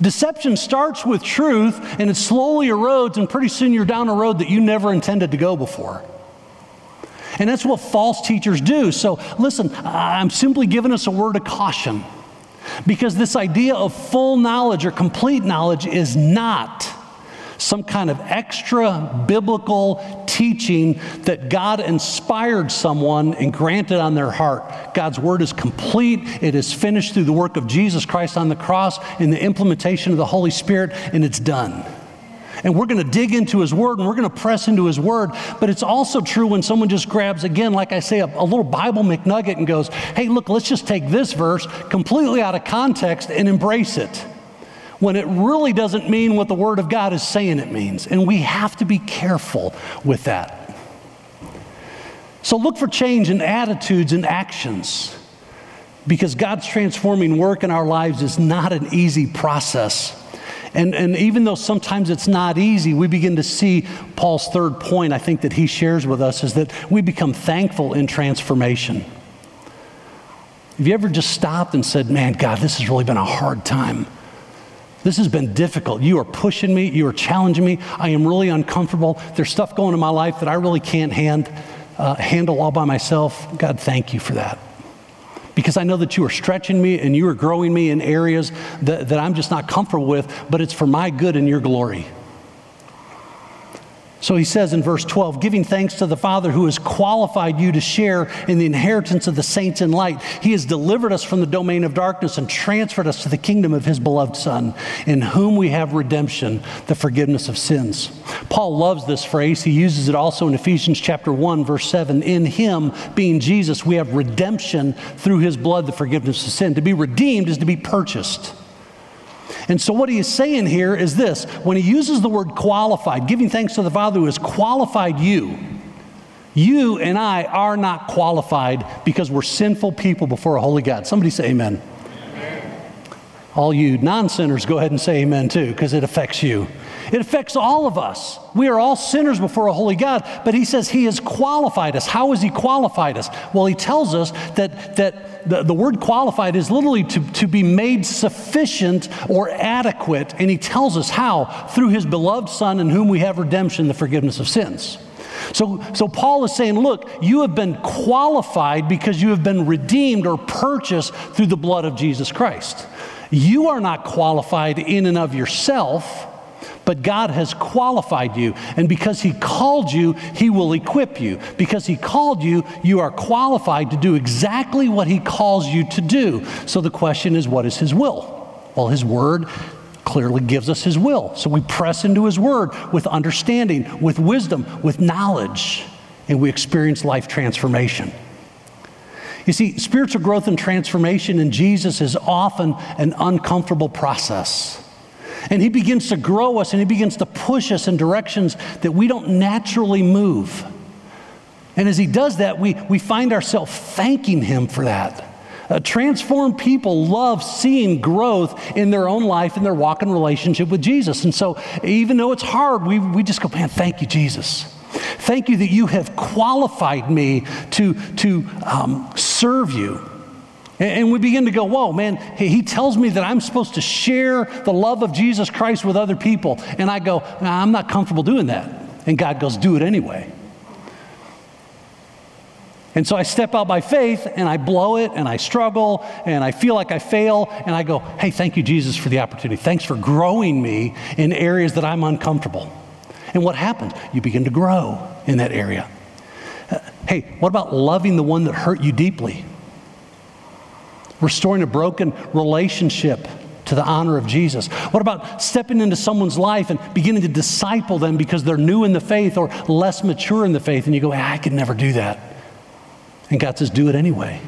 Deception 0.01 0.57
starts 0.57 1.05
with 1.05 1.23
truth 1.23 1.79
and 2.01 2.09
it 2.09 2.17
slowly 2.17 2.69
erodes, 2.69 3.17
and 3.17 3.29
pretty 3.29 3.49
soon 3.49 3.73
you're 3.73 3.85
down 3.85 4.09
a 4.09 4.15
road 4.15 4.39
that 4.39 4.49
you 4.49 4.61
never 4.61 4.93
intended 4.93 5.33
to 5.33 5.37
go 5.37 5.57
before. 5.57 6.03
And 7.41 7.49
that's 7.49 7.65
what 7.65 7.81
false 7.81 8.27
teachers 8.27 8.61
do. 8.61 8.93
So, 8.93 9.19
listen, 9.39 9.75
I'm 9.75 10.31
simply 10.31 10.67
giving 10.67 10.93
us 10.93 11.07
a 11.07 11.11
word 11.11 11.37
of 11.37 11.45
caution 11.45 12.05
because 12.87 13.17
this 13.17 13.35
idea 13.35 13.75
of 13.75 13.95
full 13.95 14.37
knowledge 14.37 14.85
or 14.85 14.91
complete 14.91 15.43
knowledge 15.43 15.87
is 15.87 16.15
not 16.15 16.87
some 17.57 17.83
kind 17.83 18.11
of 18.11 18.21
extra 18.21 19.25
biblical 19.27 20.25
teaching 20.27 21.01
that 21.23 21.49
God 21.49 21.81
inspired 21.81 22.71
someone 22.71 23.35
and 23.35 23.53
granted 23.53 24.01
on 24.01 24.15
their 24.15 24.31
heart. 24.31 24.95
God's 24.95 25.19
word 25.19 25.43
is 25.43 25.53
complete, 25.53 26.21
it 26.43 26.55
is 26.55 26.73
finished 26.73 27.15
through 27.15 27.25
the 27.25 27.33
work 27.33 27.57
of 27.57 27.67
Jesus 27.67 28.05
Christ 28.05 28.37
on 28.37 28.49
the 28.49 28.57
cross 28.57 28.99
and 29.19 29.33
the 29.33 29.43
implementation 29.43 30.13
of 30.13 30.19
the 30.19 30.27
Holy 30.27 30.51
Spirit, 30.51 30.93
and 30.93 31.25
it's 31.25 31.39
done 31.39 31.85
and 32.63 32.75
we're 32.75 32.87
going 32.87 33.03
to 33.03 33.11
dig 33.11 33.35
into 33.35 33.61
His 33.61 33.73
Word 33.73 33.99
and 33.99 34.07
we're 34.07 34.15
going 34.15 34.29
to 34.29 34.35
press 34.35 34.69
into 34.69 34.87
His 34.87 35.01
Word. 35.01 35.31
But 35.59 35.71
it's 35.71 35.83
also 35.83 36.21
true 36.21 36.47
when 36.47 36.63
someone 36.63 36.89
just 36.89 37.09
grabs, 37.09 37.45
again, 37.45 37.73
like 37.73 37.93
I 37.93 38.01
say, 38.01 38.21
a, 38.21 38.27
a 38.27 38.45
little 38.45 38.65
Bible 38.65 39.03
McNugget 39.03 39.57
and 39.57 39.67
goes, 39.67 39.89
hey, 39.89 40.29
look, 40.29 40.49
let's 40.49 40.69
just 40.69 40.87
take 40.87 41.09
this 41.09 41.33
verse 41.33 41.67
completely 41.89 42.43
out 42.43 42.55
of 42.55 42.65
context 42.65 43.31
and 43.31 43.49
embrace 43.49 43.97
it. 43.97 44.17
When 44.99 45.17
it 45.17 45.27
really 45.27 45.73
doesn't 45.73 46.11
mean 46.11 46.37
what 46.37 46.49
the 46.49 46.55
Word 46.55 46.79
of 46.79 46.91
God 46.91 47.13
is 47.13 47.27
saying 47.27 47.59
it 47.59 47.73
means. 47.73 48.07
And 48.07 48.27
we 48.27 48.39
have 48.39 48.77
to 48.77 48.85
be 48.85 48.99
careful 48.99 49.75
with 50.05 50.25
that. 50.25 50.77
So 52.43 52.57
look 52.57 52.77
for 52.77 52.87
change 52.87 53.31
in 53.31 53.41
attitudes 53.41 54.13
and 54.13 54.27
actions 54.27 55.17
because 56.07 56.35
God's 56.35 56.67
transforming 56.67 57.37
work 57.39 57.63
in 57.63 57.71
our 57.71 57.87
lives 57.87 58.23
is 58.23 58.39
not 58.39 58.73
an 58.73 58.93
easy 58.93 59.27
process. 59.27 60.20
And, 60.73 60.95
and 60.95 61.17
even 61.17 61.45
though 61.45 61.57
sometimes 61.57 62.11
it's 62.11 62.29
not 62.29 62.57
easy, 62.57 62.95
we 62.95 63.09
begin 63.09 63.37
to 63.37 63.43
see 63.43 63.87
Paul's 64.15 64.49
third 64.49 64.79
point, 64.79 65.13
I 65.13 65.19
think, 65.19 65.41
that 65.41 65.53
he 65.53 65.67
shares 65.67 66.07
with 66.07 66.23
us 66.23 66.45
is 66.45 66.55
that 66.55 66.73
we 66.91 67.01
become 67.01 67.33
thankful 67.33 67.93
in 67.95 68.07
transformation. 68.07 69.05
Have 70.79 70.87
you 70.87 70.95
ever 70.95 71.09
just 71.09 71.31
stopped 71.31 71.75
and 71.75 71.85
said, 71.85 72.09
Man, 72.09 72.35
God, 72.35 72.59
this 72.59 72.79
has 72.79 72.89
really 72.89 73.05
been 73.05 73.17
a 73.17 73.25
hard 73.25 73.65
time? 73.65 74.07
This 75.03 75.17
has 75.17 75.29
been 75.29 75.55
difficult. 75.55 76.03
You 76.03 76.19
are 76.19 76.25
pushing 76.25 76.75
me, 76.75 76.89
you 76.89 77.07
are 77.07 77.13
challenging 77.13 77.65
me. 77.65 77.79
I 77.99 78.11
am 78.11 78.27
really 78.27 78.49
uncomfortable. 78.49 79.21
There's 79.35 79.51
stuff 79.51 79.75
going 79.75 79.95
in 79.95 80.01
my 80.01 80.11
life 80.11 80.41
that 80.41 80.49
I 80.49 80.55
really 80.55 80.81
can't 80.81 81.13
hand, 81.13 81.51
uh, 81.99 82.15
handle 82.15 82.61
all 82.61 82.71
by 82.71 82.85
myself. 82.85 83.59
God, 83.59 83.81
thank 83.81 84.15
you 84.15 84.21
for 84.21 84.35
that 84.35 84.59
because 85.55 85.77
I 85.77 85.85
know 85.85 85.97
that 85.99 86.17
you 86.17 86.25
are 86.25 86.31
stretching 86.31 86.81
me 86.81 86.99
and 86.99 87.15
you 87.17 87.29
are 87.29 87.35
growing 87.35 87.73
me 87.73 87.91
in 87.91 88.01
areas 88.01 88.53
that, 88.83 89.09
that 89.09 89.19
I'm 89.19 89.35
just 89.35 89.51
not 89.51 89.69
comfortable 89.69 90.07
with, 90.07 90.47
but 90.51 90.61
it's 90.61 90.73
for 90.73 90.87
my 90.87 91.11
good 91.11 91.37
and 91.37 91.49
your 91.49 91.61
glory. 91.61 92.07
So 94.21 94.37
he 94.37 94.45
says 94.45 94.73
in 94.73 94.83
verse 94.83 95.05
12, 95.05 95.41
giving 95.41 95.65
thanks 95.65 95.95
to 95.95 96.07
the 96.07 96.17
Father 96.17 96.51
who 96.51 96.67
has 96.67 96.79
qualified 96.79 97.59
you 97.59 97.73
to 97.73 97.81
share 97.81 98.31
in 98.49 98.59
the 98.59 98.67
inheritance 98.67 99.27
of 99.27 99.35
the 99.35 99.43
saints 99.43 99.81
in 99.81 99.93
light. 99.93 100.23
He 100.43 100.53
has 100.53 100.67
delivered 100.67 101.13
us 101.13 101.25
from 101.25 101.41
the 101.41 101.47
domain 101.47 101.85
of 101.85 101.95
darkness 101.95 102.37
and 102.37 102.49
transferred 102.49 103.07
us 103.07 103.23
to 103.23 103.29
the 103.31 103.39
kingdom 103.39 103.73
of 103.73 103.85
his 103.85 103.99
beloved 103.99 104.37
Son, 104.37 104.75
in 105.07 105.23
whom 105.23 105.57
we 105.57 105.71
have 105.71 105.95
redemption, 105.95 106.63
the 106.87 106.95
forgiveness 106.95 107.49
of 107.49 107.57
sins. 107.57 108.11
Paul 108.51 108.77
loves 108.77 109.07
this 109.07 109.25
phrase. 109.25 109.63
He 109.63 109.71
uses 109.71 110.09
it 110.09 110.15
also 110.15 110.47
in 110.49 110.55
Ephesians 110.55 111.01
chapter 111.01 111.33
1, 111.33 111.65
verse 111.65 111.89
7. 111.89 112.23
In 112.23 112.45
him, 112.45 112.93
being 113.15 113.41
Jesus, 113.41 113.87
we 113.87 113.95
have 113.95 114.15
redemption 114.15 114.93
through 114.93 115.39
his 115.39 115.57
blood, 115.57 115.87
the 115.87 115.93
forgiveness 115.93 116.47
of 116.47 116.53
sin. 116.53 116.75
To 116.75 116.83
be 116.83 116.93
redeemed 116.93 117.49
is 117.49 117.59
to 117.59 117.65
be 117.65 117.77
purchased. 117.77 118.55
And 119.71 119.81
so, 119.81 119.93
what 119.93 120.09
he 120.09 120.19
is 120.19 120.27
saying 120.27 120.67
here 120.67 120.97
is 120.97 121.15
this 121.15 121.45
when 121.63 121.77
he 121.77 121.89
uses 121.89 122.21
the 122.21 122.29
word 122.29 122.57
qualified, 122.57 123.29
giving 123.29 123.49
thanks 123.49 123.77
to 123.77 123.83
the 123.83 123.91
Father 123.91 124.19
who 124.19 124.27
has 124.27 124.37
qualified 124.37 125.21
you, 125.21 125.57
you 126.55 126.99
and 126.99 127.17
I 127.17 127.45
are 127.45 127.77
not 127.77 128.09
qualified 128.09 128.85
because 129.05 129.31
we're 129.31 129.43
sinful 129.43 129.93
people 129.93 130.27
before 130.27 130.57
a 130.57 130.61
holy 130.61 130.83
God. 130.83 131.07
Somebody 131.07 131.31
say 131.31 131.51
amen. 131.51 131.81
amen. 132.33 132.83
All 133.55 133.73
you 133.73 133.97
non 133.99 134.29
sinners, 134.29 134.67
go 134.67 134.79
ahead 134.79 134.91
and 134.91 135.01
say 135.01 135.23
amen 135.23 135.49
too, 135.49 135.69
because 135.69 135.93
it 135.93 136.03
affects 136.03 136.43
you. 136.43 136.67
It 137.13 137.21
affects 137.21 137.57
all 137.57 137.87
of 137.87 137.99
us. 137.99 138.39
We 138.55 138.69
are 138.69 138.79
all 138.79 138.97
sinners 138.97 139.41
before 139.41 139.67
a 139.67 139.73
holy 139.73 139.97
God, 139.97 140.25
but 140.45 140.55
he 140.55 140.65
says 140.65 140.89
he 140.89 141.05
has 141.05 141.19
qualified 141.19 141.97
us. 141.97 142.07
How 142.07 142.31
has 142.31 142.41
he 142.41 142.51
qualified 142.51 143.19
us? 143.19 143.29
Well, 143.53 143.67
he 143.67 143.75
tells 143.75 144.15
us 144.15 144.31
that, 144.55 144.97
that 144.97 145.49
the, 145.49 145.63
the 145.63 145.75
word 145.75 146.01
qualified 146.01 146.55
is 146.55 146.71
literally 146.71 147.05
to, 147.05 147.33
to 147.33 147.47
be 147.49 147.63
made 147.63 148.07
sufficient 148.07 149.09
or 149.29 149.51
adequate, 149.51 150.35
and 150.39 150.51
he 150.51 150.59
tells 150.59 150.97
us 150.97 151.11
how 151.11 151.47
through 151.75 151.89
his 151.89 152.07
beloved 152.07 152.49
Son, 152.49 152.79
in 152.79 152.91
whom 152.91 153.09
we 153.09 153.21
have 153.21 153.39
redemption, 153.39 153.89
the 153.89 153.95
forgiveness 153.95 154.39
of 154.39 154.49
sins. 154.49 154.99
So, 155.53 155.83
so 155.95 156.07
Paul 156.07 156.45
is 156.45 156.55
saying, 156.55 156.79
look, 156.79 157.09
you 157.23 157.41
have 157.43 157.55
been 157.55 157.77
qualified 157.77 158.89
because 158.89 159.21
you 159.21 159.31
have 159.31 159.43
been 159.43 159.67
redeemed 159.67 160.27
or 160.27 160.39
purchased 160.39 161.13
through 161.15 161.47
the 161.47 161.57
blood 161.57 161.85
of 161.85 161.97
Jesus 161.97 162.31
Christ. 162.31 162.87
You 163.31 163.69
are 163.69 163.81
not 163.81 164.05
qualified 164.05 164.79
in 164.79 165.07
and 165.07 165.17
of 165.17 165.35
yourself 165.35 166.27
but 166.91 167.03
God 167.03 167.31
has 167.31 167.55
qualified 167.55 168.37
you. 168.37 168.53
And 168.77 168.89
because 168.89 169.23
He 169.23 169.33
called 169.33 169.93
you, 169.93 170.15
He 170.15 170.51
will 170.51 170.73
equip 170.73 171.21
you. 171.21 171.39
Because 171.57 171.87
He 171.87 171.97
called 171.97 172.43
you, 172.43 172.65
you 172.83 172.99
are 172.99 173.13
qualified 173.13 173.93
to 173.93 173.97
do 173.97 174.17
exactly 174.17 174.89
what 174.89 175.07
He 175.07 175.21
calls 175.21 175.69
you 175.69 175.89
to 175.91 176.01
do. 176.01 176.45
So 176.67 176.81
the 176.81 176.91
question 176.91 177.37
is, 177.37 177.47
what 177.47 177.65
is 177.65 177.77
His 177.77 177.95
will? 177.95 178.61
Well, 178.75 178.89
His 178.89 179.05
Word 179.05 179.47
clearly 180.05 180.41
gives 180.41 180.69
us 180.69 180.83
His 180.83 180.99
will. 180.99 181.33
So 181.37 181.49
we 181.49 181.61
press 181.61 182.05
into 182.05 182.25
His 182.25 182.41
Word 182.41 182.71
with 182.93 183.07
understanding, 183.07 184.01
with 184.01 184.19
wisdom, 184.19 184.67
with 184.83 184.99
knowledge, 184.99 185.85
and 186.27 186.41
we 186.41 186.49
experience 186.49 187.05
life 187.05 187.29
transformation. 187.29 188.11
You 189.47 189.53
see, 189.53 189.79
spiritual 189.79 190.23
growth 190.23 190.49
and 190.49 190.59
transformation 190.59 191.39
in 191.39 191.53
Jesus 191.53 192.01
is 192.01 192.17
often 192.17 192.75
an 192.99 193.15
uncomfortable 193.17 193.89
process. 193.89 194.85
And 195.49 195.63
He 195.63 195.69
begins 195.69 196.09
to 196.09 196.17
grow 196.17 196.59
us 196.59 196.73
and 196.73 196.81
He 196.81 196.87
begins 196.87 197.17
to 197.19 197.27
push 197.27 197.73
us 197.73 197.89
in 197.89 197.97
directions 197.97 198.57
that 198.83 198.93
we 198.93 199.07
don't 199.07 199.39
naturally 199.39 200.03
move. 200.03 200.65
And 201.77 201.89
as 201.89 201.97
He 201.97 202.07
does 202.07 202.39
that, 202.39 202.59
we, 202.59 202.75
we 202.89 202.99
find 202.99 203.33
ourselves 203.33 203.73
thanking 203.73 204.43
Him 204.43 204.67
for 204.67 204.85
that. 204.85 205.27
Uh, 205.71 205.79
transformed 205.79 206.59
people 206.59 207.07
love 207.07 207.45
seeing 207.45 208.01
growth 208.01 208.77
in 208.77 208.91
their 208.91 209.09
own 209.09 209.23
life 209.25 209.57
and 209.57 209.65
their 209.65 209.73
walk 209.73 210.03
in 210.03 210.11
relationship 210.11 210.69
with 210.69 210.83
Jesus. 210.83 211.23
And 211.23 211.33
so, 211.33 211.57
even 211.85 212.17
though 212.17 212.33
it's 212.33 212.43
hard, 212.43 212.85
we, 212.85 212.99
we 212.99 213.23
just 213.23 213.41
go, 213.41 213.49
man, 213.49 213.69
thank 213.69 214.01
you, 214.01 214.07
Jesus. 214.09 214.65
Thank 214.93 215.49
you 215.49 215.59
that 215.59 215.71
you 215.71 215.87
have 215.87 216.17
qualified 216.17 217.09
me 217.09 217.45
to, 217.73 217.95
to 218.17 218.45
um, 218.67 219.13
serve 219.15 219.71
you. 219.71 220.10
And 220.81 221.13
we 221.13 221.19
begin 221.19 221.45
to 221.45 221.51
go, 221.51 221.65
whoa, 221.65 221.93
man, 221.93 222.17
he 222.37 222.63
tells 222.63 222.97
me 222.97 223.11
that 223.11 223.23
I'm 223.23 223.43
supposed 223.43 223.75
to 223.75 223.83
share 223.83 224.45
the 224.65 224.73
love 224.73 225.03
of 225.03 225.13
Jesus 225.13 225.51
Christ 225.51 225.85
with 225.85 225.95
other 225.95 226.17
people. 226.17 226.59
And 226.79 226.91
I 226.91 227.01
go, 227.01 227.19
nah, 227.43 227.63
I'm 227.63 227.71
not 227.71 227.91
comfortable 227.91 228.23
doing 228.23 228.47
that. 228.47 228.81
And 229.07 229.19
God 229.19 229.41
goes, 229.41 229.59
do 229.59 229.77
it 229.77 229.83
anyway. 229.83 230.33
And 232.95 233.07
so 233.07 233.15
I 233.15 233.23
step 233.23 233.55
out 233.55 233.69
by 233.69 233.83
faith 233.83 234.27
and 234.35 234.49
I 234.49 234.57
blow 234.57 234.97
it 234.97 235.13
and 235.15 235.29
I 235.29 235.37
struggle 235.37 236.05
and 236.25 236.43
I 236.43 236.51
feel 236.51 236.75
like 236.75 236.91
I 236.91 236.99
fail 236.99 237.49
and 237.67 237.75
I 237.75 237.83
go, 237.83 237.99
hey, 237.99 238.31
thank 238.31 238.57
you, 238.57 238.63
Jesus, 238.63 238.97
for 238.97 239.11
the 239.11 239.21
opportunity. 239.21 239.63
Thanks 239.63 239.85
for 239.85 239.97
growing 239.97 240.61
me 240.61 240.97
in 241.19 241.33
areas 241.33 241.75
that 241.75 241.85
I'm 241.85 242.03
uncomfortable. 242.03 242.73
And 243.35 243.45
what 243.45 243.55
happens? 243.55 243.93
You 244.13 244.23
begin 244.23 244.45
to 244.45 244.51
grow 244.51 245.07
in 245.27 245.39
that 245.39 245.53
area. 245.53 245.89
Uh, 246.71 246.79
hey, 247.07 247.37
what 247.39 247.49
about 247.49 247.73
loving 247.75 248.17
the 248.17 248.23
one 248.23 248.45
that 248.45 248.55
hurt 248.55 248.81
you 248.81 248.93
deeply? 248.93 249.45
Restoring 251.21 251.63
a 251.63 251.67
broken 251.67 252.13
relationship 252.33 253.27
to 253.67 253.75
the 253.75 253.85
honor 253.85 254.17
of 254.17 254.27
Jesus? 254.27 254.69
What 254.69 255.01
about 255.01 255.43
stepping 255.43 255.81
into 255.81 255.97
someone's 255.97 256.39
life 256.39 256.71
and 256.71 256.79
beginning 256.95 257.23
to 257.23 257.29
disciple 257.29 257.99
them 257.99 258.17
because 258.17 258.45
they're 258.45 258.57
new 258.57 258.85
in 258.85 258.93
the 258.93 259.01
faith 259.01 259.37
or 259.37 259.49
less 259.69 260.05
mature 260.05 260.45
in 260.45 260.53
the 260.53 260.61
faith? 260.61 260.87
And 260.87 260.95
you 260.95 261.01
go, 261.01 261.13
ah, 261.13 261.33
I 261.33 261.39
could 261.39 261.53
never 261.53 261.75
do 261.75 261.93
that. 261.95 262.19
And 263.31 263.39
God 263.39 263.59
says, 263.59 263.71
do 263.71 263.89
it 263.89 263.95
anyway 263.95 264.41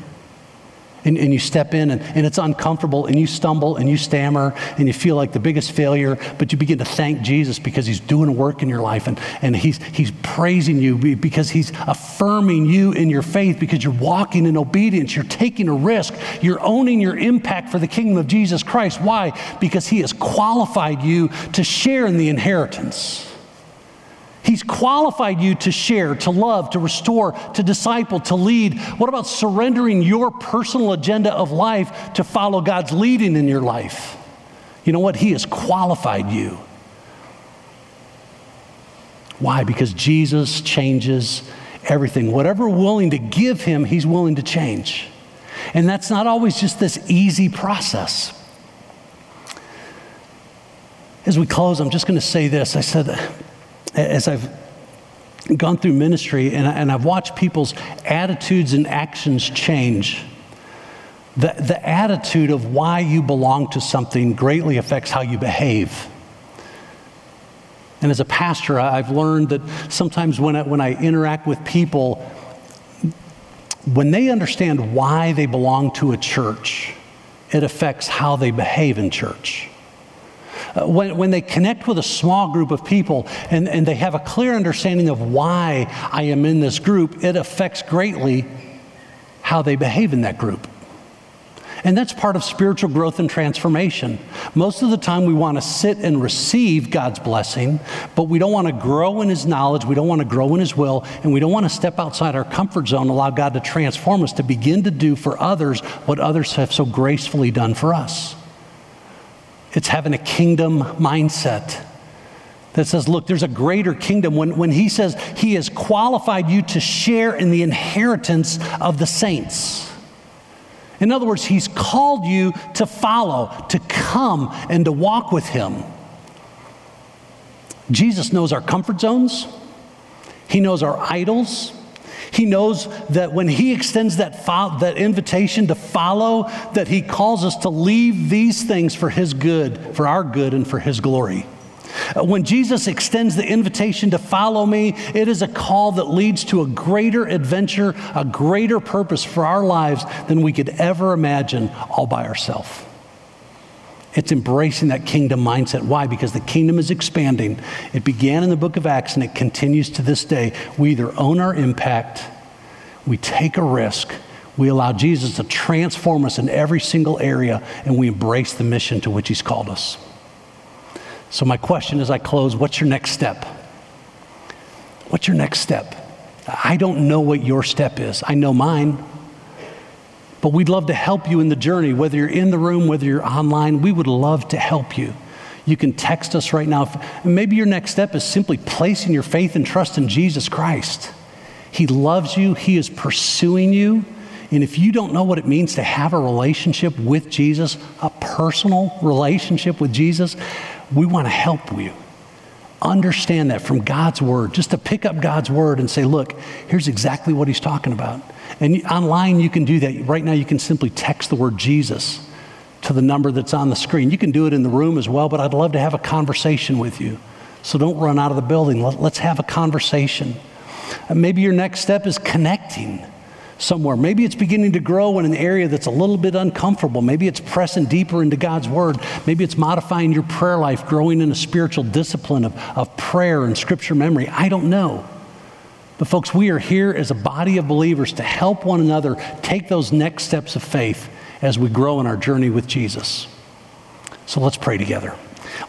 and, 1.05 1.19
and 1.19 1.33
you 1.33 1.39
step 1.39 1.75
in 1.75 1.91
and, 1.91 2.03
and 2.03 2.27
it's 2.27 2.39
uncomfortable 2.39 3.07
and 3.07 3.19
you 3.19 3.27
stumble 3.27 3.77
and 3.77 3.89
you 3.89 3.97
stammer 3.97 4.55
and 4.79 4.87
you 4.87 4.93
feel 4.93 5.17
like 5.17 5.33
the 5.33 5.41
biggest 5.41 5.73
failure, 5.73 6.19
but 6.39 6.53
you 6.53 6.59
begin 6.59 6.79
to 6.79 6.85
thank 6.85 7.23
Jesus 7.23 7.59
because 7.59 7.87
he's 7.87 8.01
doing 8.01 8.37
work 8.37 8.63
in 8.63 8.69
your 8.69 8.81
life 8.81 9.07
and, 9.07 9.21
and 9.41 9.57
he's, 9.57 9.83
he's 9.83 10.11
praising 10.23 10.79
you 10.79 10.97
because 11.17 11.51
he's 11.51 11.73
affirming 11.87 12.67
you 12.67 12.93
in 12.93 13.11
your 13.11 13.23
faith 13.23 13.59
because 13.59 13.83
you're 13.83 13.93
walking 13.93 14.47
in 14.47 14.57
obedience. 14.57 15.15
You're 15.15 15.25
taking 15.25 15.69
a 15.69 15.75
risk. 15.75 16.15
You're 16.41 16.61
owning 16.61 17.01
your 17.01 17.17
impact 17.17 17.71
for 17.71 17.79
the 17.79 17.87
kingdom 17.89 18.17
of 18.17 18.27
Jesus 18.27 18.63
Christ. 18.63 19.01
Why? 19.01 19.39
Because 19.61 19.87
he 19.87 20.01
has 20.01 20.13
qualified 20.13 21.03
you 21.03 21.31
to 21.53 21.65
share 21.65 22.07
in 22.07 22.17
the 22.17 22.29
inheritance. 22.29 23.32
He's 24.43 24.63
qualified 24.63 25.41
you 25.41 25.55
to 25.57 25.71
share, 25.71 26.15
to 26.17 26.31
love, 26.31 26.71
to 26.71 26.79
restore, 26.79 27.33
to 27.55 27.63
disciple, 27.63 28.21
to 28.21 28.35
lead. 28.35 28.79
What 28.99 29.09
about 29.09 29.27
surrendering 29.27 30.03
your 30.03 30.31
personal 30.31 30.93
agenda 30.93 31.33
of 31.33 31.53
life 31.53 32.15
to 32.15 32.25
follow 32.25 32.61
God's 32.61 32.93
leading 32.93 33.37
in 33.37 33.47
your 33.47 33.61
life? 33.61 34.17
You 34.85 34.93
know 34.93 35.01
what? 35.01 35.17
He 35.17 35.33
has 35.33 35.47
qualified 35.47 36.31
you. 36.31 36.59
Why? 39.39 39.65
Because 39.65 39.93
Jesus 39.93 40.61
changes 40.61 41.49
everything. 41.85 42.33
Whatever 42.33 42.69
we're 42.69 42.77
willing 42.77 43.11
to 43.11 43.19
give 43.19 43.63
Him, 43.63 43.85
He's 43.85 44.07
willing 44.07 44.37
to 44.37 44.43
change. 44.43 45.09
And 45.75 45.89
that's 45.89 46.11
not 46.11 46.27
always 46.27 46.61
just 46.61 46.81
this 46.81 46.99
easy 47.09 47.49
process. 47.49 48.39
As 51.25 51.39
we 51.39 51.47
close, 51.47 51.81
I'm 51.81 51.91
just 51.91 52.07
going 52.07 52.19
to 52.19 52.27
say 52.27 52.49
this. 52.49 52.75
I 52.75 52.81
said, 52.81 53.07
as 53.95 54.29
I've 54.29 54.49
gone 55.57 55.77
through 55.77 55.95
ministry 55.95 56.55
and, 56.55 56.67
and 56.67 56.91
I've 56.91 57.05
watched 57.05 57.37
people's 57.37 57.75
attitudes 58.05 58.73
and 58.73 58.87
actions 58.87 59.49
change, 59.49 60.23
the, 61.37 61.55
the 61.59 61.89
attitude 61.89 62.51
of 62.51 62.67
why 62.73 63.01
you 63.01 63.23
belong 63.23 63.71
to 63.71 63.81
something 63.81 64.35
greatly 64.35 64.77
affects 64.77 65.11
how 65.11 65.23
you 65.23 65.39
behave. 65.39 66.07
And 68.01 68.11
as 68.11 68.21
a 68.21 68.25
pastor, 68.25 68.81
I've 68.81 69.11
learned 69.11 69.51
that 69.51 69.63
sometimes 69.89 70.41
when 70.41 70.57
I, 70.57 70.63
when 70.63 70.81
I 70.81 71.01
interact 71.01 71.47
with 71.47 71.65
people, 71.65 72.17
when 73.93 74.11
they 74.11 74.29
understand 74.29 74.95
why 74.95 75.33
they 75.33 75.47
belong 75.47 75.93
to 75.95 76.13
a 76.13 76.17
church, 76.17 76.95
it 77.53 77.63
affects 77.63 78.09
how 78.09 78.37
they 78.37 78.51
behave 78.51 78.99
in 78.99 79.11
church. 79.11 79.69
Uh, 80.75 80.87
when, 80.87 81.17
when 81.17 81.31
they 81.31 81.41
connect 81.41 81.87
with 81.87 81.99
a 81.99 82.03
small 82.03 82.53
group 82.53 82.71
of 82.71 82.85
people 82.85 83.27
and, 83.51 83.69
and 83.69 83.87
they 83.87 83.95
have 83.95 84.15
a 84.15 84.21
clear 84.21 84.55
understanding 84.55 85.09
of 85.09 85.21
why 85.21 85.87
I 86.13 86.25
am 86.25 86.45
in 86.45 86.61
this 86.61 86.79
group, 86.79 87.23
it 87.25 87.37
affects 87.37 87.83
greatly 87.83 88.47
how 89.43 89.63
they 89.63 89.77
behave 89.77 90.13
in 90.13 90.23
that 90.23 90.39
group. 90.39 90.67
And 91.85 91.99
that's 91.99 92.13
part 92.13 92.37
of 92.37 92.45
spiritual 92.45 92.91
growth 92.91 93.19
and 93.19 93.29
transformation. 93.29 94.19
Most 94.55 94.83
of 94.83 94.91
the 94.91 94.97
time, 94.97 95.25
we 95.25 95.35
want 95.35 95.59
to 95.59 95.63
sit 95.63 95.99
and 95.99 96.23
receive 96.23 96.91
God's 96.91 97.19
blessing, 97.19 97.81
but 98.15 98.25
we 98.25 98.39
don't 98.39 98.53
want 98.53 98.69
to 98.69 98.73
grow 98.73 99.21
in 99.21 99.29
His 99.29 99.47
knowledge, 99.47 99.85
we 99.85 99.97
don't 99.97 100.07
want 100.07 100.21
to 100.21 100.25
grow 100.25 100.55
in 100.55 100.61
His 100.61 100.77
will, 100.77 101.05
and 101.25 101.33
we 101.33 101.41
don't 101.41 101.51
want 101.51 101.65
to 101.65 101.71
step 101.71 101.99
outside 101.99 102.37
our 102.37 102.45
comfort 102.45 102.87
zone, 102.87 103.09
allow 103.09 103.31
God 103.31 103.55
to 103.55 103.61
transform 103.61 104.23
us 104.23 104.33
to 104.35 104.45
begin 104.45 104.85
to 104.85 104.93
do 104.93 105.17
for 105.17 105.41
others 105.41 105.81
what 106.07 106.21
others 106.21 106.53
have 106.55 106.73
so 106.73 106.85
gracefully 106.85 107.51
done 107.51 107.75
for 107.75 107.95
us. 107.95 108.37
It's 109.73 109.89
having 109.89 110.15
a 110.15 110.19
kingdom 110.19 110.81
mindset 110.81 111.83
that 112.75 112.87
says, 112.87 113.09
look, 113.09 113.27
there's 113.27 113.43
a 113.43 113.49
greater 113.49 113.95
kingdom. 113.95 114.35
When, 114.35 114.57
when 114.57 114.71
he 114.71 114.89
says 114.89 115.15
he 115.37 115.55
has 115.55 115.69
qualified 115.69 116.49
you 116.49 116.63
to 116.63 116.81
share 116.81 117.35
in 117.35 117.51
the 117.51 117.63
inheritance 117.63 118.59
of 118.81 118.99
the 118.99 119.07
saints. 119.07 119.91
In 121.01 121.11
other 121.11 121.27
words, 121.27 121.45
he's 121.45 121.69
called 121.69 122.25
you 122.25 122.53
to 122.75 122.87
follow, 122.87 123.67
to 123.71 123.79
come, 123.89 124.51
and 124.71 124.85
to 124.85 124.93
walk 124.93 125.33
with 125.33 125.45
him. 125.45 125.83
Jesus 127.91 128.33
knows 128.33 128.53
our 128.53 128.61
comfort 128.61 129.01
zones, 129.01 129.47
he 130.49 130.61
knows 130.61 130.83
our 130.83 130.97
idols. 130.99 131.73
He 132.31 132.45
knows 132.45 132.89
that 133.09 133.33
when 133.33 133.49
He 133.49 133.73
extends 133.73 134.19
that, 134.19 134.45
fo- 134.45 134.79
that 134.79 134.97
invitation 134.97 135.67
to 135.69 135.75
follow, 135.75 136.49
that 136.75 136.89
He 136.89 137.03
calls 137.03 137.45
us 137.45 137.57
to 137.59 137.69
leave 137.69 138.31
these 138.31 138.63
things 138.63 138.95
for 138.95 139.11
His 139.11 139.35
good, 139.35 139.79
for 139.95 140.07
our 140.07 140.25
good, 140.25 140.55
and 140.55 140.67
for 140.67 140.79
His 140.79 141.01
glory. 141.01 141.47
Uh, 142.17 142.25
when 142.25 142.45
Jesus 142.45 142.87
extends 142.87 143.37
the 143.37 143.47
invitation 143.47 144.11
to 144.11 144.19
follow 144.19 144.65
me, 144.65 144.95
it 145.15 145.29
is 145.29 145.43
a 145.43 145.49
call 145.49 145.93
that 145.93 146.05
leads 146.05 146.45
to 146.45 146.63
a 146.63 146.67
greater 146.67 147.25
adventure, 147.25 147.95
a 148.15 148.25
greater 148.25 148.81
purpose 148.81 149.25
for 149.25 149.45
our 149.45 149.65
lives 149.65 150.05
than 150.29 150.43
we 150.43 150.53
could 150.53 150.71
ever 150.71 151.13
imagine 151.13 151.71
all 151.91 152.07
by 152.07 152.27
ourselves. 152.27 152.71
It's 154.15 154.31
embracing 154.31 154.89
that 154.89 155.07
kingdom 155.07 155.41
mindset. 155.41 155.83
Why? 155.83 156.07
Because 156.07 156.33
the 156.33 156.41
kingdom 156.41 156.79
is 156.79 156.91
expanding. 156.91 157.59
It 157.95 158.05
began 158.05 158.43
in 158.43 158.51
the 158.51 158.57
book 158.57 158.77
of 158.77 158.87
Acts 158.87 159.15
and 159.15 159.25
it 159.25 159.35
continues 159.35 159.89
to 159.91 160.03
this 160.03 160.25
day. 160.25 160.53
We 160.77 160.91
either 160.91 161.19
own 161.19 161.41
our 161.41 161.55
impact, 161.55 162.25
we 163.07 163.17
take 163.17 163.57
a 163.57 163.63
risk, 163.63 164.13
we 164.57 164.69
allow 164.69 164.93
Jesus 164.93 165.37
to 165.37 165.45
transform 165.45 166.25
us 166.27 166.39
in 166.39 166.49
every 166.51 166.81
single 166.81 167.19
area, 167.21 167.63
and 167.87 167.97
we 167.97 168.09
embrace 168.09 168.53
the 168.53 168.65
mission 168.65 169.01
to 169.03 169.11
which 169.11 169.29
He's 169.29 169.41
called 169.41 169.71
us. 169.71 169.97
So, 171.31 171.47
my 171.47 171.57
question 171.57 172.01
as 172.01 172.11
I 172.11 172.19
close 172.19 172.55
what's 172.55 172.79
your 172.79 172.91
next 172.91 173.13
step? 173.13 173.45
What's 175.09 175.27
your 175.27 175.37
next 175.37 175.61
step? 175.61 175.95
I 176.47 176.77
don't 176.77 177.09
know 177.09 177.21
what 177.21 177.43
your 177.43 177.63
step 177.63 177.99
is, 177.99 178.23
I 178.27 178.35
know 178.35 178.53
mine. 178.53 179.03
But 180.43 180.53
we'd 180.53 180.69
love 180.69 180.87
to 180.89 180.95
help 180.95 181.31
you 181.31 181.41
in 181.41 181.49
the 181.49 181.57
journey, 181.57 181.95
whether 181.95 182.19
you're 182.19 182.29
in 182.29 182.51
the 182.51 182.59
room, 182.59 182.89
whether 182.89 183.07
you're 183.07 183.25
online, 183.25 183.81
we 183.81 183.93
would 183.93 184.09
love 184.09 184.49
to 184.49 184.59
help 184.59 184.99
you. 184.99 185.15
You 185.65 185.77
can 185.77 185.93
text 185.93 186.35
us 186.35 186.53
right 186.53 186.67
now. 186.69 186.93
Maybe 187.25 187.57
your 187.57 187.67
next 187.67 187.93
step 187.93 188.15
is 188.15 188.25
simply 188.25 188.59
placing 188.59 189.13
your 189.13 189.23
faith 189.23 189.57
and 189.57 189.65
trust 189.65 189.97
in 189.97 190.09
Jesus 190.09 190.49
Christ. 190.49 191.13
He 191.71 191.87
loves 191.87 192.37
you, 192.37 192.55
He 192.55 192.77
is 192.77 192.91
pursuing 192.91 193.73
you. 193.73 194.05
And 194.51 194.63
if 194.63 194.79
you 194.79 194.93
don't 194.93 195.15
know 195.15 195.23
what 195.23 195.39
it 195.39 195.47
means 195.47 195.77
to 195.77 195.83
have 195.83 196.13
a 196.13 196.19
relationship 196.19 196.99
with 196.99 197.31
Jesus, 197.31 197.79
a 198.03 198.11
personal 198.11 198.93
relationship 199.01 199.81
with 199.81 199.93
Jesus, 199.93 200.37
we 200.95 201.07
want 201.07 201.27
to 201.27 201.31
help 201.31 201.73
you 201.73 201.95
understand 202.83 203.51
that 203.51 203.63
from 203.63 203.81
God's 203.81 204.21
word, 204.21 204.53
just 204.53 204.73
to 204.73 204.79
pick 204.79 205.07
up 205.07 205.21
God's 205.21 205.49
word 205.49 205.79
and 205.79 205.89
say, 205.89 206.05
look, 206.05 206.33
here's 206.69 206.89
exactly 206.89 207.33
what 207.33 207.49
he's 207.49 207.61
talking 207.61 207.93
about. 207.93 208.21
And 208.63 208.81
online, 208.85 209.41
you 209.41 209.51
can 209.51 209.65
do 209.65 209.81
that. 209.81 210.07
Right 210.07 210.23
now, 210.23 210.33
you 210.33 210.45
can 210.45 210.61
simply 210.61 210.89
text 210.89 211.31
the 211.31 211.35
word 211.35 211.59
Jesus 211.59 212.25
to 212.83 212.93
the 212.93 213.03
number 213.03 213.33
that's 213.33 213.55
on 213.55 213.71
the 213.71 213.77
screen. 213.77 214.13
You 214.13 214.19
can 214.19 214.31
do 214.31 214.47
it 214.47 214.53
in 214.53 214.63
the 214.63 214.69
room 214.69 214.99
as 214.99 215.09
well, 215.09 215.29
but 215.29 215.41
I'd 215.41 215.53
love 215.53 215.73
to 215.73 215.81
have 215.81 215.95
a 215.95 215.99
conversation 215.99 216.79
with 216.79 217.01
you. 217.01 217.19
So 217.63 217.77
don't 217.77 217.99
run 217.99 218.21
out 218.21 218.31
of 218.31 218.37
the 218.37 218.43
building. 218.43 218.81
Let's 218.81 219.19
have 219.19 219.41
a 219.41 219.43
conversation. 219.43 220.37
Uh, 221.09 221.15
maybe 221.15 221.43
your 221.43 221.53
next 221.53 221.81
step 221.81 222.07
is 222.07 222.19
connecting 222.19 223.05
somewhere. 223.59 223.97
Maybe 223.97 224.25
it's 224.25 224.37
beginning 224.37 224.73
to 224.73 224.81
grow 224.81 225.19
in 225.19 225.25
an 225.25 225.35
area 225.35 225.67
that's 225.67 225.87
a 225.87 225.91
little 225.91 226.17
bit 226.17 226.37
uncomfortable. 226.37 227.03
Maybe 227.03 227.27
it's 227.27 227.41
pressing 227.41 227.87
deeper 227.87 228.23
into 228.23 228.37
God's 228.37 228.69
Word. 228.69 228.97
Maybe 229.27 229.43
it's 229.43 229.57
modifying 229.57 230.13
your 230.13 230.23
prayer 230.23 230.59
life, 230.59 230.87
growing 230.87 231.21
in 231.21 231.33
a 231.33 231.37
spiritual 231.37 231.83
discipline 231.83 232.45
of, 232.45 232.57
of 232.77 232.97
prayer 232.97 233.45
and 233.45 233.59
scripture 233.59 233.97
memory. 233.97 234.29
I 234.29 234.49
don't 234.49 234.71
know. 234.71 235.05
But, 236.03 236.09
folks, 236.09 236.35
we 236.35 236.51
are 236.51 236.59
here 236.59 236.91
as 236.91 237.13
a 237.13 237.15
body 237.15 237.59
of 237.59 237.69
believers 237.69 238.15
to 238.15 238.25
help 238.25 238.65
one 238.65 238.81
another 238.81 239.15
take 239.41 239.69
those 239.69 239.93
next 239.93 240.25
steps 240.25 240.57
of 240.57 240.63
faith 240.65 241.09
as 241.41 241.61
we 241.61 241.69
grow 241.69 242.01
in 242.01 242.09
our 242.09 242.17
journey 242.17 242.51
with 242.51 242.67
Jesus. 242.67 243.29
So 244.27 244.41
let's 244.41 244.57
pray 244.57 244.79
together. 244.79 245.17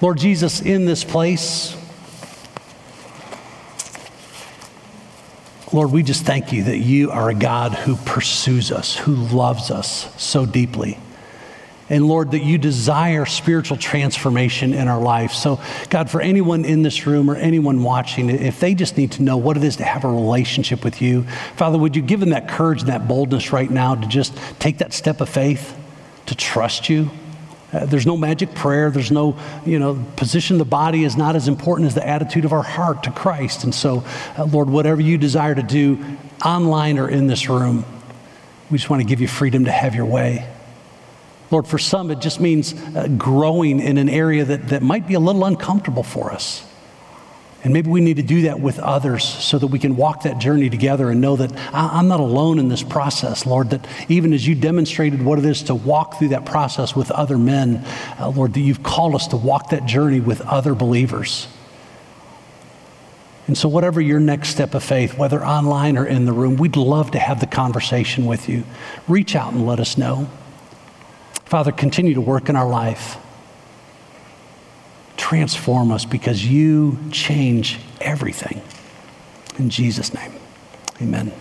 Lord 0.02 0.18
Jesus, 0.18 0.60
in 0.60 0.86
this 0.86 1.04
place, 1.04 1.78
Lord, 5.72 5.92
we 5.92 6.02
just 6.02 6.26
thank 6.26 6.52
you 6.52 6.64
that 6.64 6.80
you 6.80 7.12
are 7.12 7.30
a 7.30 7.36
God 7.36 7.74
who 7.74 7.96
pursues 7.98 8.72
us, 8.72 8.96
who 8.96 9.14
loves 9.14 9.70
us 9.70 10.20
so 10.20 10.48
deeply. 10.48 10.98
And 11.94 12.08
Lord, 12.08 12.32
that 12.32 12.44
you 12.44 12.58
desire 12.58 13.24
spiritual 13.28 13.78
transformation 13.78 14.74
in 14.74 14.88
our 14.88 15.00
life. 15.00 15.32
So, 15.32 15.62
God, 15.92 16.10
for 16.10 16.22
anyone 16.22 16.66
in 16.66 16.82
this 16.82 17.06
room 17.06 17.30
or 17.30 17.36
anyone 17.36 17.84
watching, 17.84 18.32
if 18.32 18.60
they 18.60 18.74
just 18.74 18.98
need 18.98 19.12
to 19.12 19.22
know 19.22 19.38
what 19.38 19.58
it 19.58 19.64
is 19.64 19.76
to 19.76 19.84
have 19.84 20.04
a 20.04 20.08
relationship 20.08 20.84
with 20.84 21.04
you, 21.04 21.22
Father, 21.56 21.78
would 21.78 21.96
you 21.96 22.02
give 22.02 22.20
them 22.20 22.32
that 22.32 22.48
courage 22.48 22.80
and 22.80 22.90
that 22.90 23.08
boldness 23.08 23.54
right 23.54 23.70
now 23.70 23.94
to 23.94 24.08
just 24.08 24.36
take 24.58 24.80
that 24.80 24.92
step 24.92 25.22
of 25.22 25.30
faith, 25.30 25.78
to 26.26 26.34
trust 26.34 26.90
you? 26.90 27.12
Uh, 27.72 27.86
there's 27.86 28.08
no 28.08 28.18
magic 28.18 28.56
prayer. 28.56 28.90
There's 28.90 29.12
no, 29.12 29.38
you 29.64 29.78
know, 29.78 30.04
position 30.16 30.56
of 30.56 30.58
the 30.58 30.66
body 30.66 31.04
is 31.04 31.16
not 31.16 31.36
as 31.36 31.48
important 31.48 31.86
as 31.86 31.94
the 31.94 32.08
attitude 32.08 32.44
of 32.44 32.54
our 32.54 32.64
heart 32.64 33.04
to 33.04 33.12
Christ. 33.12 33.66
And 33.66 33.76
so, 33.76 34.04
uh, 34.36 34.46
Lord, 34.46 34.68
whatever 34.68 35.00
you 35.00 35.20
desire 35.20 35.54
to 35.54 35.62
do 35.62 36.04
online 36.44 36.98
or 36.98 37.08
in 37.08 37.28
this 37.28 37.50
room, 37.50 37.86
we 38.72 38.80
just 38.80 38.90
want 38.90 39.04
to 39.04 39.08
give 39.08 39.22
you 39.22 39.28
freedom 39.28 39.66
to 39.66 39.72
have 39.72 39.94
your 39.94 40.06
way. 40.08 40.50
Lord, 41.54 41.68
for 41.68 41.78
some, 41.78 42.10
it 42.10 42.20
just 42.20 42.40
means 42.40 42.74
uh, 42.74 43.08
growing 43.16 43.80
in 43.80 44.00
an 44.00 44.10
area 44.10 44.44
that, 44.44 44.70
that 44.70 44.82
might 44.82 45.08
be 45.08 45.14
a 45.14 45.20
little 45.20 45.46
uncomfortable 45.46 46.02
for 46.02 46.34
us. 46.34 46.66
And 47.64 47.72
maybe 47.72 47.92
we 47.92 48.02
need 48.02 48.18
to 48.18 48.24
do 48.24 48.42
that 48.42 48.60
with 48.60 48.80
others 48.80 49.24
so 49.24 49.60
that 49.60 49.68
we 49.68 49.78
can 49.78 49.96
walk 49.96 50.24
that 50.24 50.40
journey 50.40 50.72
together 50.72 51.12
and 51.12 51.22
know 51.22 51.36
that 51.36 51.54
I'm 51.72 52.08
not 52.08 52.20
alone 52.20 52.58
in 52.58 52.70
this 52.70 52.82
process, 52.82 53.46
Lord. 53.46 53.70
That 53.70 53.88
even 54.10 54.34
as 54.34 54.46
you 54.48 54.56
demonstrated 54.56 55.24
what 55.24 55.38
it 55.38 55.46
is 55.46 55.62
to 55.64 55.76
walk 55.76 56.18
through 56.18 56.30
that 56.30 56.44
process 56.44 56.96
with 56.96 57.12
other 57.12 57.38
men, 57.38 57.86
uh, 58.20 58.30
Lord, 58.30 58.56
that 58.56 58.60
you've 58.60 58.82
called 58.82 59.14
us 59.14 59.28
to 59.28 59.38
walk 59.38 59.70
that 59.70 59.86
journey 59.86 60.20
with 60.20 60.42
other 60.42 60.74
believers. 60.74 61.48
And 63.46 63.56
so, 63.56 63.70
whatever 63.70 64.02
your 64.02 64.20
next 64.20 64.50
step 64.50 64.74
of 64.74 64.84
faith, 64.84 65.20
whether 65.20 65.46
online 65.46 65.98
or 66.00 66.06
in 66.06 66.26
the 66.26 66.34
room, 66.34 66.58
we'd 66.58 66.76
love 66.76 67.12
to 67.12 67.20
have 67.20 67.40
the 67.40 67.48
conversation 67.48 68.26
with 68.26 68.50
you. 68.50 68.64
Reach 69.08 69.36
out 69.36 69.54
and 69.54 69.68
let 69.68 69.80
us 69.80 69.98
know. 69.98 70.30
Father, 71.46 71.72
continue 71.72 72.14
to 72.14 72.22
work 72.22 72.50
in 72.50 72.56
our 72.56 72.70
life 72.70 73.18
transform 75.34 75.92
us 75.92 76.06
because 76.06 76.46
you 76.46 77.00
change 77.12 77.80
everything. 78.02 78.62
In 79.58 79.70
Jesus' 79.70 80.14
name, 80.14 80.34
amen. 81.02 81.32